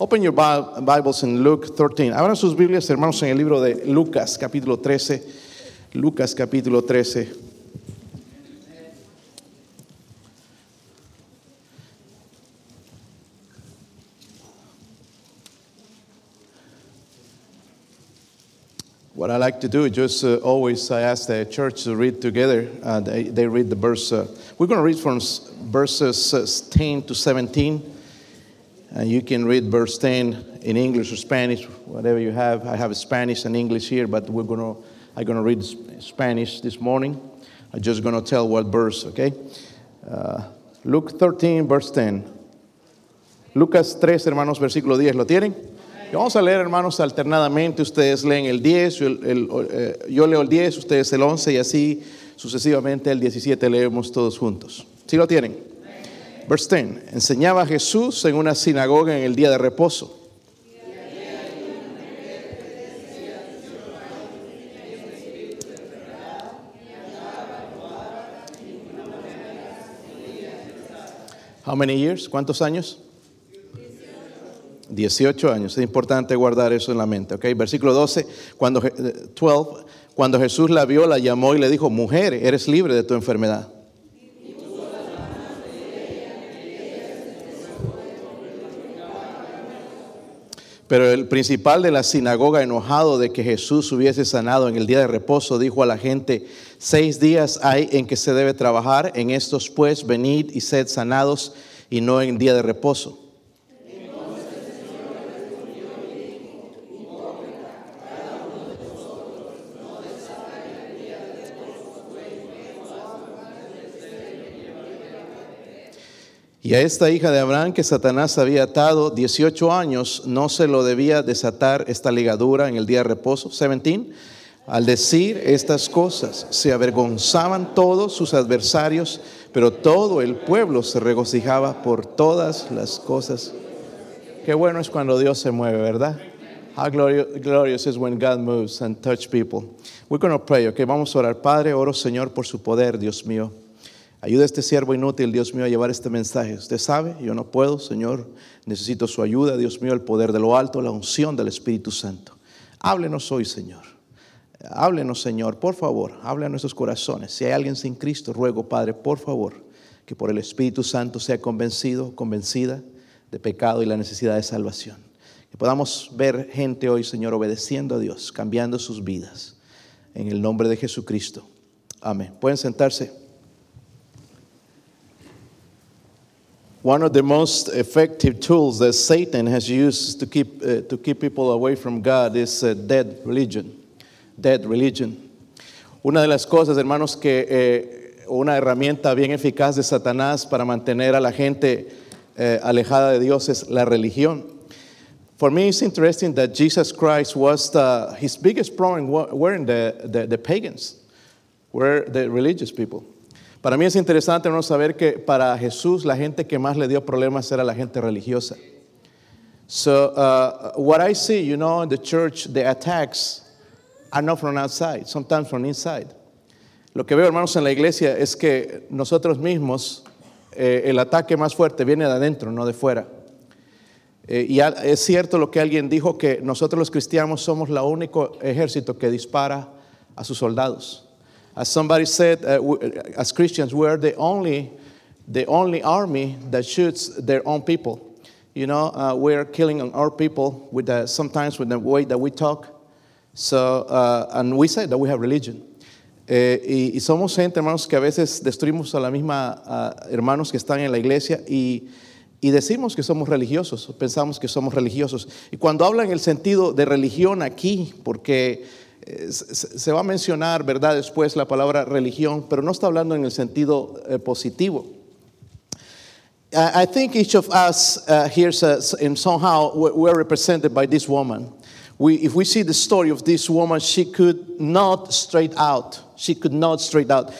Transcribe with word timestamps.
Open 0.00 0.22
your 0.22 0.30
Bibles 0.30 1.24
in 1.24 1.42
Luke 1.42 1.76
13. 1.76 2.12
Abran 2.12 2.36
sus 2.36 2.54
Biblias, 2.54 2.88
hermanos, 2.88 3.20
en 3.24 3.30
el 3.30 3.36
libro 3.36 3.60
de 3.60 3.84
Lucas, 3.84 4.38
capítulo 4.38 4.80
13. 4.80 5.20
Lucas, 5.94 6.36
capítulo 6.36 6.86
13. 6.86 7.28
What 19.14 19.32
I 19.32 19.36
like 19.36 19.60
to 19.62 19.68
do, 19.68 19.90
just 19.90 20.22
uh, 20.22 20.36
always 20.36 20.92
I 20.92 21.00
ask 21.00 21.26
the 21.26 21.44
church 21.44 21.82
to 21.82 21.96
read 21.96 22.22
together. 22.22 22.68
Uh, 22.84 23.00
they, 23.00 23.24
they 23.24 23.48
read 23.48 23.68
the 23.68 23.74
verse. 23.74 24.12
Uh, 24.12 24.28
we're 24.58 24.68
going 24.68 24.78
to 24.78 24.84
read 24.84 25.00
from 25.00 25.18
verses 25.72 26.32
uh, 26.32 26.46
10 26.70 27.02
to 27.02 27.16
17. 27.16 27.97
And 28.98 29.08
you 29.08 29.22
can 29.22 29.44
read 29.44 29.70
verse 29.70 29.96
10 29.96 30.58
in 30.62 30.76
English 30.76 31.12
or 31.12 31.16
Spanish, 31.16 31.64
whatever 31.86 32.18
you 32.18 32.32
have. 32.32 32.66
I 32.66 32.74
have 32.74 32.96
Spanish 32.96 33.44
and 33.44 33.54
English 33.54 33.88
here, 33.88 34.08
but 34.08 34.28
we're 34.28 34.42
going 34.42 34.58
to, 34.58 34.76
I'm 35.16 35.24
going 35.24 35.36
to 35.36 35.42
read 35.42 35.62
Spanish 36.02 36.60
this 36.60 36.80
morning. 36.80 37.14
I'm 37.72 37.80
just 37.80 38.02
going 38.02 38.16
to 38.16 38.22
tell 38.28 38.48
what 38.48 38.66
verse, 38.66 39.04
okay? 39.06 39.32
Uh, 40.04 40.42
Luke 40.84 41.16
13, 41.16 41.68
verse 41.68 41.92
10. 41.92 42.24
Lucas 43.54 43.94
3, 43.94 44.26
hermanos, 44.26 44.58
versículo 44.58 44.98
10. 44.98 45.14
¿Lo 45.14 45.24
tienen? 45.24 45.54
Vamos 46.12 46.34
a 46.34 46.42
leer, 46.42 46.58
hermanos, 46.60 46.98
alternadamente. 46.98 47.82
Ustedes 47.82 48.24
leen 48.24 48.46
el 48.46 48.60
10, 48.60 48.96
yo, 48.98 49.06
el- 49.06 49.24
el- 49.24 49.48
eh, 49.70 49.98
yo 50.10 50.26
leo 50.26 50.40
el 50.40 50.48
10, 50.48 50.76
ustedes 50.78 51.12
el 51.12 51.22
11 51.22 51.52
y 51.52 51.56
así 51.58 52.02
sucesivamente 52.34 53.12
el 53.12 53.20
17 53.20 53.70
leemos 53.70 54.10
todos 54.10 54.38
juntos. 54.38 54.86
¿Sí 55.06 55.16
lo 55.16 55.26
tienen? 55.28 55.67
Verse 56.48 56.68
10. 56.74 57.12
Enseñaba 57.12 57.66
Jesús 57.66 58.24
en 58.24 58.34
una 58.34 58.54
sinagoga 58.54 59.16
en 59.16 59.24
el 59.24 59.36
día 59.36 59.50
de 59.50 59.58
reposo. 59.58 60.14
How 71.64 71.76
many 71.76 71.96
years? 71.98 72.28
¿Cuántos 72.28 72.62
años? 72.62 73.00
18 74.88 75.52
años. 75.52 75.76
Es 75.76 75.84
importante 75.84 76.34
guardar 76.34 76.72
eso 76.72 76.92
en 76.92 76.98
la 76.98 77.04
mente, 77.06 77.34
¿ok? 77.34 77.44
Versículo 77.54 77.92
12, 77.92 78.26
cuando, 78.56 78.80
Je- 78.80 78.92
eh, 78.98 79.28
12, 79.38 79.84
cuando 80.14 80.40
Jesús 80.40 80.70
la 80.70 80.86
vio, 80.86 81.06
la 81.06 81.18
llamó 81.18 81.54
y 81.54 81.58
le 81.58 81.68
dijo, 81.68 81.90
mujer, 81.90 82.32
eres 82.32 82.68
libre 82.68 82.94
de 82.94 83.02
tu 83.02 83.12
enfermedad. 83.14 83.68
Pero 90.88 91.10
el 91.10 91.28
principal 91.28 91.82
de 91.82 91.90
la 91.90 92.02
sinagoga, 92.02 92.62
enojado 92.62 93.18
de 93.18 93.30
que 93.30 93.44
Jesús 93.44 93.92
hubiese 93.92 94.24
sanado 94.24 94.68
en 94.68 94.76
el 94.76 94.86
día 94.86 95.00
de 95.00 95.06
reposo, 95.06 95.58
dijo 95.58 95.82
a 95.82 95.86
la 95.86 95.98
gente, 95.98 96.46
seis 96.78 97.20
días 97.20 97.60
hay 97.62 97.90
en 97.92 98.06
que 98.06 98.16
se 98.16 98.32
debe 98.32 98.54
trabajar, 98.54 99.12
en 99.14 99.30
estos 99.30 99.68
pues 99.68 100.06
venid 100.06 100.50
y 100.52 100.62
sed 100.62 100.88
sanados 100.88 101.52
y 101.90 102.00
no 102.00 102.22
en 102.22 102.38
día 102.38 102.54
de 102.54 102.62
reposo. 102.62 103.27
Y 116.68 116.74
a 116.74 116.82
esta 116.82 117.08
hija 117.08 117.30
de 117.30 117.38
Abraham 117.38 117.72
que 117.72 117.82
Satanás 117.82 118.36
había 118.36 118.64
atado 118.64 119.08
18 119.08 119.72
años, 119.72 120.24
no 120.26 120.50
se 120.50 120.68
lo 120.68 120.84
debía 120.84 121.22
desatar 121.22 121.86
esta 121.88 122.12
ligadura 122.12 122.68
en 122.68 122.76
el 122.76 122.84
día 122.84 122.98
de 122.98 123.04
reposo. 123.04 123.48
17. 123.48 124.10
Al 124.66 124.84
decir 124.84 125.40
estas 125.46 125.88
cosas, 125.88 126.46
se 126.50 126.70
avergonzaban 126.70 127.74
todos 127.74 128.12
sus 128.12 128.34
adversarios, 128.34 129.18
pero 129.50 129.72
todo 129.72 130.20
el 130.20 130.36
pueblo 130.36 130.82
se 130.82 131.00
regocijaba 131.00 131.82
por 131.82 132.04
todas 132.04 132.70
las 132.70 132.98
cosas. 132.98 133.54
Qué 134.44 134.52
bueno 134.52 134.78
es 134.78 134.90
cuando 134.90 135.18
Dios 135.18 135.38
se 135.38 135.50
mueve, 135.50 135.80
¿verdad? 135.80 136.20
How 136.76 136.90
glorious, 136.90 137.86
is 137.86 137.96
when 137.96 138.18
God 138.18 138.40
moves 138.40 138.82
and 138.82 139.00
touch 139.00 139.30
people. 139.30 139.74
We're 140.10 140.20
going 140.20 140.38
to 140.38 140.44
pray, 140.44 140.66
okay? 140.66 140.84
Vamos 140.84 141.16
a 141.16 141.20
orar. 141.20 141.40
Padre, 141.40 141.72
oro, 141.72 141.94
Señor, 141.94 142.34
por 142.34 142.44
su 142.44 142.60
poder, 142.60 142.98
Dios 142.98 143.24
mío. 143.24 143.67
Ayuda 144.20 144.42
a 144.42 144.46
este 144.46 144.62
siervo 144.62 144.94
inútil, 144.94 145.30
Dios 145.30 145.54
mío, 145.54 145.64
a 145.64 145.68
llevar 145.68 145.90
este 145.90 146.10
mensaje. 146.10 146.54
Usted 146.54 146.78
sabe, 146.78 147.14
yo 147.20 147.34
no 147.34 147.52
puedo, 147.52 147.78
Señor. 147.78 148.28
Necesito 148.66 149.06
su 149.06 149.22
ayuda, 149.22 149.56
Dios 149.56 149.80
mío, 149.80 149.92
el 149.92 150.00
poder 150.00 150.32
de 150.32 150.40
lo 150.40 150.56
alto, 150.56 150.82
la 150.82 150.90
unción 150.90 151.36
del 151.36 151.46
Espíritu 151.46 151.92
Santo. 151.92 152.36
Háblenos 152.80 153.30
hoy, 153.30 153.44
Señor. 153.44 153.84
Háblenos, 154.70 155.22
Señor, 155.22 155.60
por 155.60 155.76
favor. 155.76 156.18
Hable 156.22 156.46
a 156.46 156.48
nuestros 156.48 156.74
corazones. 156.74 157.32
Si 157.32 157.44
hay 157.44 157.52
alguien 157.52 157.76
sin 157.76 157.94
Cristo, 157.94 158.32
ruego, 158.32 158.68
Padre, 158.68 158.92
por 158.92 159.20
favor, 159.20 159.54
que 160.04 160.16
por 160.16 160.30
el 160.30 160.38
Espíritu 160.38 160.82
Santo 160.82 161.20
sea 161.20 161.40
convencido, 161.40 162.16
convencida 162.16 162.82
de 163.30 163.38
pecado 163.38 163.84
y 163.84 163.86
la 163.86 163.96
necesidad 163.96 164.34
de 164.34 164.42
salvación. 164.42 164.96
Que 165.48 165.56
podamos 165.56 166.10
ver 166.14 166.50
gente 166.52 166.88
hoy, 166.88 167.04
Señor, 167.04 167.34
obedeciendo 167.34 167.94
a 167.94 167.98
Dios, 168.00 168.32
cambiando 168.32 168.80
sus 168.80 169.04
vidas. 169.04 169.56
En 170.14 170.26
el 170.26 170.42
nombre 170.42 170.68
de 170.68 170.76
Jesucristo. 170.76 171.48
Amén. 172.00 172.34
Pueden 172.40 172.56
sentarse. 172.56 173.27
One 176.88 177.02
of 177.02 177.12
the 177.12 177.22
most 177.22 177.68
effective 177.68 178.40
tools 178.40 178.78
that 178.78 178.94
Satan 178.94 179.46
has 179.46 179.68
used 179.68 180.20
to 180.20 180.26
keep, 180.26 180.62
uh, 180.62 180.80
to 180.88 180.96
keep 180.96 181.20
people 181.20 181.52
away 181.52 181.74
from 181.74 182.00
God 182.00 182.34
is 182.34 182.64
uh, 182.64 182.72
dead 182.72 183.20
religion. 183.26 183.78
Dead 184.40 184.64
religion. 184.64 185.28
Una 186.02 186.22
de 186.22 186.28
las 186.28 186.46
cosas, 186.46 186.78
hermanos, 186.78 187.14
que 187.14 187.44
eh, 187.46 188.24
una 188.30 188.52
herramienta 188.52 189.14
bien 189.14 189.32
eficaz 189.32 189.76
de 189.76 189.82
Satanás 189.82 190.48
para 190.48 190.64
mantener 190.64 191.14
a 191.14 191.20
la 191.20 191.30
gente 191.30 191.92
eh, 192.38 192.58
alejada 192.62 193.12
de 193.12 193.20
Dios 193.20 193.50
es 193.50 193.68
la 193.68 193.84
religión. 193.84 194.44
For 195.36 195.50
me, 195.50 195.68
it's 195.68 195.82
interesting 195.82 196.32
that 196.36 196.54
Jesus 196.54 196.90
Christ 196.90 197.36
was 197.36 197.70
the, 197.70 198.16
his 198.18 198.34
biggest 198.34 198.78
problem 198.78 199.08
wa- 199.08 199.28
weren't 199.34 199.66
the, 199.66 199.94
the, 200.04 200.26
the 200.26 200.38
pagans, 200.38 200.96
were 201.70 202.06
the 202.08 202.30
religious 202.30 202.72
people. 202.72 203.04
Para 203.60 203.76
mí 203.76 203.84
es 203.84 203.96
interesante 203.96 204.48
hermanos, 204.48 204.66
saber 204.66 204.96
que 204.96 205.12
para 205.12 205.58
Jesús 205.58 206.04
la 206.04 206.16
gente 206.16 206.46
que 206.46 206.58
más 206.58 206.76
le 206.76 206.86
dio 206.86 207.04
problemas 207.04 207.50
era 207.50 207.64
la 207.64 207.74
gente 207.74 208.00
religiosa. 208.00 208.56
So 209.66 210.14
uh, 210.16 210.80
what 210.80 211.00
I 211.00 211.14
see, 211.14 211.44
you 211.44 211.56
know, 211.56 211.82
in 211.82 211.88
the 211.88 211.98
church, 211.98 212.44
the 212.52 212.70
attacks 212.70 213.42
are 214.12 214.22
not 214.22 214.38
from 214.38 214.56
outside, 214.56 215.06
sometimes 215.06 215.48
from 215.48 215.64
inside. 215.64 216.06
Lo 216.94 217.04
que 217.04 217.14
veo, 217.16 217.26
hermanos, 217.26 217.54
en 217.56 217.64
la 217.64 217.70
iglesia 217.70 218.16
es 218.16 218.34
que 218.34 218.86
nosotros 218.90 219.38
mismos, 219.38 220.04
eh, 220.52 220.82
el 220.86 220.98
ataque 220.98 221.36
más 221.36 221.54
fuerte 221.54 221.84
viene 221.84 222.06
de 222.06 222.12
adentro, 222.12 222.50
no 222.50 222.64
de 222.64 222.72
fuera. 222.72 223.06
Eh, 224.26 224.46
y 224.48 224.60
es 224.60 225.00
cierto 225.00 225.36
lo 225.36 225.50
que 225.50 225.60
alguien 225.60 225.88
dijo, 225.88 226.16
que 226.16 226.40
nosotros 226.42 226.78
los 226.78 226.90
cristianos 226.90 227.42
somos 227.42 227.68
el 227.68 227.78
único 227.78 228.38
ejército 228.40 228.96
que 228.96 229.10
dispara 229.10 229.68
a 230.16 230.24
sus 230.24 230.38
soldados. 230.38 231.07
As 231.58 231.68
somebody 231.68 232.04
said, 232.04 232.44
uh, 232.44 232.62
we- 232.62 232.78
as 233.16 233.32
Christians, 233.32 233.74
we 233.74 233.84
are 233.88 233.96
the 233.96 234.14
only, 234.14 234.70
the 235.26 235.44
only 235.46 235.82
army 235.82 236.36
that 236.52 236.64
shoots 236.64 237.08
their 237.16 237.42
own 237.44 237.62
people. 237.62 237.98
You 238.54 238.68
know, 238.68 238.92
uh, 238.94 239.16
we're 239.16 239.44
killing 239.44 239.80
our 239.92 240.08
people 240.08 240.68
with 240.70 240.86
the, 240.86 241.06
sometimes 241.08 241.58
with 241.58 241.68
the 241.68 241.78
way 241.80 242.04
that 242.04 242.18
we 242.18 242.30
talk. 242.30 242.68
So, 243.34 243.82
uh, 243.88 244.28
and 244.34 244.56
we 244.56 244.68
say 244.68 244.86
that 244.86 244.96
we 244.96 245.08
have 245.08 245.18
religion. 245.18 245.64
Eh, 246.28 246.60
y, 246.62 246.92
y 246.94 247.00
somos 247.00 247.34
gente, 247.34 247.58
hermanos, 247.58 247.88
que 247.88 247.96
a 247.96 248.00
veces 248.00 248.40
destruimos 248.40 248.94
a 248.94 249.00
la 249.00 249.10
misma 249.10 249.96
hermanos 250.10 250.52
que 250.52 250.58
están 250.58 250.78
en 250.78 250.92
la 250.92 250.98
iglesia 250.98 251.40
y, 251.48 251.88
y 252.40 252.50
decimos 252.50 252.94
que 252.94 253.02
somos 253.02 253.28
religiosos, 253.28 253.92
pensamos 253.98 254.38
que 254.38 254.46
somos 254.46 254.74
religiosos. 254.74 255.26
Y 255.50 255.56
cuando 255.56 255.84
habla 255.84 256.04
en 256.04 256.12
el 256.12 256.20
sentido 256.20 256.72
de 256.72 256.84
religión 256.84 257.42
aquí, 257.42 257.94
porque 258.04 258.64
se, 259.30 259.92
va 259.92 260.00
a 260.00 260.02
mencionar, 260.04 260.64
¿verdad?, 260.64 260.94
después 260.94 261.36
la 261.36 261.46
palabra 261.46 261.84
religión, 261.84 262.46
pero 262.48 262.62
no 262.62 262.72
está 262.72 262.86
hablando 262.88 263.14
en 263.14 263.24
el 263.24 263.30
sentido 263.30 264.00
eh, 264.08 264.18
positivo. 264.18 264.86
I 266.50 266.86
think 266.86 267.14
each 267.14 267.34
of 267.34 267.50
us 267.50 267.98
uh, 268.08 268.26
here 268.28 268.50
and 269.02 269.18
somehow 269.18 269.70
we- 269.76 269.90
we're 269.90 270.16
represented 270.16 270.72
by 270.72 270.86
this 270.86 271.06
woman. 271.06 271.52
We, 271.98 272.14
if 272.14 272.34
we 272.34 272.44
see 272.46 272.62
the 272.62 272.72
story 272.72 273.10
of 273.10 273.22
this 273.24 273.50
woman, 273.50 273.80
she 273.80 274.04
could 274.06 274.58
not 274.58 275.12
straight 275.12 275.52
out. 275.58 276.00
She 276.16 276.34
could 276.34 276.54
not 276.54 276.80
straight 276.80 277.10
out. 277.10 277.32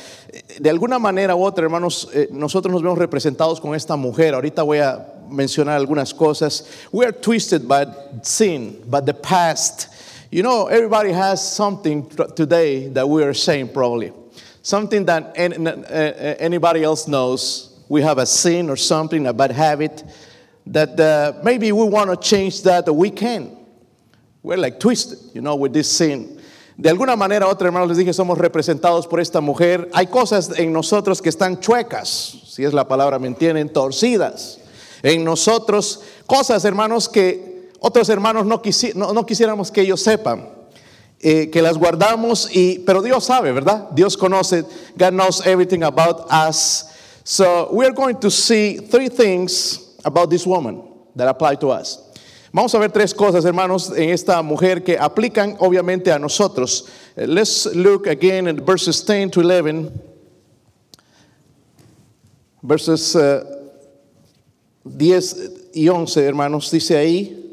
De 0.60 0.68
alguna 0.68 0.98
manera 0.98 1.34
u 1.34 1.38
otra, 1.44 1.62
hermanos, 1.64 2.08
eh, 2.12 2.26
nosotros 2.30 2.70
nos 2.70 2.82
vemos 2.82 2.98
representados 2.98 3.60
con 3.60 3.74
esta 3.74 3.96
mujer. 3.96 4.34
Ahorita 4.34 4.62
voy 4.62 4.78
a 4.78 5.06
mencionar 5.30 5.76
algunas 5.78 6.12
cosas. 6.12 6.64
We 6.92 7.06
are 7.06 7.12
twisted 7.12 7.66
by 7.66 7.86
sin, 8.22 8.82
by 8.90 9.00
the 9.00 9.14
past. 9.14 9.88
You 10.30 10.42
know, 10.42 10.66
everybody 10.66 11.10
has 11.10 11.40
something 11.40 12.06
today 12.36 12.88
that 12.88 13.08
we 13.08 13.22
are 13.22 13.30
ashamed, 13.30 13.72
probably. 13.72 14.12
Something 14.60 15.06
that 15.06 15.32
an- 15.38 15.66
anybody 15.86 16.84
else 16.84 17.08
knows. 17.08 17.82
We 17.88 18.02
have 18.02 18.18
a 18.18 18.26
sin 18.26 18.68
or 18.68 18.76
something, 18.76 19.26
a 19.26 19.32
bad 19.32 19.52
habit 19.52 20.04
that 20.66 21.00
uh, 21.00 21.32
maybe 21.42 21.72
we 21.72 21.84
want 21.84 22.10
to 22.10 22.16
change 22.16 22.62
that, 22.64 22.94
we 22.94 23.08
can. 23.08 23.56
We're 24.42 24.58
like 24.58 24.78
twisted, 24.78 25.18
you 25.32 25.40
know, 25.40 25.56
with 25.56 25.72
this 25.72 25.90
sin. 25.90 26.38
De 26.76 26.90
alguna 26.90 27.16
manera 27.16 27.46
u 27.46 27.50
otra, 27.50 27.68
hermanos, 27.68 27.88
les 27.88 27.96
dije, 27.96 28.12
somos 28.12 28.36
representados 28.36 29.08
por 29.08 29.20
esta 29.20 29.40
mujer. 29.40 29.88
Hay 29.94 30.06
cosas 30.06 30.58
en 30.58 30.74
nosotros 30.74 31.22
que 31.22 31.30
están 31.30 31.58
chuecas, 31.58 32.08
si 32.46 32.64
es 32.64 32.74
la 32.74 32.86
palabra, 32.86 33.18
me 33.18 33.28
entienden, 33.28 33.72
torcidas. 33.72 34.60
En 35.02 35.24
nosotros, 35.24 36.02
cosas, 36.26 36.66
hermanos, 36.66 37.08
que 37.08 37.47
otros 37.80 38.08
hermanos 38.08 38.46
no, 38.46 38.62
quisiéramos 38.62 39.70
que 39.70 39.82
ellos 39.82 40.02
sepan. 40.02 40.58
Eh, 41.20 41.50
que 41.50 41.60
las 41.60 41.76
guardamos, 41.76 42.48
y, 42.54 42.78
pero 42.86 43.02
Dios 43.02 43.24
sabe, 43.24 43.50
¿verdad? 43.50 43.88
Dios 43.90 44.16
conoce. 44.16 44.62
God 44.96 45.10
knows 45.10 45.44
everything 45.44 45.82
about 45.82 46.30
us. 46.30 46.84
So 47.24 47.68
we're 47.72 47.92
going 47.92 48.20
to 48.20 48.30
see 48.30 48.76
three 48.76 49.08
things 49.08 49.96
about 50.04 50.30
this 50.30 50.46
woman 50.46 50.84
that 51.16 51.26
apply 51.26 51.56
to 51.56 51.70
us. 51.70 51.98
Vamos 52.52 52.74
a 52.74 52.78
ver 52.78 52.90
tres 52.90 53.12
cosas, 53.12 53.44
hermanos, 53.44 53.90
en 53.90 54.10
esta 54.10 54.40
mujer 54.42 54.82
que 54.82 54.96
aplican 54.96 55.56
obviamente 55.58 56.12
a 56.12 56.18
nosotros. 56.18 56.88
Uh, 57.16 57.26
let's 57.26 57.66
look 57.74 58.06
again 58.06 58.46
in 58.46 58.64
verses 58.64 59.04
10 59.04 59.32
to 59.32 59.42
11. 59.42 59.90
Verses 62.62 63.16
10 64.84 65.34
uh, 65.34 65.48
y 65.74 65.88
11, 65.88 66.24
hermanos, 66.24 66.70
dice 66.70 66.96
ahí. 66.96 67.47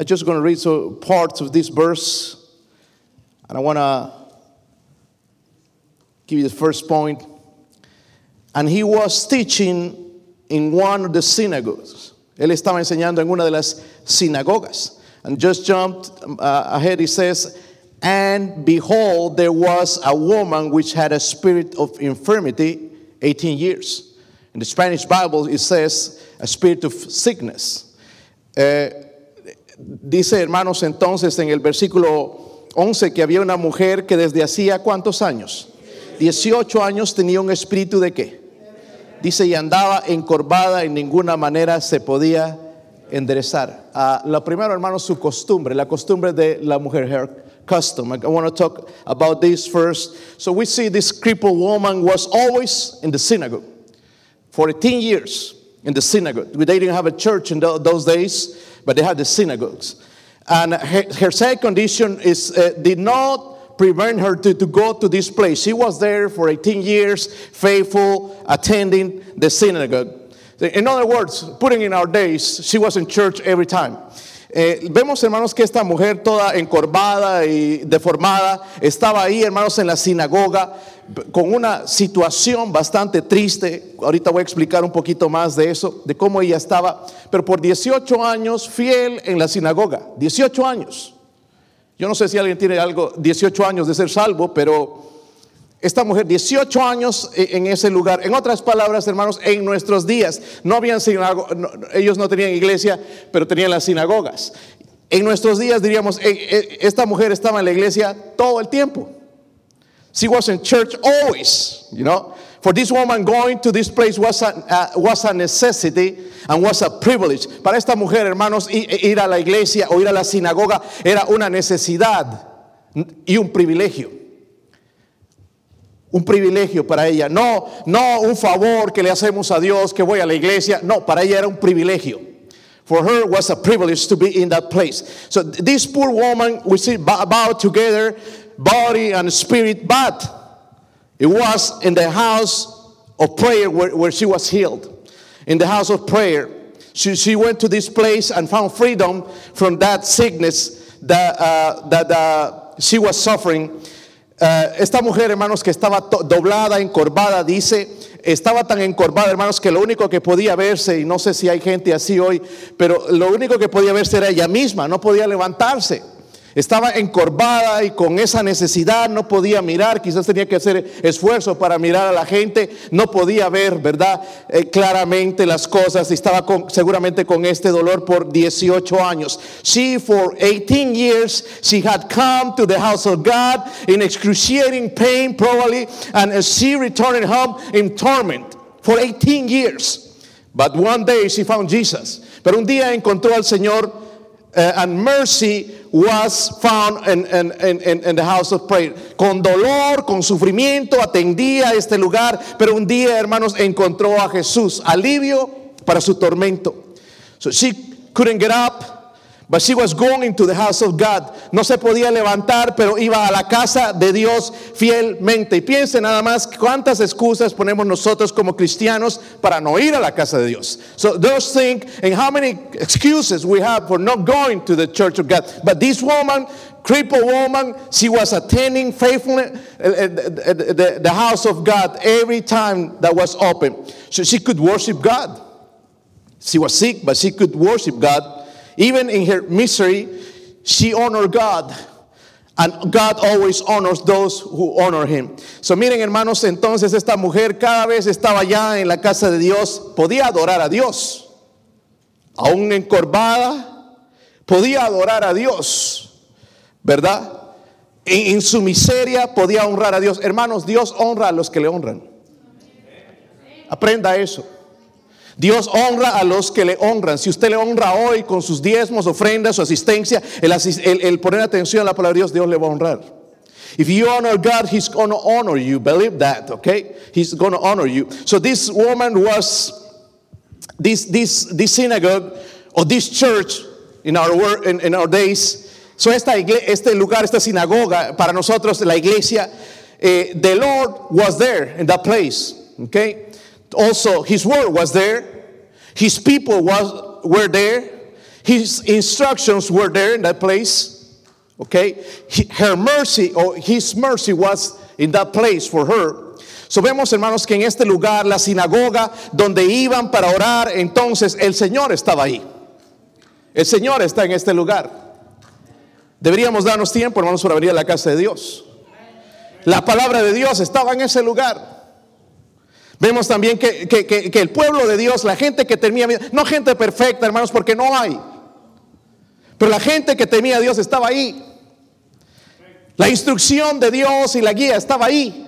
I'm 0.00 0.06
just 0.06 0.24
going 0.24 0.38
to 0.38 0.42
read 0.42 0.58
so 0.58 0.92
parts 0.92 1.42
of 1.42 1.52
this 1.52 1.68
verse. 1.68 2.50
And 3.50 3.58
I 3.58 3.60
want 3.60 3.76
to 3.76 4.10
give 6.26 6.38
you 6.38 6.48
the 6.48 6.54
first 6.54 6.88
point. 6.88 7.22
And 8.54 8.66
he 8.66 8.82
was 8.82 9.28
teaching 9.28 10.22
in 10.48 10.72
one 10.72 11.04
of 11.04 11.12
the 11.12 11.20
synagogues. 11.20 12.14
Él 12.38 12.50
estaba 12.50 12.80
enseñando 12.80 13.18
en 13.18 13.28
una 13.28 13.44
de 13.44 13.50
las 13.50 13.74
sinagogas. 14.06 15.02
And 15.22 15.38
just 15.38 15.66
jumped 15.66 16.10
uh, 16.24 16.62
ahead, 16.68 16.98
he 16.98 17.06
says, 17.06 17.62
And 18.00 18.64
behold, 18.64 19.36
there 19.36 19.52
was 19.52 20.00
a 20.02 20.16
woman 20.16 20.70
which 20.70 20.94
had 20.94 21.12
a 21.12 21.20
spirit 21.20 21.74
of 21.74 22.00
infirmity 22.00 22.90
18 23.20 23.58
years. 23.58 24.18
In 24.54 24.60
the 24.60 24.66
Spanish 24.66 25.04
Bible, 25.04 25.46
it 25.46 25.58
says 25.58 26.26
a 26.38 26.46
spirit 26.46 26.84
of 26.84 26.94
sickness. 26.94 27.94
Eh, 28.56 29.08
dice, 30.02 30.40
hermanos, 30.40 30.82
entonces 30.82 31.38
en 31.38 31.48
el 31.48 31.60
versículo 31.60 32.66
11 32.74 33.12
que 33.12 33.22
había 33.22 33.40
una 33.40 33.56
mujer 33.56 34.06
que 34.06 34.16
desde 34.16 34.42
hacía 34.42 34.80
cuántos 34.80 35.22
años? 35.22 35.68
18 36.18 36.82
años 36.82 37.14
tenía 37.14 37.40
un 37.40 37.50
espíritu 37.50 37.98
de 37.98 38.12
qué? 38.12 38.40
Dice, 39.22 39.46
y 39.46 39.54
andaba 39.54 40.02
encorvada, 40.06 40.84
en 40.84 40.94
ninguna 40.94 41.36
manera 41.36 41.80
se 41.80 42.00
podía 42.00 42.58
enderezar. 43.10 43.90
Uh, 43.94 44.28
lo 44.28 44.42
primero, 44.44 44.72
hermano, 44.72 44.98
su 44.98 45.18
costumbre, 45.18 45.74
la 45.74 45.86
costumbre 45.86 46.32
de 46.32 46.58
la 46.62 46.78
mujer, 46.78 47.06
her 47.10 47.28
custom. 47.66 48.12
I 48.12 48.26
want 48.26 48.46
to 48.46 48.50
talk 48.50 48.90
about 49.06 49.40
this 49.40 49.66
first. 49.66 50.40
So 50.40 50.52
we 50.52 50.64
see 50.64 50.88
this 50.88 51.12
crippled 51.12 51.58
woman 51.58 52.02
was 52.02 52.26
always 52.26 52.98
in 53.02 53.10
the 53.10 53.18
synagogue 53.18 53.64
for 54.50 54.68
18 54.70 55.00
years 55.00 55.54
in 55.84 55.94
the 55.94 56.02
synagogue. 56.02 56.52
They 56.52 56.78
didn't 56.78 56.94
have 56.94 57.06
a 57.06 57.12
church 57.12 57.52
in 57.52 57.60
those 57.60 58.04
days, 58.04 58.69
but 58.84 58.96
they 58.96 59.02
had 59.02 59.18
the 59.18 59.24
synagogues. 59.24 59.96
And 60.48 60.74
her, 60.74 61.04
her 61.14 61.30
second 61.30 61.60
condition 61.60 62.20
is 62.20 62.56
uh, 62.56 62.70
did 62.80 62.98
not 62.98 63.78
prevent 63.78 64.20
her 64.20 64.36
to, 64.36 64.52
to 64.52 64.66
go 64.66 64.92
to 64.92 65.08
this 65.08 65.30
place. 65.30 65.62
She 65.62 65.72
was 65.72 65.98
there 65.98 66.28
for 66.28 66.48
18 66.48 66.82
years, 66.82 67.34
faithful, 67.34 68.44
attending 68.46 69.24
the 69.36 69.48
synagogue. 69.48 70.20
In 70.60 70.86
other 70.86 71.06
words, 71.06 71.42
putting 71.58 71.80
in 71.80 71.94
our 71.94 72.06
days, 72.06 72.66
she 72.66 72.76
was 72.76 72.98
in 72.98 73.06
church 73.06 73.40
every 73.40 73.64
time. 73.64 73.96
Eh, 74.52 74.88
vemos, 74.90 75.22
hermanos, 75.22 75.54
que 75.54 75.62
esta 75.62 75.84
mujer 75.84 76.22
toda 76.24 76.54
encorvada 76.56 77.46
y 77.46 77.78
deformada 77.78 78.60
estaba 78.80 79.22
ahí, 79.22 79.42
hermanos, 79.42 79.78
en 79.78 79.86
la 79.86 79.96
sinagoga 79.96 80.74
con 81.32 81.52
una 81.52 81.86
situación 81.86 82.72
bastante 82.72 83.22
triste. 83.22 83.94
Ahorita 84.00 84.30
voy 84.30 84.40
a 84.40 84.42
explicar 84.42 84.84
un 84.84 84.92
poquito 84.92 85.28
más 85.28 85.56
de 85.56 85.70
eso, 85.70 86.02
de 86.04 86.16
cómo 86.16 86.40
ella 86.40 86.56
estaba, 86.56 87.06
pero 87.30 87.44
por 87.44 87.60
18 87.60 88.24
años 88.24 88.68
fiel 88.68 89.20
en 89.24 89.38
la 89.38 89.46
sinagoga. 89.46 90.02
18 90.16 90.66
años. 90.66 91.14
Yo 91.98 92.08
no 92.08 92.14
sé 92.14 92.28
si 92.28 92.38
alguien 92.38 92.58
tiene 92.58 92.78
algo, 92.78 93.12
18 93.16 93.66
años 93.66 93.86
de 93.86 93.94
ser 93.94 94.08
salvo, 94.08 94.54
pero 94.54 95.02
esta 95.80 96.04
mujer, 96.04 96.26
18 96.26 96.82
años 96.82 97.30
e, 97.34 97.56
en 97.56 97.66
ese 97.66 97.88
lugar. 97.88 98.20
En 98.22 98.34
otras 98.34 98.60
palabras, 98.60 99.06
hermanos, 99.08 99.40
en 99.42 99.64
nuestros 99.64 100.06
días 100.06 100.40
no 100.62 100.76
habían 100.76 101.00
sinagogas, 101.00 101.56
ellos 101.94 102.18
no 102.18 102.28
tenían 102.28 102.50
iglesia, 102.50 103.00
pero 103.32 103.46
tenían 103.46 103.70
las 103.70 103.84
sinagogas. 103.84 104.52
En 105.08 105.24
nuestros 105.24 105.58
días 105.58 105.80
diríamos, 105.80 106.18
e, 106.18 106.30
e, 106.30 106.78
esta 106.86 107.06
mujer 107.06 107.32
estaba 107.32 107.60
en 107.60 107.64
la 107.64 107.72
iglesia 107.72 108.14
todo 108.36 108.60
el 108.60 108.68
tiempo. 108.68 109.08
She 110.12 110.28
was 110.28 110.48
in 110.48 110.60
church 110.60 110.94
always, 111.02 111.86
you 111.92 112.04
know. 112.04 112.34
For 112.62 112.74
this 112.74 112.92
woman 112.92 113.24
going 113.24 113.58
to 113.60 113.72
this 113.72 113.88
place 113.88 114.18
was 114.18 114.42
a, 114.42 114.90
was 114.96 115.24
a 115.24 115.32
necessity 115.32 116.18
and 116.46 116.62
was 116.62 116.82
a 116.82 116.90
privilege. 116.90 117.46
Para 117.62 117.78
esta 117.78 117.96
mujer, 117.96 118.26
hermanos, 118.26 118.68
ir 118.70 119.18
a 119.18 119.26
la 119.26 119.38
iglesia 119.38 119.86
o 119.88 119.98
ir 119.98 120.08
a 120.08 120.12
la 120.12 120.24
sinagoga 120.24 120.82
era 121.02 121.24
una 121.28 121.48
necesidad 121.48 122.48
y 123.24 123.38
un 123.38 123.48
privilegio. 123.50 124.19
Un 126.12 126.24
privilegio 126.24 126.86
para 126.86 127.06
ella, 127.06 127.28
no, 127.28 127.70
no 127.86 128.22
un 128.22 128.34
favor 128.34 128.92
que 128.92 129.02
le 129.02 129.10
hacemos 129.10 129.50
a 129.50 129.60
Dios 129.60 129.92
que 129.92 130.02
voy 130.02 130.20
a 130.20 130.26
la 130.26 130.34
iglesia, 130.34 130.80
no, 130.82 131.00
para 131.02 131.22
ella 131.22 131.38
era 131.38 131.48
un 131.48 131.56
privilegio. 131.56 132.20
For 132.84 133.04
her 133.04 133.26
was 133.26 133.50
a 133.50 133.56
privilege 133.56 134.08
to 134.08 134.16
be 134.16 134.42
in 134.42 134.48
that 134.48 134.68
place. 134.70 135.28
So 135.30 135.44
this 135.44 135.86
poor 135.86 136.10
woman, 136.10 136.60
we 136.64 136.76
see 136.78 136.96
bowed 136.96 137.60
together, 137.60 138.16
body 138.58 139.12
and 139.12 139.32
spirit, 139.32 139.86
but 139.86 140.28
it 141.20 141.26
was 141.26 141.84
in 141.84 141.94
the 141.94 142.10
house 142.10 142.96
of 143.20 143.36
prayer 143.36 143.70
where, 143.70 143.94
where 143.94 144.10
she 144.10 144.24
was 144.24 144.50
healed. 144.50 145.08
In 145.46 145.58
the 145.58 145.66
house 145.66 145.90
of 145.90 146.06
prayer, 146.06 146.48
she, 146.92 147.14
she 147.14 147.36
went 147.36 147.60
to 147.60 147.68
this 147.68 147.88
place 147.88 148.30
and 148.30 148.48
found 148.48 148.72
freedom 148.72 149.24
from 149.54 149.78
that 149.78 150.04
sickness 150.04 150.96
that, 151.02 151.38
uh, 151.38 151.88
that 151.88 152.10
uh, 152.10 152.70
she 152.80 152.98
was 152.98 153.22
suffering. 153.22 153.80
Uh, 154.40 154.72
esta 154.78 155.02
mujer, 155.02 155.30
hermanos, 155.30 155.62
que 155.62 155.70
estaba 155.70 156.08
doblada, 156.24 156.80
encorvada, 156.80 157.44
dice, 157.44 157.88
estaba 158.22 158.64
tan 158.64 158.80
encorvada, 158.80 159.30
hermanos, 159.30 159.60
que 159.60 159.70
lo 159.70 159.80
único 159.80 160.08
que 160.08 160.22
podía 160.22 160.56
verse, 160.56 161.00
y 161.00 161.04
no 161.04 161.18
sé 161.18 161.34
si 161.34 161.50
hay 161.50 161.60
gente 161.60 161.92
así 161.92 162.18
hoy, 162.18 162.40
pero 162.78 163.04
lo 163.10 163.28
único 163.28 163.58
que 163.58 163.68
podía 163.68 163.92
verse 163.92 164.16
era 164.16 164.28
ella 164.28 164.48
misma, 164.48 164.88
no 164.88 164.98
podía 164.98 165.26
levantarse. 165.26 166.02
Estaba 166.60 166.90
encorvada 166.90 167.82
y 167.82 167.92
con 167.92 168.18
esa 168.18 168.42
necesidad 168.42 169.08
no 169.08 169.26
podía 169.26 169.62
mirar, 169.62 170.02
quizás 170.02 170.26
tenía 170.26 170.46
que 170.46 170.56
hacer 170.56 171.00
esfuerzo 171.02 171.56
para 171.58 171.78
mirar 171.78 172.08
a 172.08 172.12
la 172.12 172.26
gente, 172.26 172.68
no 172.90 173.10
podía 173.10 173.48
ver, 173.48 173.78
¿verdad? 173.78 174.20
Eh, 174.50 174.68
claramente 174.68 175.46
las 175.46 175.66
cosas, 175.66 176.10
estaba 176.10 176.44
seguramente 176.68 177.24
con 177.24 177.46
este 177.46 177.70
dolor 177.70 178.04
por 178.04 178.30
18 178.30 179.02
años. 179.02 179.40
She 179.62 179.98
for 179.98 180.36
18 180.38 180.94
years 180.94 181.46
she 181.62 181.80
had 181.80 182.10
come 182.10 182.52
to 182.58 182.66
the 182.66 182.78
house 182.78 183.06
of 183.06 183.22
God 183.22 183.62
in 183.88 184.02
excruciating 184.02 184.90
pain 184.90 185.34
probably 185.34 185.88
and 186.12 186.44
she 186.44 186.76
returned 186.76 187.24
home 187.24 187.56
in 187.72 187.96
torment 187.96 188.54
for 188.82 188.98
18 188.98 189.48
years. 189.48 190.08
But 190.54 190.76
one 190.76 191.06
day 191.06 191.28
she 191.28 191.42
found 191.42 191.70
Jesus. 191.70 192.20
Pero 192.44 192.58
un 192.58 192.66
día 192.66 192.92
encontró 192.92 193.34
al 193.34 193.44
Señor 193.44 194.09
uh, 194.56 194.72
and 194.76 195.02
mercy 195.02 195.76
was 195.92 196.50
found 196.60 197.06
in, 197.06 197.22
the 198.16 198.24
house 198.24 198.52
of 198.52 198.66
prayer. 198.68 198.92
Con 199.16 199.42
dolor, 199.42 200.04
con 200.04 200.22
sufrimiento, 200.22 201.00
atendía 201.00 201.72
este 201.74 201.98
lugar, 201.98 202.40
pero 202.58 202.74
un 202.74 202.86
día, 202.86 203.18
hermanos, 203.18 203.54
encontró 203.58 204.20
a 204.20 204.28
Jesús, 204.28 204.80
alivio 204.84 205.50
para 205.84 206.00
su 206.00 206.14
tormento. 206.14 206.74
So 207.38 207.50
she 207.50 207.72
couldn't 208.12 208.38
get 208.38 208.50
up. 208.50 208.99
But 209.50 209.62
she 209.62 209.74
was 209.74 209.92
going 209.94 210.22
into 210.22 210.46
the 210.46 210.54
house 210.54 210.80
of 210.80 210.96
God. 210.96 211.36
No 211.52 211.64
se 211.64 211.76
podía 211.76 212.12
levantar, 212.12 212.76
pero 212.76 212.94
iba 212.94 213.26
a 213.26 213.32
la 213.32 213.42
casa 213.48 213.92
de 213.92 214.12
Dios 214.12 214.52
fielmente. 214.74 215.54
Y 215.54 215.60
piense 215.60 216.00
nada 216.00 216.22
más 216.22 216.46
cuántas 216.46 217.00
excusas 217.00 217.52
ponemos 217.52 217.84
nosotros 217.84 218.32
como 218.32 218.52
cristianos 218.52 219.18
para 219.42 219.60
no 219.60 219.76
ir 219.76 219.92
a 219.92 219.98
la 219.98 220.12
casa 220.12 220.38
de 220.38 220.46
Dios. 220.46 220.78
So 220.94 221.18
those 221.18 221.52
think 221.52 221.88
and 222.00 222.14
how 222.14 222.30
many 222.30 222.50
excuses 222.74 223.44
we 223.44 223.58
have 223.58 223.88
for 223.88 223.98
not 223.98 224.24
going 224.24 224.64
to 224.66 224.76
the 224.76 224.86
church 224.86 225.18
of 225.18 225.26
God. 225.26 225.44
But 225.64 225.80
this 225.80 226.00
woman 226.00 226.46
crippled 226.84 227.24
woman, 227.24 227.74
she 227.90 228.08
was 228.08 228.32
attending 228.32 228.92
faithfully 228.92 229.42
uh, 229.42 229.82
uh, 229.82 230.06
the, 230.06 231.00
the, 231.02 231.12
house 231.12 231.44
of 231.44 231.64
God 231.64 231.98
every 232.02 232.40
time 232.40 233.00
that 233.00 233.14
was 233.14 233.34
open. 233.34 233.84
So 234.10 234.22
she 234.22 234.38
could 234.38 234.60
worship 234.60 235.02
God. 235.02 235.40
She 236.38 236.58
was 236.58 236.72
sick, 236.72 237.04
but 237.04 237.16
she 237.18 237.32
could 237.32 237.54
worship 237.54 237.98
God 237.98 238.39
even 238.76 239.10
in 239.10 239.26
her 239.26 239.42
misery, 239.42 240.08
she 240.64 240.92
honored 240.94 241.32
God. 241.32 241.74
And 242.58 242.92
God 242.92 243.16
always 243.24 243.62
honors 243.62 244.02
those 244.02 244.40
who 244.40 244.80
honor 244.80 245.06
him. 245.06 245.36
So 245.62 245.76
miren 245.76 245.98
hermanos, 246.00 246.44
entonces 246.44 246.92
esta 246.92 247.16
mujer 247.16 247.58
cada 247.58 247.86
vez 247.86 248.06
estaba 248.06 248.44
ya 248.44 248.78
en 248.78 248.88
la 248.88 248.98
casa 248.98 249.30
de 249.30 249.38
Dios, 249.38 249.94
podía 249.96 250.26
adorar 250.26 250.60
a 250.60 250.68
Dios. 250.68 251.30
aún 252.40 252.72
encorvada, 252.72 253.96
podía 254.46 254.86
adorar 254.86 255.24
a 255.24 255.34
Dios, 255.34 256.22
¿verdad? 256.82 257.32
En, 258.04 258.34
en 258.34 258.42
su 258.42 258.62
miseria 258.62 259.34
podía 259.34 259.66
honrar 259.66 259.94
a 259.94 260.00
Dios. 260.00 260.20
Hermanos, 260.22 260.66
Dios 260.66 260.94
honra 260.96 261.28
a 261.28 261.32
los 261.32 261.50
que 261.50 261.60
le 261.60 261.68
honran. 261.68 262.02
Aprenda 263.68 264.16
eso. 264.16 264.46
Dios 265.40 265.68
honra 265.72 266.18
a 266.18 266.24
los 266.24 266.50
que 266.50 266.66
le 266.66 266.76
honran. 266.80 267.16
Si 267.16 267.30
usted 267.30 267.48
le 267.48 267.56
honra 267.56 267.94
hoy 267.94 268.24
con 268.24 268.42
sus 268.42 268.60
diezmos, 268.60 269.06
ofrendas, 269.06 269.56
su 269.56 269.62
asistencia, 269.62 270.20
el, 270.42 270.52
asis- 270.52 270.78
el- 270.84 271.18
poner 271.18 271.40
atención 271.40 271.80
a 271.80 271.84
la 271.86 271.94
palabra 271.94 272.12
de 272.12 272.18
Dios, 272.20 272.32
Dios 272.32 272.46
le 272.46 272.58
va 272.58 272.66
a 272.66 272.70
honrar. 272.70 273.00
If 273.78 273.88
you 273.88 274.06
honor 274.10 274.36
God, 274.36 274.68
He's 274.68 274.88
going 274.88 275.08
to 275.08 275.16
honor 275.16 275.56
you. 275.56 275.80
Believe 275.80 276.18
that, 276.18 276.50
okay? 276.50 276.94
He's 277.14 277.32
going 277.32 277.52
to 277.52 277.58
honor 277.58 277.86
you. 277.86 278.10
So 278.26 278.38
this 278.38 278.70
woman 278.70 279.22
was 279.22 279.72
this 280.78 281.06
this 281.06 281.44
this 281.46 281.72
synagogue 281.74 282.36
or 282.74 282.84
this 282.84 283.08
church 283.08 283.60
in 284.04 284.16
our 284.18 284.36
wor- 284.36 284.62
in, 284.64 284.94
our 284.94 285.06
days. 285.06 285.68
So 285.96 286.10
esta 286.10 286.32
este 286.36 286.94
lugar, 286.94 287.22
esta 287.22 287.38
sinagoga 287.38 288.14
para 288.16 288.32
nosotros 288.34 288.84
la 288.84 288.94
iglesia, 288.94 289.48
eh, 290.00 290.34
the 290.34 290.54
Lord 290.56 291.10
was 291.10 291.38
there 291.38 291.76
in 291.78 291.86
that 291.86 292.04
place. 292.04 292.54
Okay. 292.80 293.26
Also, 293.72 294.22
His 294.22 294.44
word 294.44 294.68
was 294.68 294.92
there. 294.92 295.29
His 295.94 296.18
people 296.18 296.62
was 296.62 297.20
were 297.24 297.48
there. 297.48 297.84
His 298.42 298.80
instructions 298.82 299.70
were 299.70 299.90
there 299.90 300.14
in 300.14 300.22
that 300.22 300.40
place. 300.40 300.96
Okay, 301.60 301.96
He- 302.28 302.48
her 302.54 302.74
mercy 302.76 303.32
or 303.34 303.54
his 303.56 303.94
mercy 303.94 304.32
was 304.32 304.78
in 304.96 305.12
that 305.12 305.32
place 305.32 305.66
for 305.66 305.84
her. 305.86 306.36
So 306.68 306.80
vemos, 306.80 307.10
hermanos, 307.12 307.44
que 307.46 307.56
en 307.56 307.62
este 307.62 307.84
lugar, 307.84 308.24
la 308.24 308.36
sinagoga 308.38 309.10
donde 309.34 309.64
iban 309.66 310.10
para 310.10 310.28
orar, 310.32 310.68
entonces 310.74 311.36
el 311.38 311.52
Señor 311.52 311.90
estaba 311.92 312.22
ahí. 312.24 312.40
El 313.52 313.66
Señor 313.66 314.00
está 314.02 314.24
en 314.24 314.32
este 314.32 314.54
lugar. 314.54 314.88
Deberíamos 316.20 316.64
darnos 316.64 316.92
tiempo, 316.92 317.20
hermanos, 317.20 317.42
para 317.42 317.54
venir 317.56 317.70
a 317.70 317.74
la 317.74 317.84
casa 317.84 318.10
de 318.10 318.16
Dios. 318.16 318.64
La 319.64 319.84
palabra 319.84 320.22
de 320.22 320.32
Dios 320.32 320.60
estaba 320.60 320.92
en 320.92 321.00
ese 321.02 321.22
lugar. 321.22 321.79
Vemos 323.00 323.26
también 323.26 323.58
que, 323.58 323.88
que- 323.88 324.04
que- 324.06 324.40
el 324.40 324.50
pueblo 324.50 324.86
de 324.86 324.96
Dios, 324.98 325.24
la 325.24 325.34
gente 325.34 325.66
que 325.66 325.78
temía, 325.78 326.06
no 326.32 326.44
gente 326.44 326.76
perfecta, 326.76 327.24
hermanos, 327.26 327.50
porque 327.50 327.74
no 327.74 327.96
hay. 327.98 328.20
Pero 329.56 329.70
la 329.70 329.80
gente 329.80 330.16
que 330.16 330.26
temía 330.26 330.58
a 330.58 330.60
Dios 330.60 330.76
estaba 330.78 331.08
ahí. 331.08 331.42
La 332.96 333.08
instrucción 333.08 333.80
de 333.80 333.90
Dios 333.90 334.36
y 334.36 334.42
la 334.42 334.52
guía 334.52 334.76
estaba 334.76 335.06
ahí. 335.06 335.46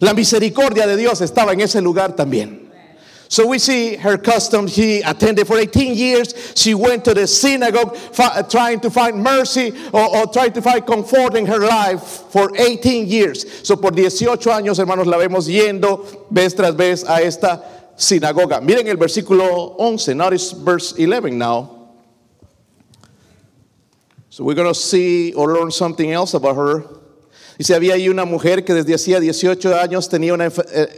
La 0.00 0.12
misericordia 0.12 0.86
de 0.88 0.96
Dios 0.96 1.20
estaba 1.20 1.52
en 1.52 1.60
ese 1.60 1.80
lugar 1.80 2.16
también. 2.16 2.59
So 3.30 3.46
we 3.46 3.60
see 3.60 3.94
her 3.94 4.18
custom. 4.18 4.66
She 4.66 5.02
attended 5.02 5.46
for 5.46 5.56
18 5.56 5.94
years. 5.94 6.34
She 6.56 6.74
went 6.74 7.04
to 7.04 7.14
the 7.14 7.28
synagogue 7.28 7.96
trying 8.50 8.80
to 8.80 8.90
find 8.90 9.22
mercy 9.22 9.72
or, 9.92 10.16
or 10.16 10.26
trying 10.26 10.52
to 10.54 10.60
find 10.60 10.84
comfort 10.84 11.36
in 11.36 11.46
her 11.46 11.60
life 11.60 12.02
for 12.02 12.50
18 12.56 13.06
years. 13.06 13.64
So 13.64 13.76
por 13.76 13.92
18 13.92 14.26
años, 14.26 14.80
hermanos, 14.80 15.06
la 15.06 15.16
vemos 15.16 15.46
yendo 15.46 16.28
vez 16.28 16.54
tras 16.54 16.74
vez 16.74 17.04
a 17.04 17.22
esta 17.22 17.62
sinagoga. 17.96 18.60
Miren 18.60 18.88
el 18.88 18.96
versículo 18.96 19.76
11. 19.78 20.12
Notice 20.16 20.50
verse 20.50 20.98
11 20.98 21.38
now. 21.38 21.92
So 24.28 24.42
we're 24.42 24.54
going 24.54 24.66
to 24.66 24.74
see 24.74 25.34
or 25.34 25.54
learn 25.54 25.70
something 25.70 26.10
else 26.10 26.34
about 26.34 26.56
her. 26.56 26.99
Dice, 27.60 27.74
había 27.74 27.92
ahí 27.92 28.08
una 28.08 28.24
mujer 28.24 28.64
que 28.64 28.72
desde 28.72 28.94
hacía 28.94 29.20
18 29.20 29.78
años 29.78 30.08
tenía 30.08 30.32
un 30.32 30.40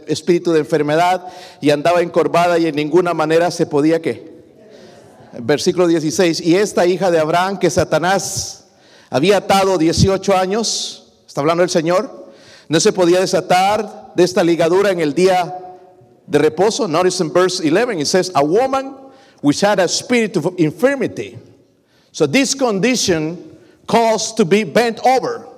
espíritu 0.07 0.53
de 0.53 0.59
enfermedad 0.59 1.27
y 1.59 1.71
andaba 1.71 2.01
encorvada 2.01 2.57
y 2.57 2.67
en 2.67 2.75
ninguna 2.77 3.13
manera 3.13 3.51
se 3.51 3.65
podía 3.65 4.01
que. 4.01 4.31
Versículo 5.39 5.87
16, 5.87 6.39
y 6.39 6.55
esta 6.55 6.85
hija 6.85 7.11
de 7.11 7.19
Abraham 7.19 7.59
que 7.59 7.69
Satanás 7.69 8.67
había 9.09 9.35
atado 9.35 9.77
18 9.77 10.37
años, 10.37 11.11
está 11.27 11.41
hablando 11.41 11.63
el 11.63 11.69
Señor, 11.69 12.31
no 12.69 12.79
se 12.79 12.93
podía 12.93 13.19
desatar 13.19 14.13
de 14.15 14.23
esta 14.23 14.41
ligadura 14.41 14.91
en 14.91 15.01
el 15.01 15.13
día 15.13 15.57
de 16.25 16.39
reposo. 16.39 16.87
Notice 16.87 17.21
in 17.21 17.33
verse 17.33 17.59
11, 17.59 17.99
it 17.99 18.07
says, 18.07 18.31
a 18.35 18.41
woman 18.41 18.95
which 19.41 19.59
had 19.59 19.81
a 19.81 19.87
spirit 19.89 20.37
of 20.37 20.53
infirmity. 20.57 21.37
So 22.13 22.25
this 22.25 22.55
condition 22.55 23.57
caused 23.85 24.37
to 24.37 24.45
be 24.45 24.63
bent 24.63 25.01
over. 25.05 25.49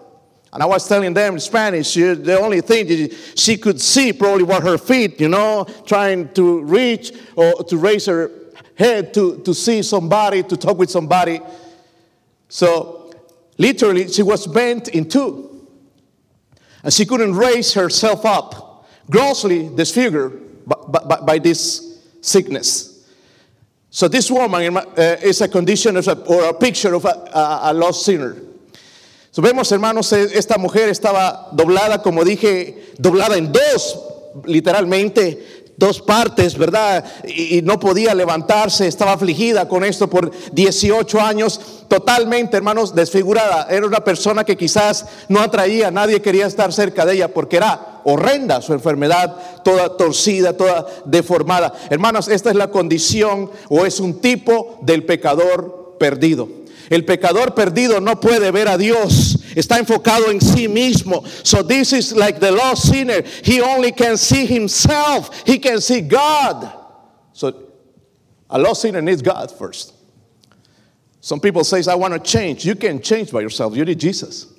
And 0.55 0.63
I 0.63 0.67
was 0.67 0.87
telling 0.87 1.13
them 1.13 1.33
in 1.33 1.39
Spanish, 1.41 1.89
she- 1.89 2.13
the 2.13 2.39
only 2.39 2.61
thing 2.61 2.87
that 2.87 3.13
she 3.35 3.57
could 3.57 3.81
see 3.81 4.13
probably 4.13 4.43
were 4.43 4.61
her 4.61 4.77
feet, 4.77 5.19
you 5.19 5.27
know, 5.27 5.65
trying 5.85 6.29
to 6.29 6.61
reach 6.61 7.11
or 7.35 7.61
to 7.65 7.75
raise 7.75 8.05
her 8.05 8.31
head 8.75 9.13
to, 9.15 9.39
to 9.39 9.53
see 9.53 9.81
somebody, 9.81 10.43
to 10.43 10.55
talk 10.55 10.77
with 10.77 10.89
somebody. 10.89 11.41
So 12.47 13.11
literally, 13.57 14.07
she 14.07 14.23
was 14.23 14.47
bent 14.47 14.87
in 14.87 15.09
two. 15.09 15.67
And 16.83 16.93
she 16.93 17.05
couldn't 17.05 17.35
raise 17.35 17.73
herself 17.73 18.25
up, 18.25 18.87
grossly 19.09 19.69
disfigured 19.75 20.65
by, 20.65 20.99
by, 20.99 21.19
by 21.19 21.37
this 21.37 21.99
sickness. 22.21 23.05
So 23.89 24.07
this 24.07 24.31
woman 24.31 24.77
uh, 24.77 25.17
is 25.21 25.41
a 25.41 25.49
condition 25.49 25.97
a, 25.97 26.13
or 26.27 26.45
a 26.45 26.53
picture 26.53 26.93
of 26.93 27.03
a, 27.03 27.29
a 27.61 27.73
lost 27.73 28.05
sinner. 28.05 28.37
Vemos, 29.37 29.71
hermanos, 29.71 30.11
eh, 30.13 30.29
esta 30.33 30.57
mujer 30.57 30.89
estaba 30.89 31.49
doblada, 31.51 32.01
como 32.01 32.23
dije, 32.23 32.93
doblada 32.97 33.35
en 33.37 33.51
dos, 33.51 33.99
literalmente, 34.45 35.65
dos 35.77 36.01
partes, 36.01 36.57
¿verdad? 36.57 37.03
Y, 37.27 37.57
y 37.57 37.61
no 37.61 37.79
podía 37.79 38.15
levantarse, 38.15 38.87
estaba 38.87 39.13
afligida 39.13 39.67
con 39.67 39.83
esto 39.83 40.09
por 40.09 40.31
18 40.53 41.19
años, 41.19 41.59
totalmente, 41.89 42.55
hermanos, 42.55 42.95
desfigurada. 42.95 43.67
Era 43.69 43.85
una 43.85 44.03
persona 44.03 44.45
que 44.45 44.55
quizás 44.55 45.05
no 45.27 45.41
atraía, 45.41 45.91
nadie 45.91 46.21
quería 46.21 46.47
estar 46.47 46.71
cerca 46.71 47.05
de 47.05 47.15
ella 47.15 47.33
porque 47.33 47.57
era 47.57 48.01
horrenda 48.05 48.61
su 48.61 48.71
enfermedad, 48.71 49.35
toda 49.63 49.97
torcida, 49.97 50.55
toda 50.55 50.85
deformada. 51.05 51.73
Hermanos, 51.89 52.29
esta 52.29 52.51
es 52.51 52.55
la 52.55 52.69
condición 52.69 53.51
o 53.67 53.85
es 53.85 53.99
un 53.99 54.21
tipo 54.21 54.79
del 54.81 55.03
pecador 55.03 55.97
perdido. 55.99 56.64
El 56.89 57.03
pecador 57.03 57.55
perdido 57.55 57.99
no 57.99 58.15
puede 58.15 58.51
ver 58.51 58.67
a 58.67 58.77
Dios, 58.77 59.37
está 59.55 59.79
enfocado 59.79 60.29
en 60.31 60.39
sí 60.39 60.67
mismo. 60.67 61.25
So 61.43 61.63
this 61.63 61.93
is 61.93 62.15
like 62.15 62.39
the 62.39 62.51
lost 62.51 62.89
sinner. 62.89 63.21
He 63.43 63.61
only 63.61 63.91
can 63.91 64.17
see 64.17 64.45
himself. 64.45 65.43
He 65.45 65.59
can 65.59 65.81
see 65.81 66.01
God. 66.01 66.71
So 67.33 67.53
a 68.49 68.59
lost 68.59 68.81
sinner 68.81 69.01
needs 69.01 69.21
God 69.21 69.51
first. 69.51 69.93
Some 71.21 71.39
people 71.39 71.63
say, 71.63 71.81
I 71.91 71.95
want 71.95 72.13
to 72.13 72.19
change. 72.19 72.65
You 72.65 72.75
can 72.75 73.01
change 73.01 73.31
by 73.31 73.41
yourself. 73.41 73.75
You 73.75 73.83
need 73.83 73.99
Jesus. 73.99 74.53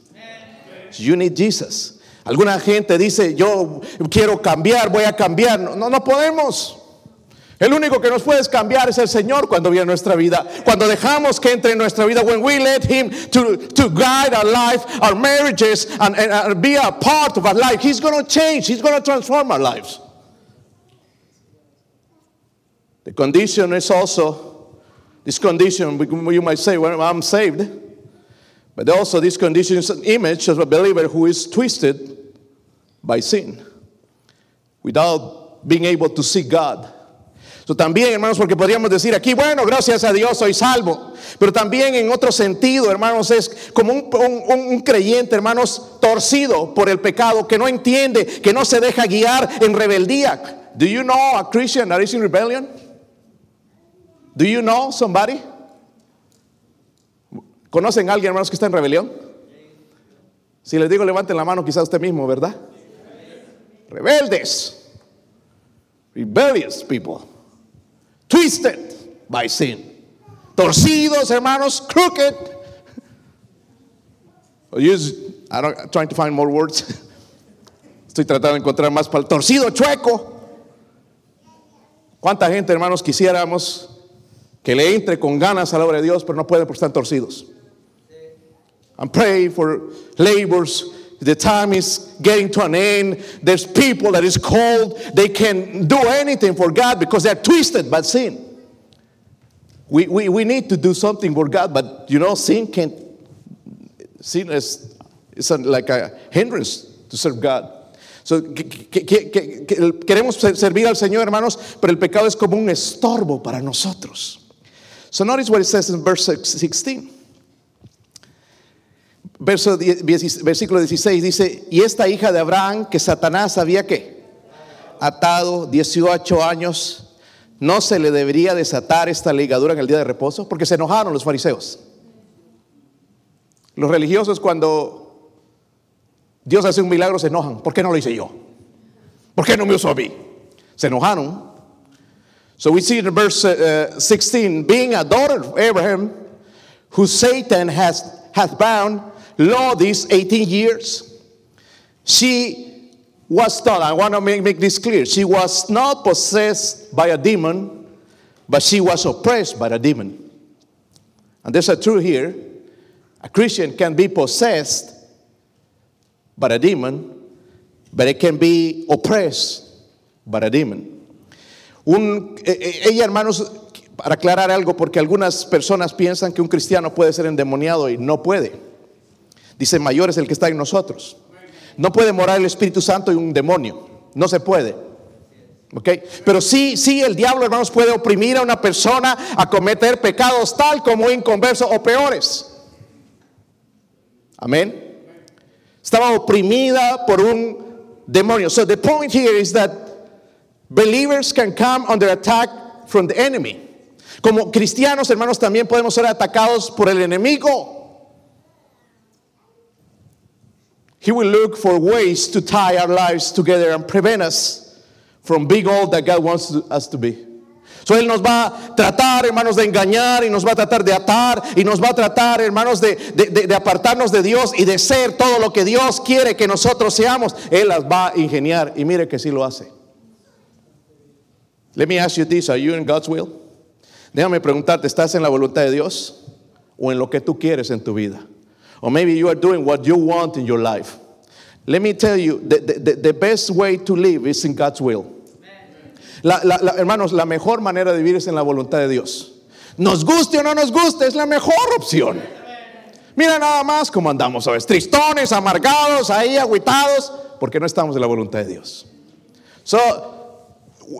You 0.92 1.14
need 1.14 1.36
Jesus. 1.36 2.00
Alguna 2.24 2.58
gente 2.60 2.98
dice, 2.98 3.36
yo 3.36 3.80
quiero 4.10 4.38
cambiar, 4.38 4.90
voy 4.90 5.04
a 5.04 5.12
cambiar. 5.12 5.60
No, 5.60 5.76
no, 5.76 5.88
no 5.88 6.00
podemos. 6.00 6.85
El 7.58 7.72
único 7.72 8.00
que 8.00 8.10
nos 8.10 8.22
puede 8.22 8.46
cambiar 8.50 8.88
es 8.90 8.98
el 8.98 9.08
Señor 9.08 9.48
cuando 9.48 9.70
viene 9.70 9.82
a 9.82 9.86
nuestra 9.86 10.14
vida. 10.14 10.46
Cuando 10.64 10.86
dejamos 10.86 11.40
que 11.40 11.52
entre 11.52 11.72
en 11.72 11.78
nuestra 11.78 12.04
vida, 12.04 12.22
when 12.22 12.42
we 12.42 12.58
let 12.58 12.84
Him 12.84 13.08
to, 13.30 13.56
to 13.56 13.88
guide 13.88 14.34
our 14.34 14.44
life, 14.44 14.84
our 15.02 15.14
marriages, 15.14 15.86
and, 15.98 16.14
and, 16.16 16.32
and 16.32 16.60
be 16.60 16.74
a 16.74 16.92
part 16.92 17.38
of 17.38 17.46
our 17.46 17.54
life, 17.54 17.80
He's 17.80 17.98
going 17.98 18.22
to 18.22 18.28
change, 18.28 18.66
He's 18.66 18.82
going 18.82 18.94
to 18.94 19.02
transform 19.02 19.50
our 19.50 19.58
lives. 19.58 20.00
The 23.04 23.12
condition 23.12 23.72
is 23.72 23.90
also, 23.90 24.76
this 25.24 25.38
condition, 25.38 25.98
you 25.98 26.42
might 26.42 26.58
say, 26.58 26.76
well, 26.76 27.00
I'm 27.00 27.22
saved. 27.22 27.70
But 28.74 28.90
also, 28.90 29.18
this 29.18 29.38
condition 29.38 29.78
is 29.78 29.88
an 29.88 30.04
image 30.04 30.48
of 30.48 30.58
a 30.58 30.66
believer 30.66 31.08
who 31.08 31.24
is 31.24 31.48
twisted 31.48 32.34
by 33.02 33.20
sin 33.20 33.64
without 34.82 35.66
being 35.66 35.86
able 35.86 36.10
to 36.10 36.22
see 36.22 36.42
God. 36.42 36.92
También, 37.74 38.12
hermanos, 38.12 38.38
porque 38.38 38.54
podríamos 38.54 38.88
decir 38.90 39.12
aquí, 39.14 39.34
bueno, 39.34 39.64
gracias 39.66 40.04
a 40.04 40.12
Dios 40.12 40.38
soy 40.38 40.54
salvo. 40.54 41.12
Pero 41.38 41.52
también 41.52 41.96
en 41.96 42.10
otro 42.12 42.30
sentido, 42.30 42.90
hermanos, 42.92 43.30
es 43.32 43.50
como 43.72 43.92
un, 43.92 44.08
un- 44.14 44.68
un 44.74 44.80
creyente, 44.82 45.34
hermanos, 45.34 45.98
torcido 46.00 46.72
por 46.74 46.88
el 46.88 47.00
pecado, 47.00 47.48
que 47.48 47.58
no 47.58 47.66
entiende, 47.66 48.24
que 48.24 48.52
no 48.52 48.64
se 48.64 48.78
deja 48.78 49.06
guiar 49.06 49.48
en 49.60 49.74
rebeldía. 49.74 50.70
Do 50.76 50.86
you 50.86 51.02
know 51.02 51.36
a 51.36 51.50
Christian 51.50 51.88
that 51.88 52.00
is 52.00 52.14
in 52.14 52.20
rebellion? 52.20 52.68
Do 54.36 54.44
you 54.44 54.60
know 54.60 54.92
somebody? 54.92 55.40
¿Conocen 57.70 58.08
a 58.08 58.12
alguien, 58.12 58.28
hermanos, 58.30 58.48
que 58.48 58.54
está 58.54 58.66
en 58.66 58.72
rebelión? 58.72 59.10
Si 60.62 60.78
les 60.78 60.88
digo, 60.88 61.04
levanten 61.04 61.36
la 61.36 61.44
mano, 61.44 61.64
quizás 61.64 61.82
usted 61.84 62.00
mismo, 62.00 62.26
¿verdad? 62.26 62.54
Rebeldes. 63.90 64.88
Rebellious 66.14 66.84
people. 66.84 67.20
Twisted 68.28 68.94
by 69.28 69.48
sin. 69.48 69.92
Torcidos, 70.56 71.30
hermanos, 71.30 71.80
crooked. 71.80 72.34
I 74.72 75.60
don't, 75.60 75.78
I'm 75.78 75.88
trying 75.90 76.08
to 76.08 76.14
find 76.14 76.34
more 76.34 76.50
words. 76.50 76.82
Estoy 78.08 78.24
tratando 78.24 78.54
de 78.54 78.60
encontrar 78.60 78.90
más 78.90 79.08
para 79.08 79.24
torcido, 79.24 79.70
chueco. 79.70 80.32
¿Cuánta 82.20 82.48
gente, 82.48 82.72
hermanos, 82.72 83.02
quisiéramos 83.02 83.88
que 84.62 84.74
le 84.74 84.96
entre 84.96 85.18
con 85.18 85.38
ganas 85.38 85.72
a 85.74 85.78
la 85.78 85.84
obra 85.84 85.98
de 85.98 86.02
Dios, 86.02 86.24
pero 86.24 86.34
no 86.34 86.44
pueden 86.44 86.66
porque 86.66 86.78
están 86.78 86.92
torcidos. 86.92 87.46
I'm 88.98 89.08
praying 89.08 89.52
for 89.52 89.92
laborers. 90.16 90.90
The 91.20 91.34
time 91.34 91.72
is 91.72 92.14
getting 92.20 92.50
to 92.52 92.64
an 92.64 92.74
end. 92.74 93.18
There's 93.42 93.66
people 93.66 94.12
that 94.12 94.24
is 94.24 94.36
called. 94.36 94.98
They 95.14 95.28
can 95.28 95.86
do 95.86 95.96
anything 95.96 96.54
for 96.54 96.70
God 96.70 97.00
because 97.00 97.22
they're 97.22 97.34
twisted 97.34 97.90
by 97.90 98.02
sin. 98.02 98.42
We, 99.88 100.08
we, 100.08 100.28
we 100.28 100.44
need 100.44 100.68
to 100.70 100.76
do 100.76 100.92
something 100.94 101.32
for 101.34 101.48
God, 101.48 101.72
but 101.72 102.06
you 102.08 102.18
know, 102.18 102.34
sin 102.34 102.66
can't, 102.66 102.94
sin 104.20 104.50
is, 104.50 104.96
is 105.32 105.50
like 105.50 105.88
a 105.88 106.18
hindrance 106.32 106.82
to 107.08 107.16
serve 107.16 107.40
God. 107.40 107.72
So, 108.24 108.42
que- 108.42 108.64
queremos 108.84 110.36
servir 110.56 110.88
al 110.88 110.96
Señor, 110.96 111.22
hermanos, 111.22 111.76
pero 111.80 111.92
el 111.92 111.98
pecado 111.98 112.26
es 112.26 112.34
como 112.34 112.56
un 112.56 112.68
estorbo 112.68 113.40
para 113.40 113.62
nosotros. 113.62 114.38
So 115.10 115.24
notice 115.24 115.48
what 115.48 115.60
it 115.60 115.64
says 115.64 115.88
in 115.90 116.02
verse 116.02 116.26
16. 116.26 117.15
Verso 119.38 119.76
10 119.76 120.44
versículo 120.44 120.80
16 120.80 121.22
dice, 121.22 121.64
y 121.70 121.82
esta 121.82 122.08
hija 122.08 122.32
de 122.32 122.38
Abraham 122.38 122.88
que 122.88 122.98
Satanás 122.98 123.58
había 123.58 123.86
que 123.86 124.24
atado 125.00 125.66
18 125.66 126.42
años, 126.44 127.16
no 127.58 127.80
se 127.80 127.98
le 127.98 128.10
debería 128.10 128.54
desatar 128.54 129.08
esta 129.08 129.32
ligadura 129.32 129.72
en 129.72 129.78
el 129.78 129.86
día 129.86 129.98
de 129.98 130.04
reposo, 130.04 130.48
porque 130.48 130.66
se 130.66 130.74
enojaron 130.74 131.12
los 131.12 131.24
fariseos. 131.24 131.80
Los 133.74 133.90
religiosos 133.90 134.40
cuando 134.40 135.30
Dios 136.44 136.64
hace 136.64 136.80
un 136.80 136.88
milagro 136.88 137.18
se 137.18 137.26
enojan. 137.26 137.60
¿Por 137.60 137.74
qué 137.74 137.82
no 137.82 137.90
lo 137.90 137.96
hice 137.96 138.14
yo? 138.14 138.30
¿Por 139.34 139.44
qué 139.44 139.56
no 139.56 139.66
me 139.66 139.74
usó 139.74 139.90
a 139.90 139.94
mí? 139.94 140.12
Se 140.76 140.86
enojaron. 140.86 141.52
So 142.56 142.70
we 142.70 142.80
see 142.80 142.98
in 142.98 143.14
verse 143.14 143.44
uh, 143.44 144.00
16, 144.00 144.64
being 144.64 144.94
a 144.94 145.04
daughter 145.04 145.40
of 145.40 145.58
Abraham, 145.58 146.10
who 146.90 147.06
Satan 147.06 147.68
has 147.68 148.02
hath 148.32 148.58
bound, 148.58 149.02
lo 149.38 149.74
these 149.74 150.10
18 150.10 150.48
years, 150.48 151.20
she 152.04 152.90
was 153.28 153.64
not, 153.64 153.82
I 153.82 153.92
want 153.92 154.14
to 154.14 154.20
make, 154.20 154.42
make 154.42 154.58
this 154.58 154.78
clear, 154.78 155.04
she 155.04 155.24
was 155.24 155.68
not 155.68 156.04
possessed 156.04 156.94
by 156.94 157.08
a 157.08 157.18
demon, 157.18 157.86
but 158.48 158.62
she 158.62 158.80
was 158.80 159.04
oppressed 159.04 159.58
by 159.58 159.68
a 159.68 159.78
demon. 159.78 160.30
And 161.44 161.54
there's 161.54 161.68
a 161.68 161.80
truth 161.80 162.02
here. 162.02 162.34
A 163.20 163.28
Christian 163.28 163.76
can 163.76 163.94
be 163.94 164.08
possessed 164.08 164.94
by 166.38 166.48
a 166.48 166.58
demon, 166.58 167.22
but 167.92 168.06
it 168.08 168.20
can 168.20 168.36
be 168.36 168.86
oppressed 168.88 169.64
by 170.26 170.38
a 170.40 170.50
demon. 170.50 171.06
Un- 171.86 172.36
ella, 172.44 173.04
hermanos, 173.04 173.50
para 173.96 174.14
aclarar 174.14 174.50
algo, 174.50 174.76
porque 174.76 174.98
algunas 174.98 175.44
personas 175.44 175.94
piensan 175.94 176.32
que 176.32 176.42
un 176.42 176.48
cristiano 176.48 176.94
puede 176.94 177.12
ser 177.12 177.26
endemoniado 177.26 177.88
y 177.88 177.96
no 177.96 178.22
puede. 178.22 178.52
Dice, 179.58 179.78
mayor 179.78 180.10
es 180.10 180.18
el 180.18 180.26
que 180.26 180.32
está 180.32 180.48
en 180.48 180.56
nosotros. 180.56 181.16
No 181.76 181.92
puede 181.92 182.12
morar 182.12 182.38
el 182.38 182.46
Espíritu 182.46 182.80
Santo 182.80 183.12
y 183.12 183.14
un 183.14 183.32
demonio. 183.32 183.88
No 184.14 184.28
se 184.28 184.40
puede. 184.40 184.74
¿Ok? 185.74 185.88
Pero 186.24 186.40
sí, 186.40 186.76
sí, 186.76 187.02
el 187.02 187.16
diablo, 187.16 187.44
hermanos, 187.44 187.70
puede 187.70 187.90
oprimir 187.90 188.36
a 188.36 188.42
una 188.42 188.60
persona 188.60 189.16
a 189.36 189.48
cometer 189.48 190.00
pecados 190.00 190.56
tal 190.56 190.82
como 190.82 191.10
inconverso 191.10 191.68
o 191.68 191.82
peores. 191.82 192.52
Amén. 194.38 195.02
Estaba 195.82 196.12
oprimida 196.12 197.04
por 197.06 197.20
un 197.20 198.02
demonio. 198.06 198.50
So 198.50 198.66
the 198.66 198.76
point 198.76 199.12
here 199.12 199.38
is 199.38 199.52
that 199.52 199.70
believers 200.68 201.32
can 201.32 201.52
come 201.52 201.84
under 201.88 202.08
attack 202.08 202.48
from 202.88 203.06
the 203.06 203.18
enemy. 203.18 203.60
Como 204.22 204.50
cristianos, 204.50 205.10
hermanos, 205.10 205.38
también 205.38 205.66
podemos 205.66 205.94
ser 205.94 206.06
atacados 206.06 206.70
por 206.70 206.88
el 206.88 207.02
enemigo. 207.02 207.75
He 211.06 211.12
will 211.12 211.28
look 211.28 211.56
for 211.56 211.78
ways 211.78 212.26
to 212.26 212.40
tie 212.40 212.78
our 212.78 212.88
lives 212.88 213.30
together 213.30 213.70
and 213.70 213.86
prevent 213.86 214.22
us 214.22 214.82
from 215.22 215.46
being 215.46 215.68
all 215.68 215.86
that 215.90 216.04
God 216.04 216.20
wants 216.20 216.52
us 216.68 216.88
to 216.88 216.98
be. 216.98 217.24
So 217.84 217.94
Él 217.94 218.08
nos 218.08 218.20
va 218.20 218.46
a 218.46 218.74
tratar, 218.74 219.24
hermanos, 219.24 219.54
de 219.54 219.62
engañar 219.62 220.24
y 220.24 220.30
nos 220.30 220.44
va 220.44 220.50
a 220.50 220.56
tratar 220.56 220.82
de 220.82 220.92
atar 220.92 221.40
y 221.56 221.62
nos 221.62 221.80
va 221.80 221.90
a 221.90 221.94
tratar, 221.94 222.40
hermanos, 222.40 222.80
de 222.80 223.54
apartarnos 223.54 224.10
de 224.10 224.24
Dios 224.24 224.50
y 224.58 224.64
de 224.64 224.80
ser 224.80 225.16
todo 225.16 225.38
lo 225.38 225.52
que 225.52 225.64
Dios 225.64 226.00
quiere 226.00 226.34
que 226.34 226.48
nosotros 226.48 226.92
seamos. 226.92 227.36
Él 227.52 227.68
las 227.68 227.84
va 227.84 228.08
a 228.08 228.16
ingeniar 228.16 228.72
y 228.74 228.84
mire 228.84 229.06
que 229.06 229.20
sí 229.20 229.30
lo 229.30 229.44
hace. 229.44 229.70
Let 231.76 231.86
me 231.86 232.00
ask 232.00 232.16
you 232.16 232.24
this, 232.24 232.50
are 232.50 232.60
you 232.60 232.74
in 232.74 232.84
God's 232.84 233.08
will? 233.08 233.28
Déjame 234.12 234.40
preguntarte, 234.40 234.88
¿estás 234.88 235.14
en 235.14 235.22
la 235.22 235.28
voluntad 235.28 235.62
de 235.62 235.70
Dios 235.70 236.24
o 236.76 236.90
en 236.90 236.98
lo 236.98 237.08
que 237.08 237.20
tú 237.20 237.38
quieres 237.38 237.70
en 237.70 237.78
tu 237.78 237.94
vida? 237.94 238.26
Or 238.86 238.92
maybe 238.92 239.14
you 239.14 239.26
are 239.28 239.34
doing 239.34 239.64
what 239.64 239.84
you 239.84 239.96
want 239.96 240.36
in 240.36 240.46
your 240.46 240.60
life. 240.60 240.96
Let 241.66 241.82
me 241.82 241.92
tell 241.92 242.16
you, 242.16 242.38
the, 242.38 242.60
the- 242.60 242.94
the- 242.94 243.12
best 243.12 243.50
way 243.50 243.78
to 243.78 243.96
live 243.96 244.28
is 244.28 244.44
in 244.44 244.54
God's 244.54 244.80
will. 244.80 245.04
La- 246.22 246.38
la- 246.44 246.58
la- 246.62 246.74
hermanos, 246.76 247.12
la 247.12 247.24
mejor 247.24 247.60
manera 247.60 247.92
de 247.92 247.98
vivir 248.00 248.14
es 248.14 248.28
en 248.28 248.36
la 248.36 248.42
voluntad 248.42 248.78
de 248.78 248.86
Dios. 248.88 249.32
Nos 249.76 250.04
guste 250.04 250.38
o 250.38 250.42
no 250.42 250.54
nos 250.54 250.70
guste, 250.70 251.04
es 251.04 251.16
la 251.16 251.26
mejor 251.26 251.52
opción. 251.76 252.22
Mira 253.16 253.40
nada 253.40 253.64
más 253.64 253.90
cómo 253.90 254.08
andamos, 254.08 254.44
¿sabes? 254.44 254.64
Tristones, 254.64 255.32
amargados, 255.32 256.08
ahí 256.10 256.36
agüitados, 256.36 257.12
porque 257.40 257.58
no 257.58 257.66
estamos 257.66 257.96
en 257.96 258.02
la 258.02 258.06
voluntad 258.06 258.38
de 258.44 258.52
Dios. 258.52 258.86
So, 259.64 259.78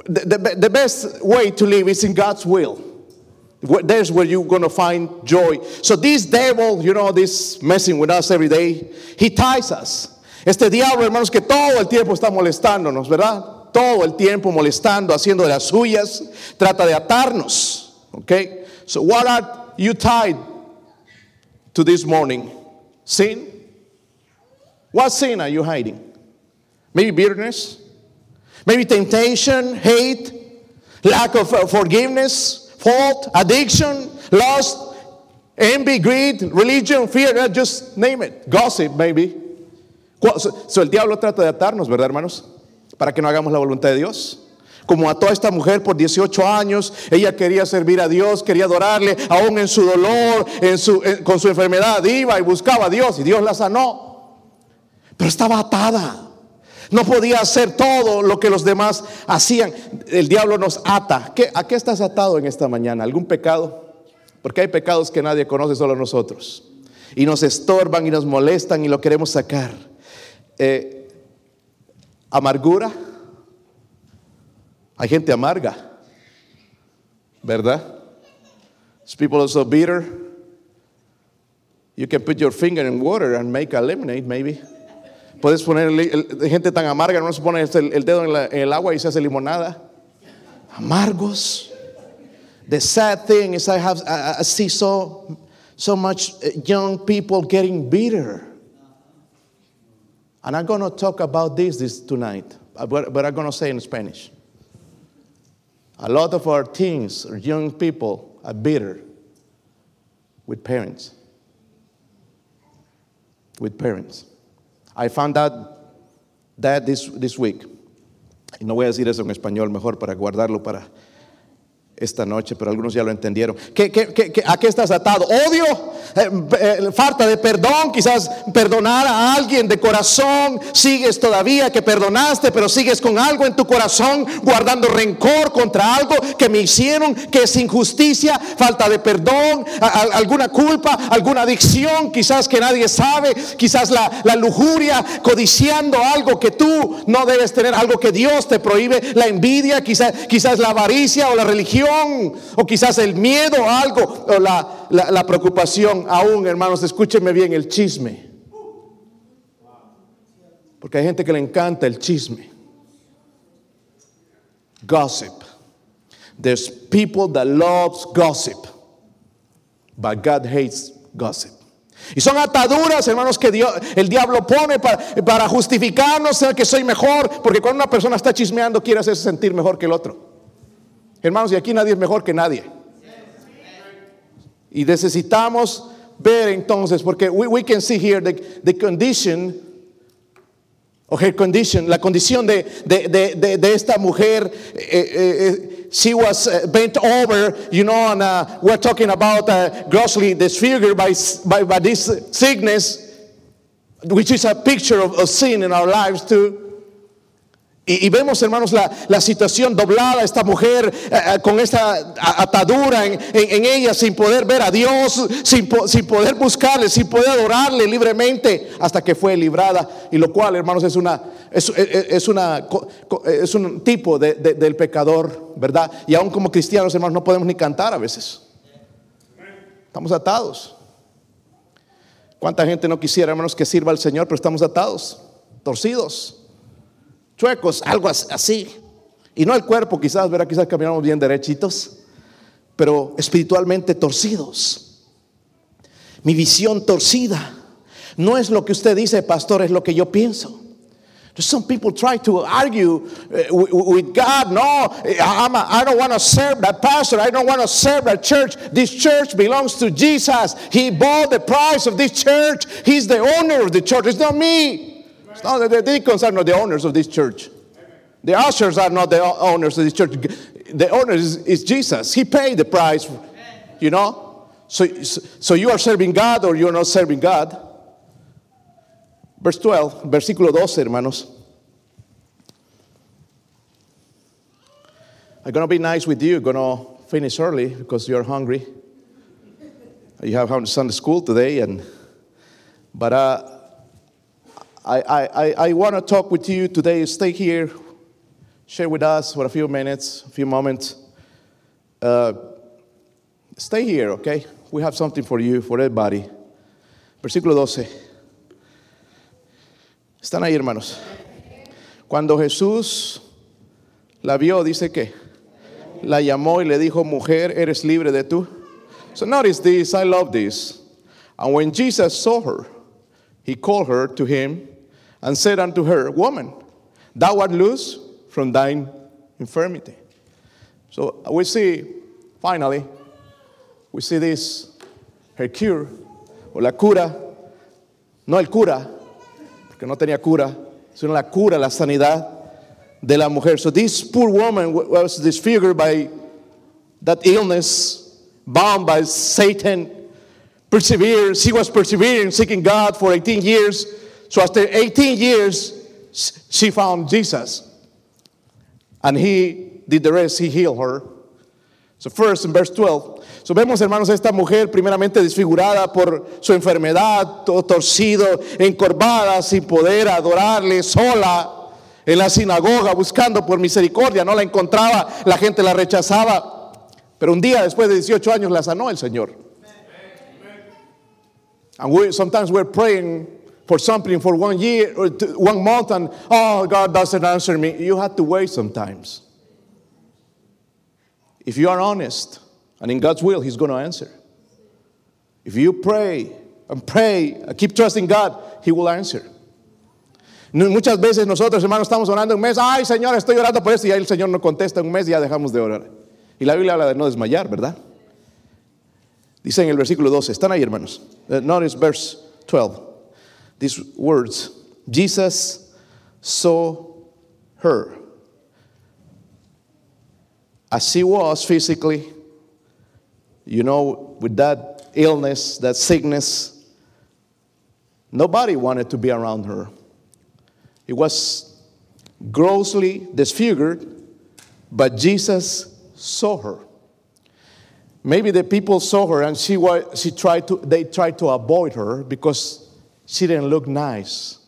the, 0.07 0.23
the, 0.27 0.57
the 0.57 0.69
best 0.69 1.23
way 1.23 1.53
to 1.53 1.65
live 1.67 1.89
is 1.89 2.03
in 2.03 2.15
God's 2.15 2.45
will. 2.45 2.79
There's 3.63 4.13
where 4.13 4.25
you're 4.25 4.45
going 4.45 4.63
to 4.63 4.69
find 4.69 5.09
joy. 5.25 5.59
So 5.83 5.97
this 5.97 6.27
devil, 6.27 6.83
you 6.83 6.93
know, 6.93 7.11
this 7.11 7.63
messing 7.63 7.99
with 7.99 8.11
us 8.11 8.31
every 8.31 8.49
day, 8.49 8.93
he 9.19 9.31
ties 9.31 9.73
us. 9.73 10.13
Este 10.47 10.71
diablo, 10.71 11.05
hermanos, 11.05 11.31
que 11.31 11.41
todo 11.41 11.81
el 11.81 11.87
tiempo 11.87 12.13
está 12.15 12.31
molestándonos, 12.31 13.09
¿verdad? 13.09 13.73
Todo 13.73 14.05
el 14.05 14.17
tiempo 14.17 14.53
molestando, 14.53 15.13
haciendo 15.13 15.43
de 15.43 15.49
las 15.49 15.71
suyas, 15.71 16.23
trata 16.57 16.87
de 16.87 16.95
atarnos. 16.95 17.93
Okay? 18.15 18.65
So 18.87 19.03
what 19.03 19.27
are 19.27 19.73
you 19.77 19.95
tied 19.95 20.37
to 21.75 21.83
this 21.83 22.05
morning? 22.05 22.51
Sin? 23.05 23.53
What 24.93 25.11
sin 25.11 25.41
are 25.41 25.49
you 25.49 25.63
hiding? 25.63 26.01
Maybe 26.95 27.11
bitterness? 27.11 27.79
Maybe 28.65 28.85
temptation, 28.85 29.75
hate, 29.75 30.33
lack 31.05 31.35
of 31.35 31.53
uh, 31.53 31.67
forgiveness, 31.67 32.66
fault, 32.87 33.29
addiction, 33.35 34.09
lust, 34.31 34.95
envy, 35.59 35.99
greed, 35.99 36.43
religion, 36.53 37.09
fear, 37.09 37.49
just 37.49 37.97
name 37.97 38.23
it. 38.23 38.49
Gossip, 38.49 38.93
maybe. 38.95 39.35
So, 40.39 40.51
so 40.69 40.83
el 40.83 40.89
diablo 40.89 41.17
trata 41.17 41.43
de 41.43 41.49
atarnos, 41.49 41.89
¿verdad, 41.89 42.07
hermanos? 42.07 42.45
Para 42.97 43.13
que 43.13 43.21
no 43.21 43.29
hagamos 43.29 43.53
la 43.53 43.59
voluntad 43.59 43.89
de 43.91 43.97
Dios. 43.97 44.39
Como 44.87 45.11
ató 45.11 45.29
a 45.29 45.33
esta 45.33 45.51
mujer 45.51 45.83
por 45.83 45.97
18 45.97 46.47
años, 46.47 46.93
ella 47.11 47.35
quería 47.35 47.67
servir 47.67 48.01
a 48.01 48.09
Dios, 48.09 48.45
quería 48.45 48.67
adorarle, 48.67 49.17
aún 49.29 49.59
en 49.59 49.67
su 49.67 49.85
dolor, 49.85 50.47
en 50.61 50.79
su, 50.79 51.03
con 51.25 51.41
su 51.41 51.49
enfermedad, 51.49 52.05
iba 52.05 52.39
y 52.39 52.43
buscaba 52.43 52.87
a 52.87 52.89
Dios 52.89 53.19
y 53.19 53.25
Dios 53.25 53.43
la 53.43 53.53
sanó. 53.53 54.37
Pero 55.17 55.29
estaba 55.29 55.59
atada. 55.59 56.26
No 56.91 57.05
podía 57.05 57.41
hacer 57.41 57.77
todo 57.77 58.23
lo 58.23 58.39
que 58.39 58.49
los 58.51 58.65
demás 58.65 59.03
hacían. 59.27 59.73
El 60.09 60.29
diablo 60.29 60.57
nos 60.59 60.81
ata. 60.85 61.33
¿Qué- 61.35 61.51
¿A 61.55 61.67
qué 61.67 61.75
estás 61.75 62.01
atado 62.01 62.39
en 62.39 62.47
esta 62.47 62.69
mañana? 62.69 63.05
¿Algún 63.05 63.25
pecado? 63.27 63.85
Porque 64.43 64.61
hay 64.61 64.69
pecados 64.69 65.11
que 65.11 65.23
nadie 65.23 65.47
conoce, 65.47 65.75
solo 65.75 65.97
nosotros. 65.97 66.63
Y 67.17 67.27
nos 67.27 67.43
estorban 67.43 68.07
y 68.07 68.11
nos 68.11 68.25
molestan 68.25 68.85
y 68.85 68.89
lo 68.89 69.01
queremos 69.01 69.31
sacar. 69.31 69.73
Eh, 70.59 71.09
amargura. 72.31 72.93
Hay 74.97 75.09
gente 75.09 75.33
amarga. 75.33 75.93
¿Verdad? 77.43 77.83
There's 78.99 79.17
people 79.17 79.41
also 79.41 79.65
bitter. 79.65 80.05
You 81.97 82.07
can 82.09 82.23
put 82.23 82.39
your 82.39 82.53
finger 82.53 82.85
in 82.87 83.01
water 83.01 83.35
and 83.37 83.51
make 83.53 83.73
a 83.75 83.81
lemonade, 83.81 84.23
maybe. 84.27 84.61
Puedes 85.41 85.63
poner 85.63 85.89
el- 85.89 86.01
el- 86.01 86.49
gente 86.49 86.73
tan 86.73 86.87
amarga, 86.87 87.21
no 87.21 87.31
se 87.33 87.43
pone 87.43 87.61
el, 87.61 87.93
el 87.93 88.05
dedo 88.05 88.25
en, 88.25 88.33
la- 88.33 88.47
en 88.47 88.59
el 88.61 88.73
agua 88.73 88.95
y 88.95 88.99
se 88.99 89.09
hace 89.09 89.21
limonada. 89.21 89.81
Amargos. 90.77 91.71
The 92.69 92.81
sad 92.81 93.27
thing 93.27 93.55
is 93.55 93.69
I 93.69 93.79
have 93.79 94.01
I, 94.09 94.37
I 94.41 94.43
see 94.43 94.69
so 94.69 95.37
so 95.77 95.95
much 95.95 96.33
uh, 96.43 96.49
young 96.65 96.99
people 97.07 97.43
getting 97.43 97.89
bitter. 97.89 98.45
And 100.43 100.57
I'm 100.57 100.65
going 100.67 100.81
to 100.81 100.91
talk 100.91 101.21
about 101.21 101.57
this 101.57 101.77
this 101.77 102.01
tonight, 102.01 102.57
but, 102.89 103.13
but 103.13 103.25
I'm 103.25 103.35
going 103.35 103.47
to 103.47 103.53
say 103.57 103.69
in 103.71 103.79
Spanish. 103.81 104.31
A 105.99 106.09
lot 106.09 106.35
of 106.35 106.47
our 106.47 106.63
teens 106.65 107.25
or 107.27 107.37
young 107.37 107.71
people 107.73 108.39
are 108.45 108.55
bitter 108.55 109.01
with 110.47 110.63
parents. 110.63 111.15
With 113.61 113.79
parents. 113.79 114.25
I 114.97 115.09
found 115.09 115.37
out 115.37 115.53
that 116.59 116.87
this, 116.87 117.11
this 117.13 117.39
week. 117.39 117.65
No 118.61 118.75
voy 118.75 118.87
a 118.87 118.89
decir 118.89 119.07
eso 119.09 119.23
en 119.23 119.31
español 119.31 119.71
mejor 119.71 119.99
para 119.99 120.15
guardarlo 120.15 120.63
para. 120.63 120.89
Esta 121.97 122.27
noche, 122.27 122.55
pero 122.57 122.71
algunos 122.71 122.93
ya 122.93 123.03
lo 123.03 123.11
entendieron. 123.11 123.57
¿Qué, 123.75 123.91
qué, 123.91 124.13
qué, 124.13 124.43
a 124.45 124.59
qué 124.59 124.69
estás 124.69 124.91
atado? 124.91 125.25
Odio, 125.25 125.65
eh, 126.15 126.31
eh, 126.61 126.91
falta 126.95 127.27
de 127.27 127.39
perdón, 127.39 127.91
quizás 127.91 128.31
perdonar 128.53 129.07
a 129.07 129.35
alguien 129.35 129.67
de 129.67 129.81
corazón, 129.81 130.61
sigues 130.73 131.19
todavía 131.19 131.71
que 131.71 131.81
perdonaste, 131.81 132.53
pero 132.53 132.69
sigues 132.69 133.01
con 133.01 133.19
algo 133.19 133.47
en 133.47 133.57
tu 133.57 133.67
corazón, 133.67 134.27
guardando 134.43 134.89
rencor 134.89 135.53
contra 135.53 135.97
algo 135.97 136.15
que 136.39 136.51
me 136.51 136.59
hicieron, 136.59 137.15
que 137.15 137.45
es 137.45 137.57
injusticia, 137.57 138.39
falta 138.59 138.91
de 138.91 138.99
perdón, 138.99 139.65
alguna 140.13 140.49
culpa, 140.49 140.99
alguna 141.11 141.43
adicción, 141.43 142.13
quizás 142.13 142.47
que 142.47 142.61
nadie 142.61 142.89
sabe, 142.89 143.35
quizás 143.57 143.91
la, 143.91 144.21
la 144.25 144.37
lujuria, 144.37 145.03
codiciando 145.23 145.99
algo 146.03 146.39
que 146.39 146.51
tú 146.51 146.97
no 147.07 147.25
debes 147.25 147.55
tener, 147.55 147.75
algo 147.75 147.99
que 147.99 148.13
Dios 148.13 148.49
te 148.49 148.59
prohíbe, 148.59 149.01
la 149.15 149.27
envidia, 149.29 149.83
quizás, 149.83 150.13
quizás 150.29 150.59
la 150.59 150.69
avaricia 150.69 151.31
o 151.31 151.35
la 151.35 151.45
religión 151.45 151.86
o 152.57 152.67
quizás 152.67 152.99
el 152.99 153.15
miedo 153.15 153.65
a 153.65 153.81
algo, 153.81 154.27
o 154.29 154.39
la, 154.39 154.87
la 154.91 155.25
preocupación, 155.25 156.07
aún 156.09 156.47
hermanos, 156.47 156.83
escúchenme 156.83 157.33
bien, 157.33 157.53
el 157.53 157.69
chisme. 157.69 158.31
Porque 160.81 160.99
hay 160.99 161.05
gente 161.05 161.25
que 161.25 161.33
le 161.33 161.39
encanta 161.39 161.87
el 161.87 161.99
chisme. 161.99 162.51
Gossip. 164.87 165.33
There's 166.39 166.69
people 166.69 167.29
that 167.33 167.47
loves 167.47 168.07
gossip, 168.15 168.67
but 169.97 170.23
God 170.23 170.47
hates 170.47 170.93
gossip. 171.17 171.53
Y 172.15 172.21
son 172.21 172.37
ataduras, 172.37 173.09
hermanos, 173.09 173.39
que 173.39 173.51
Dios, 173.51 173.73
el 173.97 174.09
diablo 174.09 174.47
pone 174.47 174.79
para, 174.79 174.99
para 175.25 175.49
justificarnos 175.49 176.45
que 176.55 176.65
soy 176.65 176.85
mejor, 176.85 177.43
porque 177.43 177.61
cuando 177.61 177.83
una 177.83 177.91
persona 177.91 178.17
está 178.17 178.33
chismeando 178.35 178.83
quiere 178.83 179.01
hacerse 179.01 179.23
sentir 179.23 179.55
mejor 179.55 179.79
que 179.79 179.87
el 179.87 179.93
otro. 179.93 180.36
Hermanos, 181.23 181.53
y 181.53 181.57
aquí 181.57 181.73
nadie 181.73 181.93
es 181.93 181.99
mejor 181.99 182.23
que 182.23 182.33
nadie. 182.33 182.65
Y 184.71 184.85
necesitamos 184.85 185.85
ver 186.19 186.49
entonces, 186.49 187.03
porque 187.03 187.31
we, 187.31 187.47
we 187.47 187.63
can 187.63 187.81
see 187.81 187.99
here 187.99 188.21
the, 188.21 188.35
the 188.63 188.75
condition, 188.75 189.55
or 191.09 191.19
her 191.19 191.33
condition, 191.33 191.89
la 191.89 191.99
condición 191.99 192.47
de, 192.47 192.63
de, 192.85 193.09
de, 193.09 193.57
de 193.57 193.75
esta 193.75 193.99
mujer. 193.99 194.51
Eh, 194.75 194.89
eh, 194.91 195.49
eh 195.49 195.73
she 195.93 196.15
was 196.15 196.49
uh, 196.49 196.67
bent 196.67 196.97
over, 196.99 197.57
you 197.71 197.85
know, 197.85 198.13
and 198.13 198.23
uh, 198.23 198.59
we're 198.61 198.77
talking 198.77 199.11
about 199.11 199.49
uh, 199.49 199.89
grossly 199.89 200.35
disfigured 200.35 200.97
by, 200.97 201.13
by, 201.47 201.63
by 201.63 201.79
this 201.79 202.11
sickness, 202.33 203.31
which 204.05 204.31
is 204.31 204.45
a 204.45 204.55
picture 204.55 205.01
of, 205.01 205.19
of 205.19 205.29
sin 205.29 205.63
in 205.63 205.73
our 205.73 205.87
lives 205.87 206.25
too. 206.25 206.66
Y, 207.89 208.11
vemos, 208.11 208.43
hermanos, 208.43 208.73
la, 208.73 209.21
situación 209.21 209.77
doblada, 209.77 210.25
esta 210.25 210.43
mujer 210.43 210.93
eh, 210.93 211.11
eh, 211.13 211.39
con 211.41 211.61
esta 211.61 212.15
atadura 212.17 213.07
en, 213.07 213.21
ella, 213.33 213.95
sin 213.95 214.17
poder 214.17 214.45
ver 214.45 214.61
a 214.61 214.73
Dios, 214.73 215.25
sin, 215.45 215.69
poder 215.69 216.35
buscarle, 216.35 216.89
sin 216.89 217.09
poder 217.09 217.29
adorarle 217.29 217.87
libremente, 217.87 218.73
hasta 218.81 219.05
que 219.05 219.15
fue 219.15 219.37
librada. 219.37 219.89
Y 220.11 220.19
lo 220.19 220.33
cual, 220.33 220.57
hermanos, 220.57 220.83
es, 220.83 220.97
una, 220.97 221.23
es 221.53 221.69
un 223.55 223.85
tipo 223.85 224.19
de, 224.19 224.35
del 224.35 224.75
pecador, 224.75 225.55
¿verdad? 225.55 225.89
Y 226.09 226.17
aún 226.17 226.31
como 226.31 226.51
cristianos, 226.51 226.93
hermanos, 226.93 227.15
no 227.15 227.23
podemos 227.23 227.47
ni 227.47 227.55
cantar 227.55 227.95
a 227.95 227.99
veces. 227.99 228.41
Estamos 229.87 230.11
atados. 230.11 230.75
¿Cuánta 232.41 232.67
gente 232.67 232.89
no 232.89 232.99
quisiera, 232.99 233.31
hermanos, 233.31 233.55
que 233.55 233.65
sirva 233.65 233.93
al 233.93 233.99
Señor, 233.99 234.27
pero 234.27 234.35
estamos 234.35 234.63
atados, 234.63 235.23
torcidos? 235.63 236.46
Chuecos, 237.37 237.83
algo 237.85 238.09
así. 238.09 238.75
Y 239.35 239.45
no 239.45 239.55
el 239.55 239.65
cuerpo, 239.65 240.01
quizás, 240.01 240.31
verá, 240.31 240.47
quizás 240.47 240.67
caminamos 240.67 241.03
bien 241.03 241.19
derechitos, 241.19 241.99
pero 242.75 243.15
espiritualmente 243.19 243.95
torcidos. 243.95 245.05
Mi 246.23 246.35
visión 246.35 246.85
torcida 246.85 247.55
no 248.17 248.37
es 248.37 248.51
lo 248.51 248.65
que 248.65 248.73
usted 248.73 248.97
dice, 248.97 249.23
pastor, 249.23 249.63
es 249.63 249.71
lo 249.71 249.83
que 249.83 249.95
yo 249.95 250.11
pienso. 250.11 250.63
Some 251.39 251.65
people 251.65 251.93
try 251.93 252.17
to 252.19 252.41
argue 252.41 253.11
uh, 253.51 253.55
with 253.55 254.15
God. 254.15 254.53
No, 254.53 254.63
a, 254.63 255.51
I 255.69 255.83
don't 255.85 255.99
want 255.99 256.15
to 256.15 256.19
serve 256.19 256.63
that 256.63 256.81
pastor. 256.81 257.21
I 257.21 257.29
don't 257.29 257.47
want 257.47 257.61
to 257.61 257.69
serve 257.69 258.05
that 258.05 258.23
church. 258.23 258.57
This 258.73 258.91
church 258.95 259.37
belongs 259.37 259.75
to 259.75 259.91
Jesus. 259.91 260.57
He 260.73 260.91
bought 260.91 261.31
the 261.31 261.41
price 261.41 261.87
of 261.87 261.99
this 261.99 262.13
church. 262.23 262.65
He's 262.87 263.07
the 263.07 263.19
owner 263.19 263.61
of 263.61 263.73
the 263.73 263.83
church. 263.83 264.07
It's 264.07 264.19
not 264.19 264.35
me. 264.35 264.96
No, 265.45 265.69
the, 265.69 265.83
deacons 265.83 266.23
are 266.23 266.33
not 266.33 266.47
the 266.47 266.55
owners 266.55 266.85
of 266.85 266.95
this 266.95 267.07
church. 267.07 267.49
The 268.25 268.35
ushers 268.35 268.79
are 268.79 268.91
not 268.91 269.11
the 269.11 269.23
owners 269.23 269.79
of 269.79 269.85
this 269.85 269.93
church. 269.93 270.13
The 270.13 270.89
owner 270.91 271.13
is, 271.13 271.37
is 271.47 271.63
Jesus. 271.65 272.13
He 272.13 272.25
paid 272.25 272.59
the 272.59 272.65
price, 272.65 273.09
you 273.79 273.91
know. 273.91 274.49
So, 274.69 274.87
so 275.03 275.55
you 275.55 275.71
are 275.71 275.79
serving 275.79 276.13
God 276.13 276.45
or 276.45 276.57
you're 276.57 276.73
not 276.73 276.87
serving 276.87 277.21
God. 277.21 277.57
Verse 279.41 279.59
12, 279.59 280.05
versículo 280.05 280.51
12, 280.51 280.77
hermanos. 280.77 281.31
I'm 285.45 285.53
going 285.53 285.63
to 285.63 285.69
be 285.69 285.79
nice 285.79 286.07
with 286.09 286.21
you. 286.21 286.41
Going 286.41 286.57
to 286.57 286.97
finish 287.07 287.39
early 287.39 287.69
because 287.69 288.09
you're 288.09 288.25
hungry. 288.25 288.67
You 290.21 290.37
have 290.37 290.69
Sunday 290.69 290.93
school 290.93 291.23
today, 291.23 291.61
and 291.61 291.85
but 292.93 293.13
uh, 293.13 293.56
I, 294.87 295.01
I, 295.01 295.55
I 295.69 295.73
want 295.73 295.97
to 295.97 296.01
talk 296.01 296.31
with 296.31 296.49
you 296.49 296.69
today. 296.69 297.05
Stay 297.07 297.33
here, 297.33 297.73
share 298.67 298.89
with 298.89 299.03
us 299.03 299.35
for 299.35 299.45
a 299.45 299.49
few 299.49 299.67
minutes, 299.67 300.23
a 300.25 300.31
few 300.31 300.47
moments. 300.47 300.95
Uh, 302.01 302.33
stay 303.57 303.85
here, 303.85 304.11
okay? 304.11 304.47
We 304.71 304.83
have 304.83 304.95
something 304.95 305.25
for 305.25 305.41
you, 305.41 305.61
for 305.61 305.81
everybody. 305.81 306.31
Versículo 307.21 307.53
12. 307.57 307.89
Están 310.23 310.45
ahí, 310.45 310.55
hermanos. 310.55 311.01
Cuando 312.09 312.39
Jesús 312.39 313.21
la 314.23 314.39
vio, 314.39 314.63
dice 314.63 314.93
que 314.93 315.13
la 316.05 316.21
llamó 316.21 316.63
y 316.63 316.65
le 316.65 316.79
dijo, 316.79 317.05
mujer, 317.05 317.51
eres 317.57 317.85
libre 317.85 318.13
de 318.13 318.23
tú. 318.23 318.47
So 319.15 319.27
notice 319.27 319.59
this, 319.59 319.95
I 319.95 320.05
love 320.05 320.31
this. 320.31 320.81
And 321.37 321.53
when 321.53 321.73
Jesus 321.73 322.17
saw 322.17 322.41
her, 322.41 322.67
he 323.43 323.57
called 323.57 323.89
her 323.89 324.07
to 324.07 324.25
him 324.25 324.69
and 325.23 325.37
said 325.37 325.59
unto 325.59 325.85
her, 325.85 326.11
Woman, 326.11 326.53
thou 327.15 327.41
art 327.41 327.51
loose 327.51 327.99
from 328.29 328.53
thine 328.53 328.89
infirmity. 329.39 329.95
So 330.91 331.23
we 331.31 331.45
see, 331.45 331.85
finally, 332.41 332.85
we 333.93 334.01
see 334.01 334.19
this, 334.19 334.77
her 335.35 335.49
cure, 335.49 335.89
o 336.55 336.59
la 336.59 336.71
cura, 336.71 337.15
no 338.27 338.39
el 338.39 338.47
cura, 338.47 338.87
porque 339.69 339.87
no 339.87 339.95
tenía 339.95 340.21
cura, 340.21 340.55
sino 340.95 341.13
la 341.13 341.23
cura, 341.23 341.59
la 341.59 341.69
sanidad 341.69 342.37
de 343.05 343.17
la 343.17 343.29
mujer. 343.29 343.59
So 343.59 343.71
this 343.71 344.03
poor 344.03 344.31
woman 344.31 344.73
was 344.73 345.19
disfigured 345.19 345.77
by 345.77 346.09
that 347.03 347.27
illness, 347.27 348.23
bound 348.47 348.87
by 348.87 349.03
Satan, 349.03 350.09
persevered. 350.71 351.37
She 351.37 351.53
was 351.53 351.71
persevering, 351.71 352.31
seeking 352.31 352.63
God 352.63 352.97
for 352.97 353.13
18 353.13 353.43
years. 353.43 353.87
So 354.29 354.43
after 354.43 354.67
18 354.69 355.19
years, 355.19 355.73
she 356.51 356.71
found 356.71 357.09
Jesus. 357.09 357.63
And 359.03 359.17
he 359.17 359.83
did 359.89 360.03
the 360.03 360.13
rest, 360.13 360.39
he 360.39 360.49
healed 360.49 360.79
her. 360.79 361.03
So 361.99 362.11
first 362.11 362.45
in 362.45 362.53
verse 362.53 362.71
12. 362.71 363.25
So 363.45 363.55
vemos 363.55 363.81
hermanos 363.81 364.09
esta 364.09 364.33
mujer 364.33 364.71
primeramente 364.71 365.23
desfigurada 365.23 365.93
por 365.93 366.27
su 366.41 366.53
enfermedad, 366.53 367.45
todo 367.45 367.63
torcido, 367.63 368.41
encorvada, 368.59 369.41
sin 369.43 369.65
poder 369.65 370.09
adorarle, 370.09 370.83
sola 370.83 371.57
en 372.05 372.19
la 372.19 372.31
sinagoga 372.31 372.95
buscando 372.95 373.45
por 373.45 373.59
misericordia, 373.59 374.25
no 374.25 374.35
la 374.35 374.43
encontraba, 374.43 375.09
la 375.25 375.37
gente 375.37 375.63
la 375.63 375.75
rechazaba. 375.75 376.73
Pero 377.19 377.33
un 377.33 377.41
día 377.41 377.63
después 377.63 377.89
de 377.89 377.95
18 377.97 378.33
años 378.33 378.51
la 378.53 378.63
sanó 378.63 378.91
el 378.91 378.97
Señor. 378.97 379.35
And 381.79 381.93
we, 381.93 382.11
sometimes 382.11 382.51
we're 382.51 382.65
praying 382.65 383.27
for 383.67 383.79
something 383.79 384.21
for 384.21 384.35
one 384.35 384.59
year 384.59 384.95
or 384.97 385.09
one 385.37 385.63
month 385.63 385.91
and 385.91 386.11
oh 386.31 386.67
god 386.67 386.95
doesn't 386.95 387.25
answer 387.25 387.59
me 387.59 387.77
you 387.85 387.99
have 387.99 388.17
to 388.17 388.23
wait 388.23 388.49
sometimes 388.49 389.23
if 391.45 391.57
you 391.57 391.69
are 391.69 391.81
honest 391.81 392.41
and 392.81 392.91
in 392.91 393.01
god's 393.01 393.23
will 393.23 393.41
he's 393.41 393.57
going 393.57 393.71
to 393.71 393.77
answer 393.77 394.11
if 395.45 395.55
you 395.55 395.73
pray 395.73 396.33
and 396.69 396.87
pray 396.87 397.33
and 397.33 397.59
keep 397.59 397.75
trusting 397.75 398.07
god 398.07 398.41
he 398.63 398.73
will 398.73 398.89
answer 398.89 399.23
Muchas 400.53 400.99
veces 400.99 401.27
nosotros, 401.27 401.63
hermanos, 401.63 401.87
estamos 401.87 402.09
orando 402.09 402.35
un 402.35 402.41
mes. 402.41 402.57
Ay, 402.57 402.87
Señor, 402.87 403.15
estoy 403.15 403.37
orando 403.37 403.63
por 403.63 403.75
eso. 403.75 403.87
Y 403.89 403.91
ahí 403.91 403.99
el 403.99 404.07
Señor 404.07 404.31
no 404.31 404.41
contesta 404.41 404.81
un 404.81 404.91
mes 404.91 405.07
y 405.07 405.11
ya 405.11 405.21
dejamos 405.21 405.53
de 405.53 405.61
orar. 405.61 405.91
Y 406.39 406.47
la 406.47 406.55
Biblia 406.55 406.73
habla 406.73 406.87
de 406.87 406.95
no 406.95 407.05
desmayar, 407.05 407.47
¿verdad? 407.51 407.77
Dice 409.43 409.65
en 409.65 409.69
el 409.69 409.77
versículo 409.77 410.09
12. 410.09 410.33
Están 410.33 410.53
ahí, 410.53 410.63
hermanos. 410.63 411.03
Uh, 411.29 411.41
notice 411.43 411.77
verse 411.77 412.17
12 412.51 412.96
these 413.59 413.83
words 413.97 414.51
Jesus 414.89 415.75
saw 416.21 416.95
her. 417.57 417.97
as 420.71 420.89
she 420.91 421.03
was 421.03 421.45
physically, 421.45 422.13
you 423.45 423.63
know, 423.63 424.17
with 424.21 424.37
that 424.37 424.91
illness, 424.95 425.59
that 425.59 425.77
sickness, 425.77 426.65
nobody 428.11 428.57
wanted 428.57 428.91
to 428.91 428.99
be 428.99 429.11
around 429.11 429.45
her. 429.45 429.69
It 430.87 430.95
was 430.95 431.61
grossly 432.31 433.07
disfigured, 433.15 433.87
but 434.71 434.97
Jesus 434.97 435.75
saw 435.95 436.37
her. 436.39 436.59
Maybe 438.03 438.31
the 438.31 438.45
people 438.45 438.81
saw 438.81 439.07
her 439.09 439.23
and 439.23 439.37
she, 439.37 439.57
was, 439.57 440.01
she 440.01 440.11
tried 440.11 440.47
to, 440.49 440.57
they 440.59 440.85
tried 440.85 441.19
to 441.19 441.29
avoid 441.29 441.75
her 441.75 442.05
because 442.05 442.66
she 443.07 443.29
didn't 443.29 443.47
look 443.47 443.69
nice. 443.69 444.41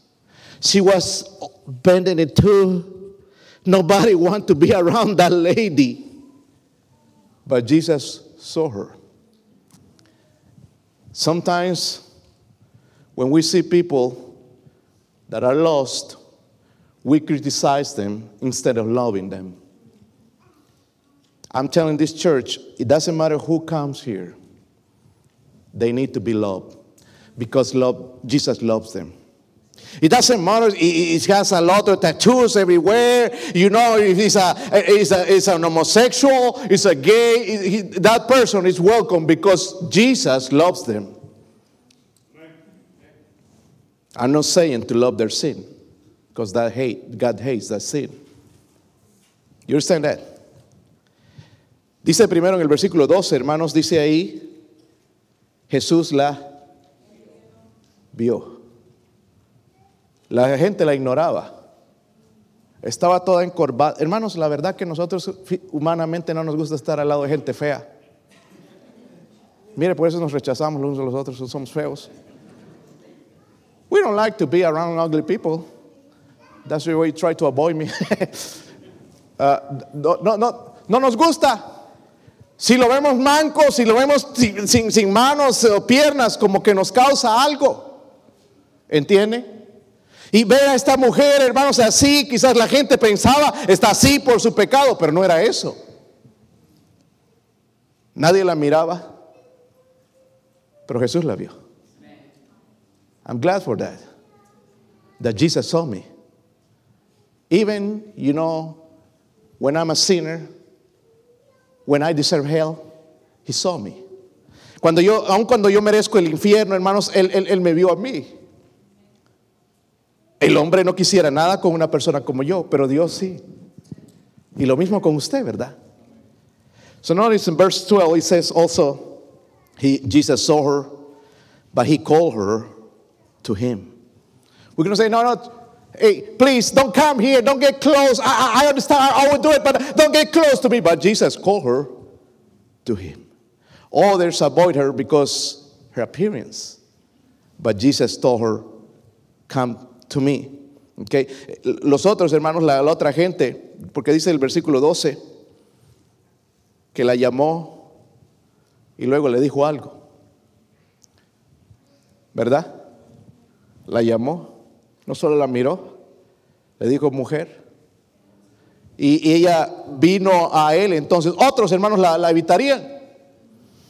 She 0.60 0.80
was 0.80 1.28
bending 1.66 2.18
it 2.18 2.34
too. 2.34 3.14
Nobody 3.64 4.14
wanted 4.16 4.48
to 4.48 4.54
be 4.56 4.72
around 4.74 5.16
that 5.18 5.32
lady. 5.32 6.04
But 7.46 7.66
Jesus 7.66 8.28
saw 8.36 8.68
her. 8.68 8.94
Sometimes 11.12 12.10
when 13.14 13.30
we 13.30 13.42
see 13.42 13.62
people 13.62 14.36
that 15.28 15.44
are 15.44 15.54
lost, 15.54 16.16
we 17.04 17.20
criticize 17.20 17.94
them 17.94 18.28
instead 18.40 18.76
of 18.76 18.86
loving 18.86 19.30
them. 19.30 19.56
I'm 21.52 21.68
telling 21.68 21.96
this 21.96 22.12
church, 22.12 22.58
it 22.78 22.88
doesn't 22.88 23.16
matter 23.16 23.38
who 23.38 23.60
comes 23.60 24.02
here, 24.02 24.36
they 25.72 25.92
need 25.92 26.12
to 26.14 26.20
be 26.20 26.34
loved 26.34 26.77
because 27.38 27.74
love, 27.74 28.20
Jesus 28.27 28.61
loves 28.61 28.92
them. 28.92 29.12
It 30.03 30.11
doesn't 30.11 30.42
matter. 30.44 30.74
He 30.74 31.18
has 31.29 31.53
a 31.53 31.61
lot 31.61 31.88
of 31.88 32.01
tattoos 32.01 32.57
everywhere. 32.57 33.35
You 33.55 33.70
know, 33.70 33.96
if 33.96 34.16
he's 34.16 34.37
a, 34.37 34.83
he's, 34.85 35.11
a, 35.12 35.24
he's 35.24 35.48
an 35.48 35.62
homosexual, 35.62 36.59
he's 36.68 36.85
a 36.85 36.94
gay, 36.94 37.68
he, 37.68 37.81
that 37.83 38.29
person 38.29 38.66
is 38.66 38.81
welcome 38.81 39.24
because 39.24 39.88
Jesus 39.88 40.53
loves 40.53 40.85
them. 40.85 41.14
I'm 44.16 44.33
not 44.33 44.44
saying 44.44 44.87
to 44.88 44.94
love 44.94 45.16
their 45.16 45.29
sin 45.29 45.64
because 46.29 46.53
that 46.53 46.72
hate, 46.72 47.16
God 47.16 47.38
hates 47.38 47.68
that 47.68 47.81
sin. 47.81 48.11
You 49.66 49.74
understand 49.74 50.05
that? 50.05 50.20
Dice 52.03 52.27
primero 52.27 52.57
en 52.57 52.62
el 52.62 52.68
versículo 52.68 53.07
12, 53.07 53.37
hermanos, 53.37 53.72
dice 53.72 53.98
ahí, 53.98 54.42
Jesús 55.70 56.12
la 56.12 56.47
vio. 58.18 58.59
La 60.28 60.59
gente 60.59 60.85
la 60.85 60.94
ignoraba. 60.94 61.54
Estaba 62.83 63.24
toda 63.24 63.42
encorvada. 63.44 63.96
Hermanos, 63.98 64.37
la 64.37 64.48
verdad 64.48 64.76
que 64.76 64.85
nosotros 64.85 65.31
humanamente 65.72 66.35
no 66.35 66.44
nos 66.44 66.57
gusta 66.57 66.74
estar 66.74 67.00
al 67.00 67.09
lado 67.09 67.22
de 67.22 67.28
gente 67.28 67.54
fea. 67.54 67.88
Mire, 69.74 69.94
por 69.94 70.09
eso 70.09 70.20
nos 70.20 70.33
rechazamos 70.33 70.83
los 70.83 70.90
unos 70.90 71.00
a 71.00 71.04
los 71.04 71.14
otros, 71.14 71.50
somos 71.50 71.72
feos. 71.72 72.11
We 73.90 74.00
don't 74.00 74.16
like 74.16 74.37
to 74.38 74.46
be 74.46 74.64
around 74.64 74.98
ugly 74.98 75.22
people. 75.22 75.64
That's 76.66 76.87
why 76.87 77.07
you 77.07 77.12
try 77.12 77.35
to 77.35 77.46
avoid 77.46 77.76
me. 77.76 77.88
uh, 79.38 79.59
no, 79.94 80.18
no, 80.20 80.37
no, 80.37 80.74
no 80.88 80.98
nos 80.98 81.16
gusta. 81.16 81.62
Si 82.57 82.76
lo 82.76 82.88
vemos 82.88 83.16
manco, 83.16 83.70
si 83.70 83.85
lo 83.85 83.94
vemos 83.94 84.26
sin, 84.35 84.66
sin, 84.66 84.90
sin 84.90 85.12
manos 85.12 85.64
o 85.64 85.87
piernas, 85.87 86.37
como 86.37 86.61
que 86.61 86.74
nos 86.74 86.92
causa 86.92 87.42
algo. 87.42 87.88
¿Entiende? 88.88 89.59
Y 90.31 90.44
ver 90.44 90.68
a 90.68 90.74
esta 90.74 90.96
mujer, 90.96 91.42
hermanos, 91.42 91.79
así, 91.79 92.29
quizás 92.29 92.57
la 92.57 92.68
gente 92.68 92.98
pensaba, 92.98 93.53
está 93.66 93.90
así 93.90 94.18
por 94.18 94.40
su 94.40 94.55
pecado, 94.55 94.96
pero 94.98 95.12
no 95.12 95.24
era 95.24 95.42
eso. 95.42 95.77
Nadie 98.14 98.44
la 98.44 98.55
miraba, 98.55 99.14
pero 100.87 101.01
Jesús 101.01 101.24
la 101.24 101.37
vio. 101.37 101.53
I'm 103.24 103.40
glad 103.40 103.62
for 103.62 103.77
that, 103.77 103.98
that 105.20 105.37
Jesus 105.37 105.68
saw 105.68 105.85
me. 105.85 106.05
Even, 107.51 108.12
you 108.16 108.33
know, 108.33 108.77
when 109.59 109.77
I'm 109.77 109.90
a 109.90 109.96
sinner, 109.96 110.46
when 111.85 112.03
I 112.03 112.12
deserve 112.12 112.46
hell, 112.46 112.85
He 113.44 113.53
saw 113.53 113.79
me. 113.79 114.05
Cuando 114.81 115.01
yo, 115.01 115.24
aun 115.27 115.46
cuando 115.46 115.68
yo 115.70 115.81
merezco 115.81 116.18
el 116.18 116.29
infierno, 116.29 116.74
hermanos, 116.74 117.11
él, 117.14 117.31
él, 117.33 117.46
él 117.48 117.61
me 117.61 117.72
vio 117.72 117.90
a 117.90 117.96
mí. 117.96 118.38
El 120.40 120.57
hombre 120.57 120.85
no 120.85 120.94
quisiera 120.94 121.31
nada 121.31 121.61
con 121.61 121.72
una 121.72 121.90
persona 121.90 122.20
como 122.20 122.42
yo, 122.42 122.68
pero 122.70 122.87
Dios 122.87 123.12
sí. 123.12 123.40
Y 124.57 124.66
lo 124.66 124.77
mismo 124.77 125.01
con 125.01 125.16
usted, 125.16 125.44
¿verdad? 125.44 125.77
So 127.01 127.14
notice 127.14 127.48
in 127.48 127.57
verse 127.57 127.87
12 127.87 128.18
it 128.18 128.22
says 128.22 128.51
also, 128.51 129.22
he, 129.79 129.98
Jesus 130.01 130.44
saw 130.44 130.62
her, 130.62 130.90
but 131.72 131.87
he 131.87 131.98
called 131.98 132.35
her 132.35 132.66
to 133.44 133.55
him. 133.55 133.92
We're 134.77 134.85
going 134.85 134.96
to 134.96 134.96
say, 134.96 135.09
no, 135.09 135.22
no, 135.22 135.53
hey, 135.98 136.22
please 136.38 136.70
don't 136.70 136.94
come 136.94 137.18
here, 137.18 137.40
don't 137.40 137.61
get 137.61 137.81
close. 137.81 138.20
I, 138.20 138.64
I 138.64 138.66
understand, 138.66 139.01
I 139.01 139.29
will 139.29 139.40
do 139.40 139.51
it, 139.53 139.64
but 139.64 139.96
don't 139.96 140.12
get 140.12 140.33
close 140.33 140.61
to 140.61 140.68
me. 140.68 140.81
But 140.81 141.01
Jesus 141.01 141.37
called 141.37 141.64
her 141.64 141.88
to 142.85 142.94
him. 142.94 143.27
Others 143.92 144.40
avoid 144.40 144.77
her 144.77 144.92
because 144.92 145.72
her 145.92 146.03
appearance. 146.03 146.81
But 147.59 147.79
Jesus 147.79 148.16
told 148.16 148.40
her, 148.40 148.62
come 149.48 149.88
to 150.08 150.20
me. 150.20 150.50
Okay. 151.02 151.28
Los 151.62 152.06
otros 152.06 152.32
hermanos, 152.32 152.62
la, 152.62 152.82
otra 152.82 153.12
gente, 153.12 153.74
porque 153.92 154.12
dice 154.12 154.30
el 154.30 154.38
versículo 154.38 154.80
12 154.80 155.18
que 156.92 157.04
la 157.04 157.14
llamó 157.14 157.92
y 158.96 159.06
luego 159.06 159.28
le 159.28 159.40
dijo 159.40 159.64
algo. 159.64 159.92
¿Verdad? 162.34 162.74
La 163.86 164.02
llamó, 164.02 164.64
no 165.06 165.14
solo 165.14 165.36
la 165.36 165.46
miró, 165.46 165.98
le 166.80 166.88
dijo 166.88 167.10
mujer. 167.10 167.68
Y, 168.96 169.28
y 169.28 169.34
ella 169.34 169.72
vino 169.98 170.50
a 170.52 170.74
él, 170.74 170.92
entonces 170.92 171.32
otros 171.38 171.70
hermanos 171.70 172.00
la, 172.00 172.18
la 172.18 172.30
evitarían. 172.30 172.97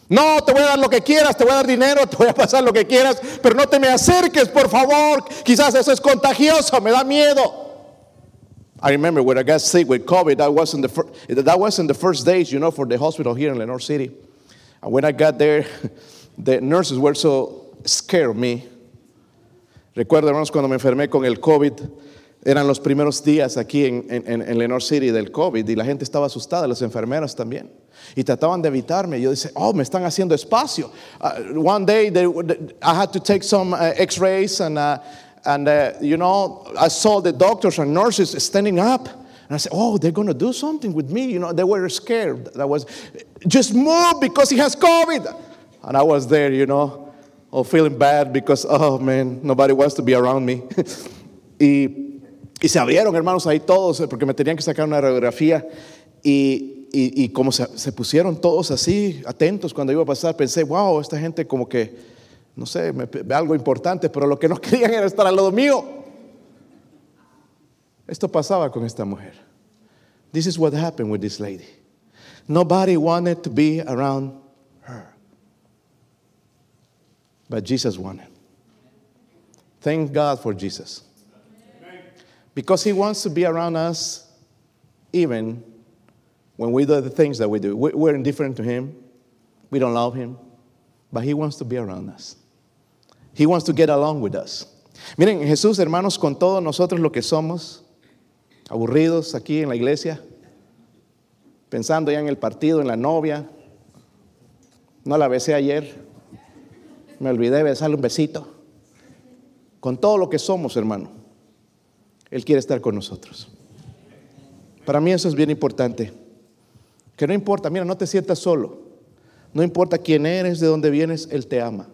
No, 0.09 0.41
te 0.43 0.53
voy 0.53 0.63
a 0.63 0.67
dar 0.67 0.79
lo 0.79 0.89
que 0.89 1.03
quieras, 1.03 1.37
te 1.37 1.45
voy 1.45 1.53
a 1.53 1.57
dar 1.57 1.67
dinero, 1.67 2.07
te 2.11 2.17
voy 2.17 2.29
a 2.29 2.35
pasar 2.35 2.65
lo 2.65 2.73
que 2.73 2.87
quieras, 2.87 3.21
pero 3.43 3.55
no 3.55 3.67
te 3.67 3.79
me 3.79 3.89
acerques, 3.89 4.49
por 4.49 4.69
favor. 4.69 5.25
Quizás 5.45 5.75
eso 5.75 5.93
es 5.93 6.01
contagioso, 6.01 6.81
me 6.81 6.91
da 6.91 7.05
miedo. 7.05 7.67
I 8.81 8.91
remember 8.91 9.23
when 9.23 9.37
I 9.37 9.43
got 9.43 9.61
sick 9.61 9.89
with 9.89 10.07
COVID, 10.07 10.39
that 10.39 10.55
was 10.55 10.73
in 10.73 10.81
the, 10.81 11.43
that 11.43 11.59
was 11.59 11.79
in 11.79 11.89
the 11.89 11.95
first 11.95 12.25
days, 12.25 12.53
you 12.53 12.61
know, 12.61 12.71
for 12.71 12.87
the 12.87 12.97
hospital 12.97 13.35
here 13.35 13.51
in 13.51 13.59
Lenore 13.59 13.81
City. 13.81 14.13
And 14.83 14.93
when 14.93 15.05
I 15.05 15.13
got 15.13 15.37
there, 15.37 15.67
the 16.39 16.61
nurses 16.61 16.99
were 16.99 17.15
so 17.15 17.77
scared 17.85 18.31
of 18.31 18.37
me. 18.37 18.67
Recuerdo, 19.97 20.29
hermanos, 20.29 20.53
cuando 20.53 20.69
me 20.69 20.77
enfermé 20.77 21.11
con 21.11 21.25
el 21.25 21.37
COVID, 21.37 21.91
eran 22.45 22.67
los 22.67 22.79
primeros 22.79 23.23
días 23.23 23.57
aquí 23.57 23.85
en, 23.85 24.07
en, 24.09 24.43
en 24.43 24.81
City 24.81 25.11
del 25.11 25.31
COVID 25.33 25.69
y 25.69 25.75
la 25.75 25.85
gente 25.85 26.05
estaba 26.05 26.27
asustada, 26.27 26.67
las 26.67 26.83
enfermeras 26.83 27.35
también. 27.35 27.71
Y 28.15 28.23
trataban 28.23 28.63
de 28.63 28.69
evitarme. 28.69 29.21
Yo 29.21 29.31
decía, 29.31 29.51
oh, 29.55 29.73
me 29.73 29.83
están 29.83 30.05
haciendo 30.05 30.35
espacio. 30.35 30.91
Uh, 31.21 31.61
one 31.61 31.85
day 31.85 32.11
they, 32.11 32.27
I 32.83 32.95
had 32.95 33.13
to 33.13 33.21
take 33.21 33.43
some 33.43 33.75
uh, 33.75 33.93
x-rays 33.97 34.61
and, 34.61 34.79
uh, 34.79 34.99
and 35.45 35.69
uh, 35.69 35.93
you 36.01 36.17
know, 36.17 36.73
I 36.79 36.89
saw 36.89 37.21
the 37.21 37.33
doctors 37.33 37.79
and 37.79 37.93
nurses 37.93 38.31
standing 38.43 38.79
up. 38.79 39.09
And 39.09 39.55
I 39.55 39.57
said, 39.57 39.73
oh, 39.75 39.99
they're 39.99 40.13
going 40.13 40.29
to 40.29 40.35
do 40.35 40.53
something 40.53 40.93
with 40.93 41.11
me. 41.11 41.33
You 41.33 41.41
know, 41.41 41.53
they 41.53 41.65
were 41.65 41.89
scared. 41.89 42.55
That 42.55 42.69
was, 42.69 42.87
just 43.47 43.75
move 43.75 44.21
because 44.21 44.51
he 44.51 44.59
has 44.59 44.77
COVID. 44.77 45.35
And 45.83 45.97
I 45.97 46.03
was 46.03 46.29
there, 46.29 46.53
you 46.53 46.67
know, 46.67 47.15
feeling 47.65 47.99
bad 47.99 48.33
because, 48.33 48.65
oh, 48.69 48.99
man, 48.99 49.41
nobody 49.43 49.73
wants 49.73 49.95
to 49.95 50.03
be 50.03 50.15
around 50.15 50.45
me. 50.45 50.63
y, 51.61 52.08
y 52.61 52.69
se 52.69 52.79
abrieron, 52.79 53.15
hermanos, 53.15 53.47
ahí 53.47 53.61
todos, 53.61 54.03
porque 54.09 54.27
me 54.27 54.35
tenían 54.35 54.57
que 54.57 54.63
sacar 54.63 54.87
una 54.87 55.01
radiografía. 55.01 55.67
Y 56.23 56.79
y, 56.93 57.25
y, 57.25 57.29
como 57.31 57.53
se, 57.53 57.93
pusieron 57.93 58.41
todos 58.41 58.71
así, 58.71 59.23
atentos 59.27 59.75
cuando 59.75 59.93
iba 59.93 60.03
a 60.03 60.07
pasar, 60.07 60.37
pensé, 60.37 60.63
wow, 60.65 61.01
esta 61.01 61.19
gente 61.19 61.47
como 61.47 61.69
que, 61.69 61.99
no 62.57 62.65
sé, 62.65 62.93
me, 62.93 63.05
ve 63.05 63.35
algo 63.35 63.55
importante, 63.55 64.09
pero 64.09 64.27
lo 64.27 64.39
que 64.39 64.49
no 64.49 64.57
querían 64.61 64.95
era 64.95 65.07
estar 65.07 65.27
al 65.27 65.37
lado 65.37 65.53
mío. 65.53 65.85
Esto 68.07 68.29
pasaba 68.29 68.71
con 68.71 68.87
esta 68.87 69.05
mujer. 69.05 69.35
This 70.33 70.47
is 70.47 70.59
what 70.59 70.73
happened 70.73 71.11
with 71.11 71.21
this 71.21 71.41
lady. 71.41 71.67
Nobody 72.47 72.97
wanted 72.97 73.43
to 73.43 73.51
be 73.51 73.83
around 73.83 74.33
her. 74.83 75.15
But 77.51 77.65
Jesus 77.65 77.99
wanted. 77.99 78.29
Thank 79.83 80.13
God 80.13 80.41
for 80.41 80.55
Jesus. 80.55 81.03
Because 82.59 82.83
he 82.83 82.93
wants 82.93 83.23
to 83.23 83.31
be 83.31 83.45
around 83.45 83.77
us 83.77 84.27
even 85.13 85.63
when 86.57 86.73
we 86.73 86.85
do 86.85 87.01
the 87.01 87.09
things 87.09 87.39
that 87.39 87.49
we 87.49 87.61
do. 87.61 87.77
We're 87.77 88.17
indifferent 88.17 88.57
to 88.57 88.65
Him. 88.65 88.97
We 89.71 89.79
don't 89.79 89.95
love 89.95 90.17
Him. 90.17 90.37
But 91.13 91.23
He 91.23 91.35
wants 91.35 91.55
to 91.59 91.65
be 91.65 91.77
around 91.77 92.11
us. 92.11 92.35
He 93.33 93.47
wants 93.47 93.65
to 93.67 93.73
get 93.73 93.91
along 93.91 94.23
with 94.23 94.35
us. 94.35 94.67
Miren, 95.17 95.39
Jesús, 95.43 95.79
hermanos, 95.79 96.19
con 96.19 96.35
todos 96.35 96.61
nosotros 96.61 96.99
lo 96.99 97.11
que 97.11 97.23
somos, 97.23 97.83
aburridos 98.69 99.37
aquí 99.37 99.63
en 99.63 99.69
la 99.69 99.77
iglesia, 99.77 100.21
pensando 101.71 102.11
ya 102.11 102.19
en 102.19 102.27
el 102.27 102.39
partido, 102.39 102.81
en 102.81 102.89
la 102.89 102.97
novia. 102.97 103.49
No 105.05 105.17
la 105.17 105.29
besé 105.29 105.55
ayer. 105.55 105.95
Me 107.21 107.31
olvidé 107.31 107.59
de 107.59 107.63
besarle 107.63 107.95
un 107.95 108.03
besito. 108.03 108.49
Con 109.79 109.97
todo 109.97 110.19
lo 110.19 110.29
que 110.29 110.41
somos, 110.41 110.77
hermano. 110.77 111.18
Él 112.31 112.45
quiere 112.45 112.61
estar 112.61 112.81
con 112.81 112.95
nosotros. 112.95 113.49
Para 114.85 115.01
mí 115.01 115.13
eso 115.13 115.29
es 115.29 115.35
bien 115.35 115.51
importante. 115.51 116.13
Que 117.17 117.27
no 117.27 117.35
importa, 117.35 117.69
mira, 117.69 117.85
no 117.85 117.97
te 117.97 118.07
sientas 118.07 118.39
solo. 118.39 118.79
No 119.53 119.63
importa 119.63 119.99
quién 119.99 120.25
eres, 120.27 120.61
de 120.61 120.67
dónde 120.67 120.91
vienes, 120.91 121.29
Él 121.31 121.47
te 121.47 121.61
ama. 121.61 121.89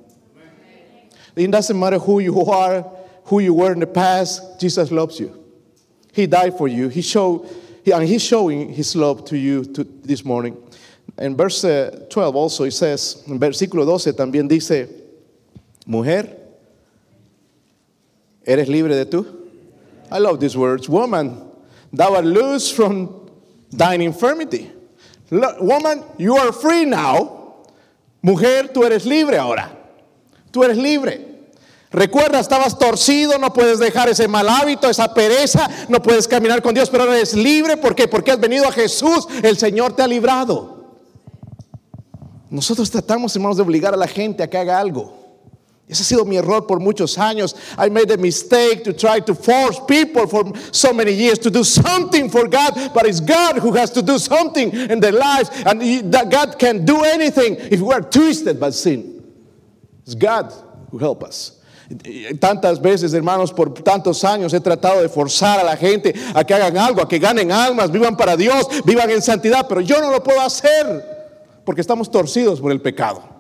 It 1.37 1.51
doesn't 1.51 1.77
matter 1.77 1.99
who 1.99 2.21
you 2.21 2.41
are, 2.51 2.85
who 3.25 3.41
you 3.41 3.55
were 3.55 3.73
in 3.73 3.81
the 3.81 3.87
past, 3.87 4.61
Jesus 4.61 4.93
loves 4.93 5.19
you. 5.19 5.33
He 6.13 6.27
died 6.27 6.57
for 6.57 6.69
you. 6.69 6.89
He 6.89 7.03
showed, 7.03 7.49
and 7.93 8.05
He's 8.05 8.23
showing 8.23 8.73
His 8.73 8.95
love 8.95 9.25
to 9.27 9.37
you 9.37 9.65
to, 9.65 9.85
this 9.85 10.25
morning. 10.25 10.57
En 11.19 11.37
verse 11.37 11.63
12 12.11 12.37
also 12.37 12.65
it 12.65 12.73
says, 12.73 13.25
en 13.27 13.39
versículo 13.39 13.85
12 13.85 14.13
también 14.13 14.49
dice, 14.49 14.89
mujer, 15.87 16.39
¿eres 18.47 18.69
libre 18.69 18.95
de 18.95 19.07
tú? 19.07 19.44
I 20.11 20.19
love 20.19 20.41
these 20.41 20.57
words. 20.57 20.89
Woman, 20.89 21.41
thou 21.93 22.15
art 22.15 22.25
loose 22.25 22.71
from 22.71 23.31
thine 23.71 24.01
infirmity. 24.01 24.71
Woman, 25.31 26.05
you 26.19 26.37
are 26.37 26.53
free 26.53 26.85
now. 26.85 27.65
Mujer, 28.23 28.69
tú 28.73 28.85
eres 28.85 29.05
libre 29.05 29.37
ahora. 29.37 29.71
Tú 30.53 30.63
eres 30.63 30.77
libre. 30.77 31.35
Recuerda, 31.91 32.41
estabas 32.41 32.77
torcido, 32.77 33.39
no 33.39 33.53
puedes 33.53 33.79
dejar 33.79 34.09
ese 34.09 34.27
mal 34.27 34.49
hábito, 34.49 34.91
esa 34.91 35.15
pereza, 35.15 35.71
no 35.89 36.03
puedes 36.03 36.27
caminar 36.27 36.61
con 36.61 36.75
Dios, 36.75 36.91
pero 36.91 37.05
eres 37.13 37.35
libre. 37.35 37.77
¿Por 37.77 37.95
qué? 37.95 38.09
Porque 38.09 38.33
has 38.33 38.41
venido 38.41 38.67
a 38.67 38.73
Jesús, 38.73 39.29
el 39.43 39.57
Señor 39.57 39.95
te 39.95 40.03
ha 40.03 40.09
librado. 40.09 40.75
Nosotros 42.51 42.91
tratamos, 42.91 43.35
hermanos, 43.37 43.57
de 43.57 43.63
obligar 43.63 43.95
a 43.95 43.97
la 43.97 44.09
gente 44.09 44.43
a 44.43 44.51
que 44.51 44.59
haga 44.59 44.79
algo. 44.79 45.24
Ese 45.87 46.03
ha 46.03 46.07
sido 46.07 46.25
mi 46.25 46.37
error 46.37 46.67
por 46.67 46.81
muchos 46.81 47.19
años. 47.19 47.55
I 47.77 47.91
made 47.91 48.11
a 48.11 48.17
mistake 48.17 48.85
to 48.85 48.95
try 48.95 49.21
to 49.21 49.35
force 49.35 49.79
people 49.87 50.27
for 50.27 50.51
so 50.73 50.95
many 50.95 51.13
years 51.13 51.39
to 51.41 51.51
do 51.51 51.63
something 51.63 52.31
for 52.31 52.49
God, 52.49 52.93
but 52.95 53.07
it's 53.07 53.21
God 53.21 53.59
who 53.59 53.73
has 53.73 53.91
to 53.91 54.01
do 54.01 54.19
something 54.19 54.73
in 54.73 55.01
their 55.01 55.13
lives, 55.13 55.51
and 55.67 56.11
that 56.11 56.31
God 56.31 56.59
can 56.59 56.87
do 56.87 57.03
anything 57.05 57.57
if 57.71 57.81
we 57.81 57.93
are 57.93 58.01
twisted 58.01 58.59
by 58.59 58.71
sin. 58.71 59.23
It's 60.07 60.15
God 60.15 60.53
who 60.91 60.99
help 60.99 61.23
us. 61.23 61.61
Tantas 62.41 62.81
veces, 62.81 63.13
hermanos, 63.13 63.53
por 63.53 63.67
tantos 63.75 64.25
años 64.25 64.55
he 64.55 64.61
tratado 64.61 65.03
de 65.03 65.09
forzar 65.11 65.61
a 65.61 65.65
la 65.65 65.77
gente 65.77 66.15
a 66.35 66.43
que 66.45 66.55
hagan 66.55 66.79
algo, 66.79 67.03
a 67.03 67.09
que 67.09 67.19
ganen 67.19 67.53
almas, 67.53 67.91
vivan 67.91 68.17
para 68.17 68.39
Dios, 68.39 68.67
vivan 68.87 69.11
en 69.11 69.21
santidad, 69.21 69.67
pero 69.69 69.83
yo 69.83 70.01
no 70.01 70.11
lo 70.11 70.23
puedo 70.23 70.41
hacer 70.41 71.05
porque 71.67 71.83
estamos 71.83 72.11
torcidos 72.11 72.59
por 72.59 72.73
el 72.73 72.81
pecado. 72.81 73.34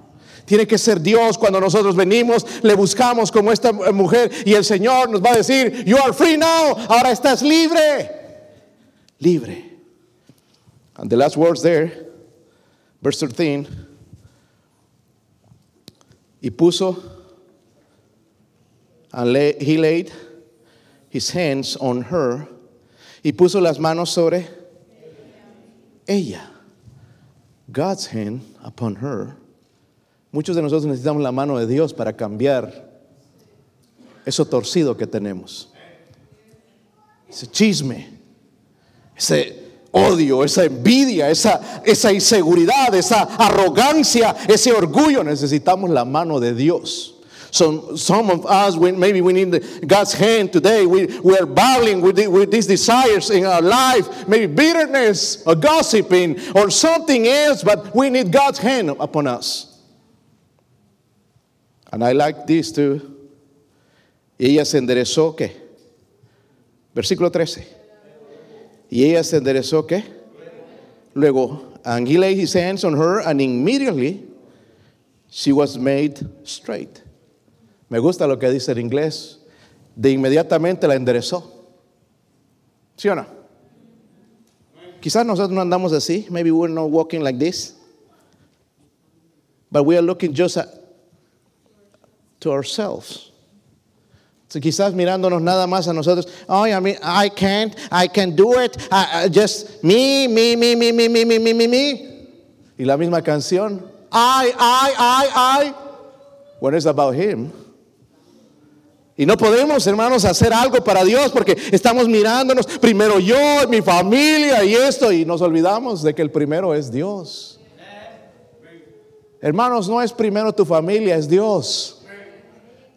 Tiene 0.44 0.66
que 0.66 0.76
ser 0.78 1.00
Dios 1.00 1.38
cuando 1.38 1.60
nosotros 1.60 1.96
venimos, 1.96 2.44
le 2.62 2.74
buscamos 2.74 3.30
como 3.32 3.50
esta 3.50 3.72
mujer 3.72 4.30
y 4.44 4.54
el 4.54 4.64
Señor 4.64 5.08
nos 5.08 5.22
va 5.22 5.32
a 5.32 5.36
decir, 5.36 5.84
you 5.86 5.96
are 5.96 6.12
free 6.12 6.36
now, 6.36 6.74
ahora 6.88 7.10
estás 7.10 7.42
libre, 7.42 8.10
libre. 9.20 9.70
And 10.96 11.10
the 11.10 11.16
last 11.16 11.36
words 11.36 11.62
there, 11.62 11.92
verse 13.02 13.18
13, 13.18 13.66
y 16.42 16.50
puso 16.50 17.14
And 19.14 19.36
he 19.36 19.78
laid 19.78 20.12
his 21.08 21.30
hands 21.30 21.76
on 21.76 22.02
her 22.02 22.48
y 23.22 23.30
puso 23.30 23.62
las 23.62 23.78
manos 23.78 24.08
sobre 24.08 24.44
ella. 26.08 26.50
God's 27.70 28.06
hand 28.06 28.42
upon 28.62 28.96
her. 28.96 29.36
Muchos 30.34 30.56
de 30.56 30.62
nosotros 30.62 30.86
necesitamos 30.86 31.22
la 31.22 31.30
mano 31.30 31.56
de 31.60 31.66
Dios 31.68 31.94
para 31.94 32.12
cambiar 32.12 32.90
eso 34.26 34.44
torcido 34.44 34.96
que 34.96 35.06
tenemos. 35.06 35.68
Ese 37.30 37.46
chisme, 37.46 38.08
ese 39.16 39.56
odio, 39.92 40.42
esa 40.42 40.64
envidia, 40.64 41.30
esa, 41.30 41.82
esa 41.84 42.12
inseguridad, 42.12 42.92
esa 42.96 43.22
arrogancia, 43.22 44.34
ese 44.48 44.72
orgullo. 44.72 45.22
Necesitamos 45.22 45.88
la 45.88 46.04
mano 46.04 46.40
de 46.40 46.52
Dios. 46.52 47.14
Some, 47.52 47.96
some 47.96 48.28
of 48.28 48.44
us, 48.44 48.76
we, 48.76 48.90
maybe 48.90 49.20
we 49.20 49.32
need 49.32 49.86
God's 49.86 50.14
hand 50.14 50.52
today. 50.52 50.84
We, 50.84 51.06
we 51.20 51.38
are 51.38 51.46
battling 51.46 52.00
with, 52.00 52.18
with 52.26 52.50
these 52.50 52.66
desires 52.66 53.30
in 53.30 53.44
our 53.44 53.62
life, 53.62 54.26
maybe 54.26 54.52
bitterness 54.52 55.44
or 55.46 55.54
gossiping 55.54 56.40
or 56.56 56.70
something 56.70 57.28
else, 57.28 57.62
but 57.62 57.94
we 57.94 58.10
need 58.10 58.32
God's 58.32 58.58
hand 58.58 58.90
upon 58.98 59.28
us. 59.28 59.70
And 61.94 62.02
I 62.02 62.10
like 62.10 62.48
this 62.48 62.72
too. 62.72 63.00
Y 64.36 64.46
ella 64.46 64.64
se 64.64 64.78
enderezó, 64.78 65.36
¿qué? 65.36 65.52
Versículo 66.92 67.30
13. 67.30 67.64
Y 68.90 69.04
ella 69.04 69.22
se 69.22 69.36
enderezó, 69.36 69.86
¿qué? 69.86 70.02
Luego, 71.14 71.72
and 71.84 72.08
he 72.08 72.18
laid 72.18 72.36
his 72.36 72.52
hands 72.56 72.82
on 72.82 72.96
her, 72.96 73.20
and 73.20 73.40
immediately 73.40 74.24
she 75.30 75.52
was 75.52 75.78
made 75.78 76.18
straight. 76.42 77.00
Me 77.88 78.00
gusta 78.00 78.26
lo 78.26 78.40
que 78.40 78.50
dice 78.50 78.72
en 78.72 78.78
inglés. 78.78 79.38
De 79.94 80.10
inmediatamente 80.10 80.88
la 80.88 80.96
enderezó. 80.96 81.48
¿Sí 82.96 83.08
o 83.08 83.14
no? 83.14 83.24
Quizás 85.00 85.24
nosotros 85.24 85.52
no 85.52 85.60
andamos 85.60 85.92
así. 85.92 86.26
Maybe 86.28 86.50
we're 86.50 86.74
not 86.74 86.90
walking 86.90 87.22
like 87.22 87.38
this. 87.38 87.76
But 89.70 89.84
we 89.84 89.96
are 89.96 90.02
looking 90.02 90.34
just 90.34 90.56
at, 90.56 90.83
to 92.44 92.52
ourselves. 92.52 93.32
So 94.48 94.60
quizás 94.60 94.94
mirándonos 94.94 95.42
nada 95.42 95.66
más 95.66 95.88
a 95.88 95.92
nosotros. 95.92 96.28
Oh, 96.48 96.64
I 96.64 96.78
mean, 96.78 96.96
I 97.02 97.28
can't, 97.28 97.74
I 97.90 98.06
can 98.06 98.36
do 98.36 98.60
it. 98.60 98.76
Just 99.32 99.82
me, 99.82 100.28
me, 100.28 100.54
me, 100.54 100.76
me, 100.76 100.92
me, 100.92 101.08
me, 101.08 101.24
me, 101.24 101.38
me, 101.38 101.52
me, 101.54 101.66
me. 101.66 102.28
Y 102.78 102.84
la 102.84 102.96
misma 102.96 103.22
canción. 103.22 103.82
I, 104.12 104.52
I, 104.56 104.94
I, 104.96 105.30
I. 105.34 105.74
When 106.60 106.74
it's 106.74 106.86
about 106.86 107.14
Him. 107.14 107.50
Y 109.16 109.26
no 109.26 109.36
podemos, 109.36 109.86
hermanos, 109.86 110.24
hacer 110.24 110.52
algo 110.52 110.82
para 110.84 111.04
Dios 111.04 111.32
porque 111.32 111.56
estamos 111.72 112.08
mirándonos 112.08 112.66
primero 112.66 113.20
yo, 113.20 113.36
mi 113.68 113.80
familia 113.80 114.64
y 114.64 114.74
esto 114.74 115.12
y 115.12 115.24
nos 115.24 115.40
olvidamos 115.40 116.02
de 116.02 116.14
que 116.14 116.22
el 116.22 116.32
primero 116.32 116.74
es 116.74 116.90
Dios. 116.90 117.60
Hermanos, 119.40 119.88
no 119.88 120.02
es 120.02 120.12
primero 120.12 120.52
tu 120.52 120.64
familia, 120.64 121.16
es 121.16 121.28
Dios. 121.28 121.93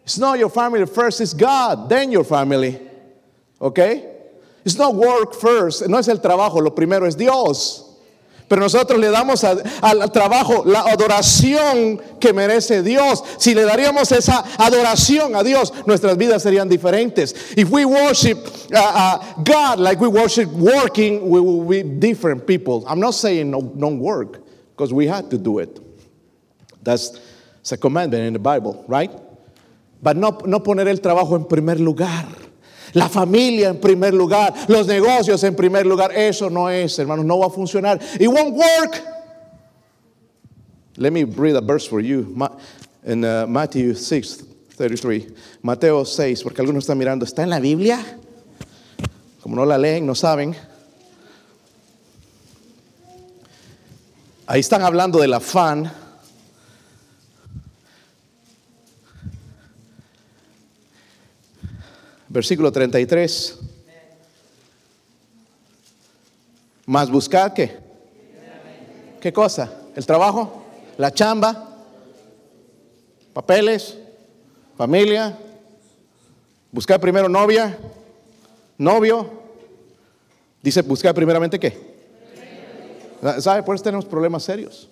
It's 0.08 0.16
not 0.16 0.38
your 0.38 0.48
family 0.48 0.86
first, 0.86 1.20
it's 1.20 1.34
God, 1.34 1.90
then 1.90 2.10
your 2.10 2.24
family. 2.24 2.80
Okay? 3.60 4.10
It's 4.64 4.78
not 4.78 4.94
work 4.94 5.34
first, 5.34 5.86
no 5.86 5.98
es 5.98 6.08
el 6.08 6.16
trabajo, 6.16 6.62
lo 6.62 6.70
primero 6.70 7.06
es 7.06 7.14
Dios. 7.14 7.84
Pero 8.48 8.62
nosotros 8.62 8.98
le 8.98 9.08
damos 9.08 9.44
al 9.44 10.10
trabajo 10.10 10.64
la 10.64 10.84
adoración 10.84 12.00
que 12.18 12.32
merece 12.32 12.82
Dios. 12.82 13.22
Si 13.36 13.54
le 13.54 13.64
daríamos 13.64 14.10
esa 14.10 14.42
adoración 14.56 15.36
a 15.36 15.44
Dios, 15.44 15.74
nuestras 15.86 16.16
vidas 16.16 16.42
serían 16.42 16.70
diferentes. 16.70 17.54
If 17.58 17.68
we 17.68 17.84
worship 17.84 18.38
uh, 18.72 18.78
uh, 18.78 19.42
God 19.42 19.78
like 19.78 20.00
we 20.00 20.08
worship 20.08 20.48
working, 20.48 21.28
we 21.28 21.38
will 21.38 21.66
be 21.66 21.82
different 21.82 22.46
people. 22.46 22.82
I'm 22.88 23.00
not 23.00 23.12
saying 23.12 23.50
no, 23.50 23.60
don't 23.60 23.98
work, 23.98 24.40
because 24.70 24.90
we 24.90 25.06
had 25.06 25.30
to 25.32 25.36
do 25.36 25.58
it. 25.58 25.78
That's 26.82 27.20
a 27.70 27.76
commandment 27.76 28.24
in 28.24 28.32
the 28.32 28.38
Bible, 28.38 28.82
right? 28.88 29.10
No, 30.02 30.38
no 30.46 30.62
poner 30.62 30.88
el 30.88 31.00
trabajo 31.00 31.36
en 31.36 31.44
primer 31.44 31.80
lugar. 31.80 32.26
La 32.94 33.08
familia 33.08 33.68
en 33.68 33.80
primer 33.80 34.14
lugar, 34.14 34.54
los 34.66 34.86
negocios 34.86 35.44
en 35.44 35.54
primer 35.54 35.84
lugar. 35.84 36.12
Eso 36.16 36.48
no 36.48 36.70
es, 36.70 36.98
hermanos, 36.98 37.24
no 37.24 37.38
va 37.38 37.46
a 37.46 37.50
funcionar. 37.50 38.00
It 38.18 38.28
won't 38.28 38.54
work. 38.54 39.02
Let 40.96 41.12
me 41.12 41.24
read 41.24 41.56
a 41.56 41.60
verse 41.60 41.86
for 41.86 42.00
you. 42.00 42.34
In 43.04 43.24
uh, 43.24 43.46
Matthew 43.46 43.94
6, 43.94 44.44
33. 44.76 45.26
Mateo 45.62 46.04
6, 46.04 46.42
porque 46.42 46.60
algunos 46.60 46.84
están 46.84 46.98
mirando, 46.98 47.24
¿está 47.24 47.42
en 47.42 47.50
la 47.50 47.60
Biblia? 47.60 48.04
Como 49.40 49.54
no 49.56 49.64
la 49.64 49.78
leen, 49.78 50.06
no 50.06 50.14
saben. 50.14 50.56
Ahí 54.46 54.60
están 54.60 54.82
hablando 54.82 55.20
del 55.20 55.34
afán 55.34 55.92
Versículo 62.28 62.70
33. 62.70 63.58
Más 66.86 67.10
buscar 67.10 67.52
qué? 67.54 67.76
¿Qué 69.20 69.32
cosa? 69.32 69.70
¿El 69.94 70.06
trabajo? 70.06 70.64
¿La 70.96 71.12
chamba? 71.12 71.76
¿Papeles? 73.32 73.96
¿Familia? 74.76 75.36
¿Buscar 76.70 77.00
primero 77.00 77.28
novia? 77.28 77.78
¿Novio? 78.76 79.28
Dice 80.62 80.82
buscar 80.82 81.14
primeramente 81.14 81.58
qué? 81.58 81.88
¿Sabe? 83.40 83.62
Por 83.62 83.74
eso 83.74 83.84
tenemos 83.84 84.04
problemas 84.04 84.44
serios. 84.44 84.88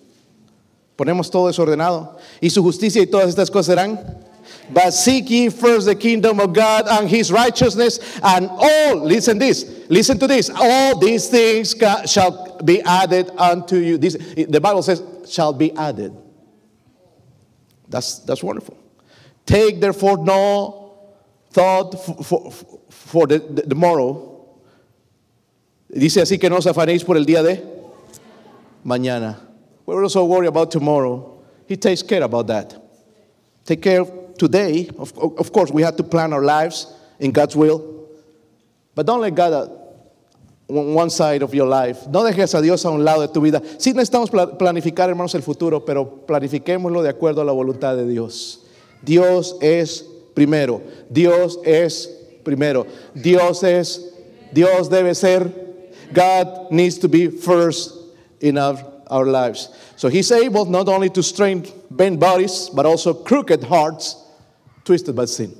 Ponemos 0.95 1.29
todo 1.29 1.47
desordenado. 1.47 2.17
Y 2.41 2.49
su 2.49 2.63
justicia 2.63 3.01
y 3.01 3.07
todas 3.07 3.29
estas 3.29 3.49
cosas 3.49 3.67
serán. 3.67 4.26
But 4.69 4.91
seek 4.91 5.29
ye 5.29 5.49
first 5.49 5.85
the 5.85 5.95
kingdom 5.95 6.39
of 6.39 6.53
God 6.53 6.87
and 6.87 7.09
his 7.09 7.31
righteousness, 7.31 7.99
and 8.21 8.49
all, 8.49 8.95
listen 8.97 9.37
this, 9.39 9.85
listen 9.89 10.19
to 10.19 10.27
this, 10.27 10.49
all 10.49 10.97
these 10.99 11.29
things 11.29 11.75
shall 12.05 12.59
be 12.63 12.81
added 12.81 13.31
unto 13.37 13.77
you. 13.77 13.97
This, 13.97 14.15
the 14.15 14.59
Bible 14.59 14.83
says, 14.83 15.03
shall 15.27 15.53
be 15.53 15.71
added. 15.75 16.15
That's, 17.87 18.19
that's 18.19 18.43
wonderful. 18.43 18.77
Take 19.45 19.79
therefore 19.79 20.17
no 20.17 20.93
thought 21.51 21.93
for, 22.03 22.23
for, 22.23 22.51
for 22.89 23.27
the, 23.27 23.39
the, 23.39 23.61
the 23.67 23.75
morrow. 23.75 24.45
Dice 25.89 26.17
así 26.17 26.39
que 26.39 26.49
no 26.49 26.57
os 26.57 26.65
afanéis 26.65 27.05
por 27.05 27.15
el 27.15 27.23
día 27.23 27.41
de 27.41 27.65
mañana. 28.85 29.37
We're 29.85 30.03
also 30.03 30.25
worried 30.25 30.47
about 30.47 30.69
tomorrow. 30.69 31.41
He 31.65 31.77
takes 31.77 32.01
care 32.03 32.23
about 32.23 32.47
that. 32.47 32.75
Take 33.63 33.81
care 33.81 34.05
today. 34.37 34.89
Of, 34.97 35.17
of 35.17 35.51
course, 35.51 35.71
we 35.71 35.81
have 35.81 35.95
to 35.97 36.03
plan 36.03 36.33
our 36.33 36.43
lives 36.43 36.93
in 37.19 37.31
God's 37.31 37.55
will. 37.55 38.07
But 38.95 39.05
don't 39.05 39.21
let 39.21 39.35
God 39.35 39.53
uh, 39.53 40.73
on 40.73 40.93
one 40.93 41.09
side 41.09 41.41
of 41.43 41.53
your 41.53 41.67
life. 41.67 42.07
No 42.07 42.23
dejes 42.23 42.57
a 42.57 42.61
Dios 42.61 42.83
a 42.85 42.89
un 42.89 43.03
lado 43.03 43.21
de 43.21 43.27
tu 43.27 43.41
vida. 43.41 43.61
Sí 43.77 43.93
necesitamos 43.93 44.29
planificar, 44.57 45.09
hermanos, 45.09 45.35
el 45.35 45.41
futuro, 45.41 45.85
pero 45.85 46.25
planifiquémoslo 46.25 47.03
de 47.03 47.09
acuerdo 47.09 47.41
a 47.41 47.45
la 47.45 47.51
voluntad 47.51 47.95
de 47.95 48.07
Dios. 48.07 48.65
Dios 49.03 49.55
es 49.61 50.03
primero. 50.33 50.81
Dios 51.09 51.59
es 51.63 52.09
primero. 52.43 52.85
Dios 53.13 53.63
es, 53.63 54.13
Dios 54.51 54.89
debe 54.89 55.15
ser. 55.15 55.51
God 56.13 56.71
needs 56.71 56.97
to 56.99 57.07
be 57.07 57.27
first 57.27 57.93
in 58.39 58.57
our, 58.57 58.77
our 59.07 59.25
lives. 59.25 59.69
So 59.95 60.09
he's 60.09 60.31
able 60.31 60.65
not 60.65 60.87
only 60.87 61.09
to 61.09 61.23
strengthen 61.23 61.73
bent 61.89 62.19
bodies, 62.19 62.69
but 62.73 62.85
also 62.85 63.13
crooked 63.13 63.63
hearts 63.63 64.15
twisted 64.87 65.13
by 65.13 65.27
sin. 65.27 65.53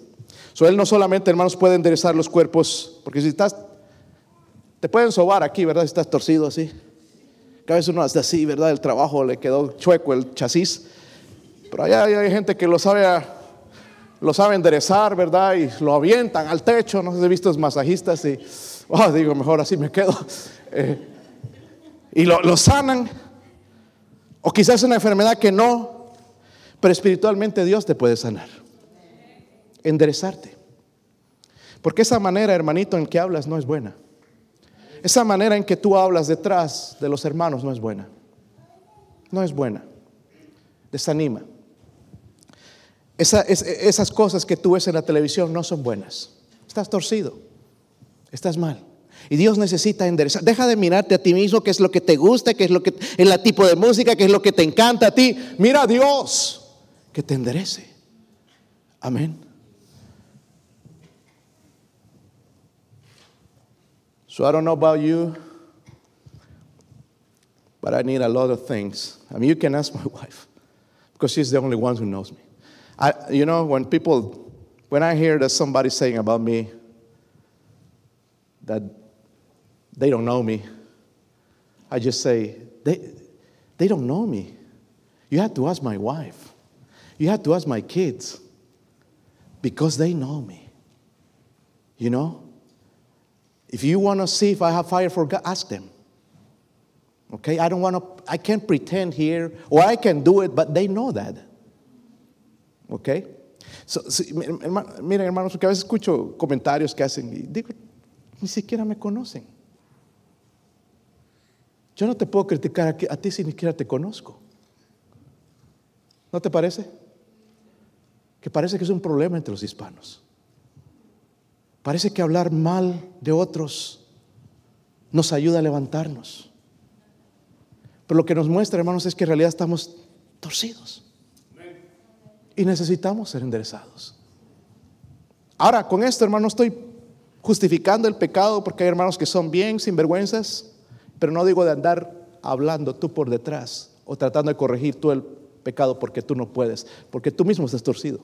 So 0.54 0.66
él 0.68 0.78
no 0.78 0.86
solamente, 0.86 1.30
hermanos, 1.30 1.56
puede 1.56 1.76
enderezar 1.76 2.16
los 2.16 2.30
cuerpos, 2.30 3.02
porque 3.04 3.22
si 3.22 3.28
estás 3.28 3.56
te 4.80 4.88
pueden 4.88 5.12
sobar 5.12 5.44
aquí, 5.44 5.66
¿verdad? 5.66 5.82
Si 5.82 5.88
estás 5.88 6.10
torcido 6.10 6.48
así. 6.48 6.72
Cada 7.66 7.78
vez 7.80 7.88
uno 7.88 8.02
hace 8.02 8.20
así, 8.20 8.46
¿verdad? 8.46 8.72
El 8.72 8.80
trabajo 8.80 9.24
le 9.24 9.38
quedó 9.38 9.76
chueco 9.78 10.14
el 10.14 10.34
chasis. 10.34 10.86
Pero 11.70 11.84
allá 11.84 12.04
hay 12.04 12.32
gente 12.32 12.56
que 12.56 12.68
lo 12.68 12.80
sabe, 12.80 13.06
lo 14.22 14.34
sabe 14.34 14.56
enderezar, 14.56 15.16
¿verdad? 15.16 15.56
Y 15.56 15.70
lo 15.84 15.94
avientan 15.94 16.48
al 16.48 16.64
techo. 16.64 17.02
No 17.04 17.12
sé 17.12 17.20
si 17.20 17.26
he 17.26 17.28
visto 17.28 17.54
masajistas 17.56 18.24
y, 18.26 18.40
oh, 18.88 19.12
digo, 19.12 19.36
mejor 19.36 19.60
así 19.60 19.78
me 19.78 19.92
quedo. 19.92 20.18
Eh, 20.70 21.00
y 22.12 22.26
lo, 22.26 22.42
lo 22.42 22.58
sanan. 22.58 23.10
O 24.42 24.52
quizás 24.52 24.76
es 24.76 24.84
una 24.84 24.96
enfermedad 24.96 25.38
que 25.38 25.50
no, 25.50 26.12
pero 26.82 26.92
espiritualmente 26.92 27.64
Dios 27.64 27.86
te 27.86 27.96
puede 27.96 28.18
sanar. 28.18 28.50
Enderezarte. 29.88 30.56
Porque 31.82 32.02
esa 32.02 32.20
manera, 32.20 32.54
hermanito, 32.54 32.98
en 32.98 33.08
que 33.08 33.20
hablas 33.20 33.48
no 33.48 33.58
es 33.58 33.66
buena. 33.66 33.96
Esa 35.04 35.24
manera 35.24 35.56
en 35.56 35.64
que 35.64 35.78
tú 35.78 35.96
hablas 35.96 36.28
detrás 36.28 36.98
de 37.00 37.08
los 37.08 37.24
hermanos 37.24 37.64
no 37.64 37.72
es 37.72 37.80
buena. 37.80 38.08
No 39.32 39.44
es 39.44 39.54
buena. 39.54 39.84
Desanima. 40.92 41.44
esas 43.18 44.12
cosas 44.12 44.46
que 44.46 44.58
tú 44.58 44.72
ves 44.72 44.88
en 44.88 44.96
la 44.96 45.02
televisión 45.02 45.54
no 45.54 45.64
son 45.64 45.84
buenas. 45.84 46.32
Estás 46.68 46.90
torcido. 46.90 47.38
Estás 48.32 48.58
mal. 48.58 48.84
Y 49.30 49.36
Dios 49.38 49.58
necesita 49.58 50.08
enderezar. 50.08 50.44
Deja 50.44 50.68
de 50.68 50.76
mirarte 50.76 51.16
a 51.16 51.22
ti 51.22 51.34
mismo, 51.34 51.62
qué 51.62 51.72
es 51.72 51.80
lo 51.80 51.92
que 51.92 52.02
te 52.02 52.16
gusta, 52.16 52.54
qué 52.54 52.66
es 52.66 52.72
lo 52.72 52.84
que 52.84 52.94
el 53.18 53.42
tipo 53.42 53.66
de 53.66 53.76
música, 53.76 54.16
qué 54.16 54.26
es 54.26 54.32
lo 54.32 54.42
que 54.42 54.52
te 54.52 54.64
encanta 54.64 55.08
a 55.08 55.12
ti. 55.12 55.38
Mira 55.58 55.84
a 55.84 55.88
Dios 55.88 56.66
que 57.12 57.24
te 57.24 57.34
enderece. 57.34 57.88
Amén. 59.00 59.47
So 64.38 64.46
I 64.46 64.52
don't 64.52 64.64
know 64.64 64.74
about 64.74 65.00
you, 65.00 65.36
but 67.82 67.96
I 67.96 68.04
need 68.04 68.22
a 68.22 68.30
lot 68.30 68.52
of 68.52 68.68
things. 68.68 69.18
I 69.34 69.40
mean, 69.40 69.50
you 69.50 69.56
can 69.56 69.74
ask 69.74 69.96
my 69.96 70.04
wife 70.14 70.46
because 71.14 71.32
she's 71.32 71.50
the 71.50 71.58
only 71.58 71.76
one 71.76 71.96
who 71.98 72.06
knows 72.06 72.32
me. 72.32 72.38
I, 73.00 73.14
you 73.32 73.48
know, 73.48 73.66
when 73.66 73.84
people, 73.86 74.54
when 74.90 75.02
I 75.02 75.16
hear 75.16 75.40
that 75.40 75.50
somebody's 75.50 75.96
saying 75.96 76.20
about 76.20 76.42
me 76.42 76.70
that 78.66 78.84
they 79.98 80.12
don't 80.12 80.24
know 80.26 80.44
me, 80.44 80.62
I 81.90 81.98
just 81.98 82.22
say, 82.22 82.58
they, 82.84 83.10
they 83.80 83.88
don't 83.88 84.06
know 84.06 84.28
me. 84.28 84.54
You 85.32 85.40
have 85.40 85.56
to 85.56 85.68
ask 85.68 85.82
my 85.82 85.98
wife. 85.98 86.54
You 87.18 87.30
have 87.30 87.42
to 87.42 87.56
ask 87.56 87.66
my 87.66 87.82
kids 87.82 88.40
because 89.64 89.98
they 89.98 90.14
know 90.14 90.42
me. 90.42 90.70
You 91.98 92.12
know? 92.12 92.47
If 93.70 93.84
you 93.84 94.00
want 94.00 94.22
to 94.22 94.28
see 94.28 94.52
if 94.52 94.62
I 94.62 94.72
have 94.72 94.88
fire 94.88 95.10
for 95.10 95.26
God, 95.26 95.42
ask 95.44 95.68
them. 95.68 95.90
Okay, 97.34 97.60
I 97.60 97.68
don't 97.68 97.82
want 97.82 97.96
to, 97.96 98.32
I 98.32 98.38
can't 98.38 98.66
pretend 98.66 99.14
here, 99.14 99.52
or 99.70 99.82
I 99.82 99.98
can 99.98 100.24
do 100.24 100.42
it, 100.42 100.56
but 100.56 100.74
they 100.74 100.88
know 100.88 101.12
that. 101.12 101.36
Okay? 102.90 103.26
So, 103.86 104.02
miren, 104.32 105.28
hermanos, 105.28 105.52
porque 105.52 105.66
a 105.66 105.70
veces 105.70 105.84
escucho 105.84 106.38
comentarios 106.38 106.96
que 106.96 107.04
hacen 107.04 107.30
y 107.34 107.46
digo, 107.48 107.70
ni 108.42 108.48
siquiera 108.48 108.86
me 108.86 108.96
conocen. 108.96 109.46
Yo 111.96 112.08
no 112.08 112.16
te 112.16 112.26
puedo 112.26 112.48
criticar 112.48 112.88
a, 112.88 113.14
a 113.14 113.18
ti 113.18 113.32
si 113.32 113.44
ni 113.44 113.52
siquiera 113.52 113.76
te 113.76 113.86
conozco. 113.86 114.40
¿No 116.32 116.40
te 116.40 116.50
parece? 116.50 116.90
Que 118.40 118.50
parece 118.50 118.78
que 118.78 118.84
es 118.84 118.90
un 118.90 119.02
problema 119.02 119.36
entre 119.36 119.52
los 119.52 119.64
hispanos. 119.64 120.22
Parece 121.88 122.12
que 122.12 122.22
hablar 122.22 122.52
mal 122.52 123.02
de 123.22 123.32
otros 123.32 124.02
nos 125.10 125.32
ayuda 125.32 125.60
a 125.60 125.62
levantarnos. 125.62 126.52
Pero 128.06 128.18
lo 128.18 128.26
que 128.26 128.36
nos 128.36 128.50
muestra, 128.50 128.80
hermanos, 128.80 129.06
es 129.06 129.16
que 129.16 129.24
en 129.24 129.30
realidad 129.30 129.48
estamos 129.48 129.96
torcidos. 130.42 131.06
Y 132.58 132.66
necesitamos 132.66 133.30
ser 133.30 133.42
enderezados. 133.42 134.18
Ahora, 135.58 135.88
con 135.88 136.04
esto, 136.04 136.26
hermano, 136.26 136.50
estoy 136.50 136.78
justificando 137.42 138.10
el 138.10 138.18
pecado 138.18 138.66
porque 138.66 138.84
hay 138.84 138.90
hermanos 138.90 139.18
que 139.18 139.26
son 139.26 139.50
bien 139.50 139.80
sinvergüenzas, 139.80 140.74
pero 141.20 141.32
no 141.32 141.46
digo 141.46 141.64
de 141.64 141.72
andar 141.72 142.28
hablando 142.42 142.96
tú 142.98 143.14
por 143.14 143.30
detrás 143.30 143.92
o 144.04 144.18
tratando 144.18 144.52
de 144.52 144.58
corregir 144.58 144.96
tú 144.96 145.14
el 145.14 145.24
pecado 145.64 146.00
porque 146.00 146.22
tú 146.22 146.36
no 146.36 146.52
puedes, 146.52 146.86
porque 147.10 147.32
tú 147.32 147.46
mismo 147.46 147.66
estás 147.66 147.82
torcido. 147.82 148.20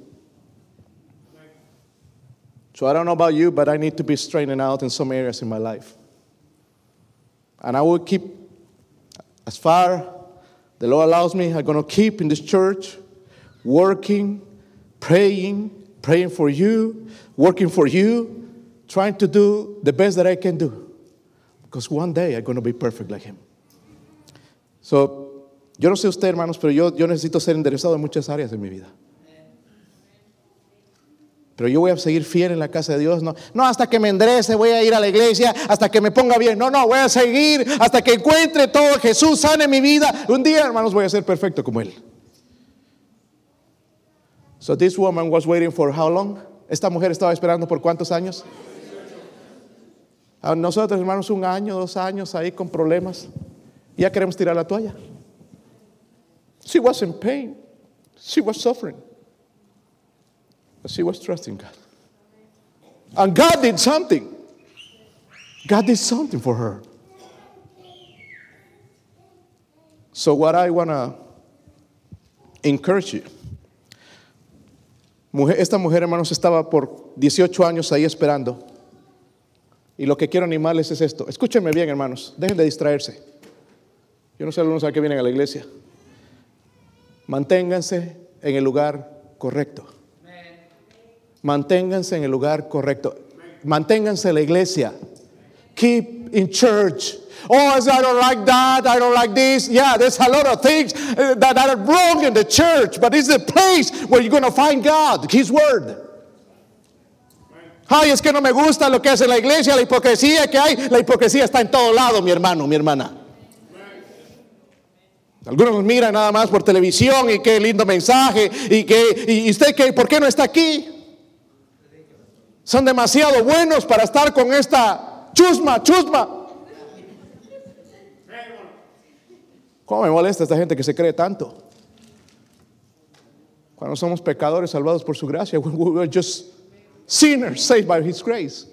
So 2.74 2.88
I 2.88 2.94
don't 2.94 3.06
know 3.06 3.12
about 3.12 3.34
you, 3.34 3.52
but 3.52 3.70
I 3.70 3.78
need 3.78 3.98
to 3.98 4.04
be 4.04 4.16
straightened 4.16 4.62
out 4.62 4.82
in 4.82 4.90
some 4.90 5.12
areas 5.12 5.42
in 5.42 5.50
my 5.50 5.58
life. 5.58 5.96
And 7.62 7.78
I 7.78 7.82
will 7.82 8.00
keep, 8.00 8.24
as 9.46 9.58
far 9.58 10.06
the 10.80 10.88
Lord 10.88 11.08
allows 11.08 11.36
me, 11.36 11.54
I'm 11.54 11.64
going 11.64 11.82
to 11.82 11.90
keep 11.90 12.20
in 12.20 12.28
this 12.28 12.42
church, 12.42 12.98
working, 13.64 14.42
praying, 15.00 15.72
praying 16.02 16.30
for 16.30 16.50
you, 16.50 17.08
working 17.38 17.70
for 17.70 17.88
you, 17.88 18.50
trying 18.88 19.16
to 19.16 19.28
do 19.28 19.80
the 19.84 19.94
best 19.94 20.18
that 20.18 20.28
I 20.28 20.36
can 20.36 20.58
do. 20.58 20.92
Because 21.64 21.90
one 21.90 22.12
day 22.12 22.36
I'm 22.36 22.44
going 22.44 22.56
to 22.56 22.62
be 22.62 22.74
perfect 22.74 23.12
like 23.12 23.22
Him. 23.22 23.38
So, 24.82 25.46
yo 25.78 25.90
no 25.90 25.96
sé 25.96 26.10
usted, 26.10 26.28
hermanos, 26.28 26.58
pero 26.58 26.72
yo, 26.72 26.92
yo 26.92 27.08
necesito 27.08 27.40
ser 27.40 27.56
enderezado 27.56 27.96
en 27.96 28.02
muchas 28.02 28.28
áreas 28.28 28.52
de 28.52 28.58
mi 28.58 28.70
vida. 28.70 28.88
Pero 31.56 31.70
yo 31.70 31.82
voy 31.82 31.92
a 31.92 31.98
seguir 31.98 32.24
fiel 32.24 32.52
en 32.52 32.60
la 32.60 32.70
casa 32.70 32.94
de 32.94 33.00
Dios. 33.00 33.22
No, 33.22 33.36
no 33.54 33.66
hasta 33.66 33.88
que 33.88 34.00
me 34.00 34.10
enderece, 34.10 34.56
voy 34.56 34.70
a 34.70 34.84
ir 34.84 34.94
a 34.94 35.00
la 35.00 35.08
iglesia, 35.08 35.54
hasta 35.68 35.90
que 35.90 36.02
me 36.02 36.12
ponga 36.12 36.38
bien. 36.38 36.58
No, 36.58 36.72
no, 36.72 36.88
voy 36.88 36.98
a 36.98 37.10
seguir 37.10 37.66
hasta 37.80 38.02
que 38.02 38.14
encuentre 38.14 38.68
todo. 38.68 39.00
Jesús 39.00 39.42
sane 39.42 39.68
mi 39.68 39.80
vida. 39.80 40.26
Un 40.30 40.42
día, 40.42 40.62
hermanos, 40.62 40.94
voy 40.94 41.06
a 41.06 41.10
ser 41.10 41.24
perfecto 41.24 41.64
como 41.64 41.82
Él. 41.82 41.94
So 44.58 44.76
this 44.76 44.98
woman 44.98 45.30
was 45.30 45.46
waiting 45.46 45.72
for 45.72 45.92
how 45.92 46.10
long? 46.10 46.40
Esta 46.70 46.90
mujer 46.90 47.12
estaba 47.12 47.34
esperando 47.34 47.68
por 47.68 47.82
cuántos 47.82 48.12
años? 48.12 48.44
A 50.42 50.56
nosotros, 50.56 51.00
hermanos, 51.00 51.30
un 51.30 51.46
año, 51.46 51.78
dos 51.78 51.96
años 51.98 52.34
ahí 52.34 52.52
con 52.52 52.68
problemas. 52.68 53.28
Ya 53.96 54.12
queremos 54.12 54.36
tirar 54.36 54.56
la 54.56 54.66
toalla. 54.66 54.96
She 56.66 56.80
was 56.80 57.02
in 57.02 57.14
pain. 57.14 57.58
She 58.20 58.42
was 58.42 58.60
suffering. 58.60 58.96
But 60.84 60.92
she 60.92 61.02
was 61.02 61.20
trusting 61.20 61.58
God. 61.58 61.72
And 63.18 63.34
God 63.34 63.62
did 63.62 63.80
something. 63.80 64.36
God 65.66 65.88
did 65.88 65.98
something 65.98 66.42
for 66.42 66.56
her. 66.56 66.82
So, 70.12 70.36
what 70.36 70.56
I 70.56 70.70
want 70.70 70.90
to 70.90 71.16
encourage 72.64 73.14
you. 73.14 73.24
esta 75.58 75.78
mujer, 75.78 76.04
hermanos, 76.04 76.32
estaba 76.32 76.70
por 76.70 77.14
18 77.16 77.66
años 77.66 77.92
ahí 77.92 78.04
esperando. 78.04 78.60
Y 79.98 80.06
lo 80.06 80.18
que 80.18 80.28
quiero 80.28 80.46
animarles 80.46 80.92
es 80.92 81.02
esto. 81.02 81.28
Escúchenme 81.28 81.72
bien, 81.72 81.88
hermanos. 81.90 82.34
Dejen 82.38 82.58
de 82.58 82.66
distraerse. 82.66 83.22
Yo 84.38 84.46
no 84.46 84.52
sé 84.52 84.62
algunos 84.62 84.84
a 84.84 84.92
qué 84.92 85.00
vienen 85.00 85.20
a 85.20 85.24
la 85.24 85.30
iglesia. 85.30 85.66
Manténganse 87.28 88.18
en 88.42 88.56
el 88.56 88.64
lugar 88.64 89.22
correcto. 89.38 89.93
Manténganse 91.44 92.16
en 92.16 92.24
el 92.24 92.32
lugar 92.32 92.70
correcto. 92.70 93.16
Manténganse 93.64 94.30
en 94.30 94.36
la 94.36 94.42
iglesia. 94.42 94.94
Keep 95.76 96.34
in 96.34 96.50
church. 96.50 97.16
Oh, 97.50 97.76
I 97.76 98.02
don't 98.02 98.20
like 98.20 98.46
that. 98.46 98.88
I 98.88 98.98
don't 99.00 99.14
like 99.14 99.36
this. 99.36 99.68
Yeah, 99.68 99.98
there's 99.98 100.18
a 100.20 100.30
lot 100.30 100.48
of 100.48 100.62
things 100.62 100.94
uh, 100.94 101.36
that 101.36 101.58
are 101.58 101.76
wrong 101.76 102.24
in 102.24 102.34
the 102.34 102.46
church, 102.46 103.02
but 103.02 103.14
it's 103.14 103.28
the 103.28 103.40
place 103.40 104.06
where 104.06 104.22
you're 104.22 104.32
going 104.32 104.44
to 104.44 104.52
find 104.52 104.82
God, 104.82 105.30
His 105.30 105.52
Word. 105.52 106.00
Ay, 107.90 108.12
es 108.12 108.22
que 108.22 108.32
no 108.32 108.40
me 108.40 108.52
gusta 108.52 108.90
lo 108.90 109.00
que 109.02 109.10
hace 109.10 109.28
la 109.28 109.38
iglesia, 109.38 109.76
la 109.76 109.82
hipocresía 109.82 110.50
que 110.50 110.58
hay. 110.58 110.76
La 110.90 111.00
hipocresía 111.00 111.44
está 111.44 111.60
en 111.60 111.70
todo 111.70 111.92
lado, 111.92 112.22
mi 112.22 112.32
hermano, 112.32 112.66
mi 112.66 112.76
hermana. 112.76 113.12
Algunos 115.46 115.74
nos 115.74 115.84
miran 115.84 116.14
nada 116.14 116.32
más 116.32 116.50
por 116.50 116.64
televisión 116.64 117.30
y 117.30 117.40
qué 117.40 117.60
lindo 117.60 117.86
mensaje 117.86 118.50
y 118.70 118.86
que 118.86 119.26
y 119.28 119.50
usted 119.52 119.76
qué, 119.76 119.92
¿por 119.92 120.08
qué 120.08 120.22
no 120.22 120.26
está 120.26 120.44
aquí? 120.44 120.93
Son 122.64 122.86
demasiado 122.86 123.44
buenos 123.44 123.86
para 123.86 124.04
estar 124.04 124.34
con 124.34 124.54
esta 124.54 125.30
chusma, 125.34 125.82
chusma. 125.84 126.44
¿Cómo 129.86 130.04
me 130.04 130.10
molesta 130.10 130.44
esta 130.44 130.56
gente 130.56 130.76
que 130.76 130.84
se 130.84 130.96
cree 130.96 131.14
tanto? 131.14 131.58
Cuando 133.76 133.96
somos 133.98 134.22
pecadores 134.22 134.72
salvados 134.72 135.04
por 135.04 135.16
su 135.18 135.28
gracia, 135.28 135.60
we're 135.60 136.08
just 136.08 136.46
sinners 137.06 137.62
saved 137.62 137.88
by 137.88 138.02
His 138.02 138.24
grace. 138.24 138.68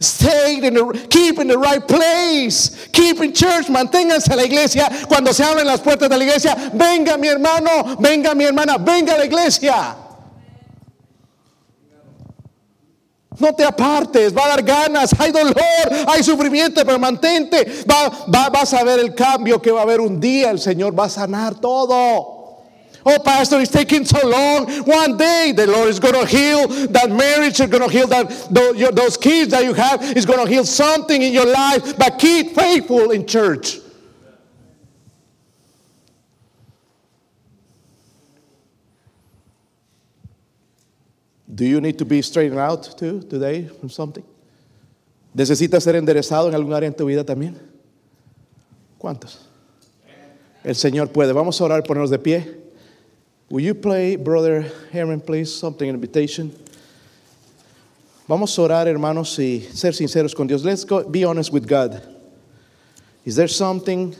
Stay 0.00 0.60
in 0.62 0.74
the, 0.74 1.06
keep 1.10 1.38
in 1.38 1.48
the 1.48 1.58
right 1.58 1.86
place. 1.86 2.88
Keep 2.92 3.20
in 3.20 3.32
church. 3.32 3.66
Manténganse 3.68 4.32
a 4.32 4.36
la 4.36 4.44
iglesia. 4.44 4.88
Cuando 5.08 5.32
se 5.32 5.42
abren 5.42 5.66
las 5.66 5.80
puertas 5.80 6.08
de 6.08 6.16
la 6.16 6.24
iglesia, 6.24 6.54
venga 6.72 7.16
mi 7.16 7.28
hermano, 7.28 7.96
venga 8.00 8.34
mi 8.34 8.44
hermana, 8.44 8.78
venga 8.78 9.14
a 9.14 9.18
la 9.18 9.24
iglesia. 9.24 9.96
No 13.38 13.52
te 13.54 13.64
apartes, 13.64 14.36
va 14.36 14.46
a 14.46 14.48
dar 14.48 14.62
ganas, 14.62 15.14
hay 15.18 15.30
dolor, 15.30 15.54
hay 16.08 16.22
sufrimiento, 16.22 16.84
pero 16.84 16.98
mantente. 16.98 17.84
Va, 17.88 18.08
va, 18.32 18.48
vas 18.48 18.74
a 18.74 18.82
ver 18.82 18.98
el 18.98 19.14
cambio 19.14 19.62
que 19.62 19.70
va 19.70 19.80
a 19.80 19.82
haber 19.84 20.00
un 20.00 20.20
día. 20.20 20.50
El 20.50 20.58
Señor 20.58 20.98
va 20.98 21.04
a 21.04 21.08
sanar 21.08 21.54
todo. 21.54 22.36
Oh, 23.04 23.18
Pastor, 23.24 23.60
it's 23.60 23.70
taking 23.70 24.04
so 24.04 24.26
long. 24.26 24.66
One 24.84 25.16
day 25.16 25.52
the 25.56 25.66
Lord 25.66 25.88
is 25.88 25.98
going 25.98 26.14
to 26.14 26.26
heal 26.26 26.66
that 26.88 27.10
marriage, 27.10 27.60
is 27.60 27.70
going 27.70 27.82
to 27.82 27.88
heal 27.88 28.06
that 28.08 28.28
those 28.94 29.16
kids 29.16 29.52
that 29.52 29.64
you 29.64 29.72
have, 29.72 30.02
is 30.16 30.26
going 30.26 30.44
to 30.44 30.52
heal 30.52 30.64
something 30.64 31.22
in 31.22 31.32
your 31.32 31.46
life. 31.46 31.96
But 31.96 32.18
keep 32.18 32.54
faithful 32.54 33.12
in 33.12 33.26
church. 33.26 33.78
Do 41.58 41.64
you 41.64 41.80
need 41.80 41.98
to 41.98 42.04
be 42.04 42.22
straightened 42.22 42.60
out 42.60 42.96
too 42.96 43.20
today 43.22 43.64
from 43.64 43.90
something? 43.90 44.22
¿Necesitas 45.34 45.82
ser 45.82 45.96
enderezado 45.96 46.46
en 46.46 46.54
algún 46.54 46.72
área 46.72 46.86
en 46.86 46.94
tu 46.94 47.04
vida 47.04 47.24
también? 47.24 47.56
¿Cuántos? 48.96 49.40
El 50.62 50.76
Señor 50.76 51.08
puede. 51.08 51.32
Vamos 51.32 51.60
a 51.60 51.64
orar, 51.64 51.82
ponernos 51.82 52.10
de 52.10 52.18
pie. 52.20 52.46
Will 53.50 53.64
you 53.64 53.74
play, 53.74 54.14
Brother 54.14 54.70
Herman, 54.92 55.20
please, 55.20 55.52
something, 55.52 55.88
an 55.88 55.96
invitation? 55.96 56.52
Vamos 58.28 58.56
a 58.56 58.62
orar, 58.62 58.86
hermanos, 58.86 59.36
y 59.40 59.62
ser 59.72 59.94
sinceros 59.94 60.36
con 60.36 60.46
Dios. 60.46 60.62
Let's 60.62 60.84
go, 60.84 61.02
be 61.02 61.24
honest 61.24 61.52
with 61.52 61.66
God. 61.66 62.00
Is 63.24 63.34
there 63.34 63.48
something 63.48 64.14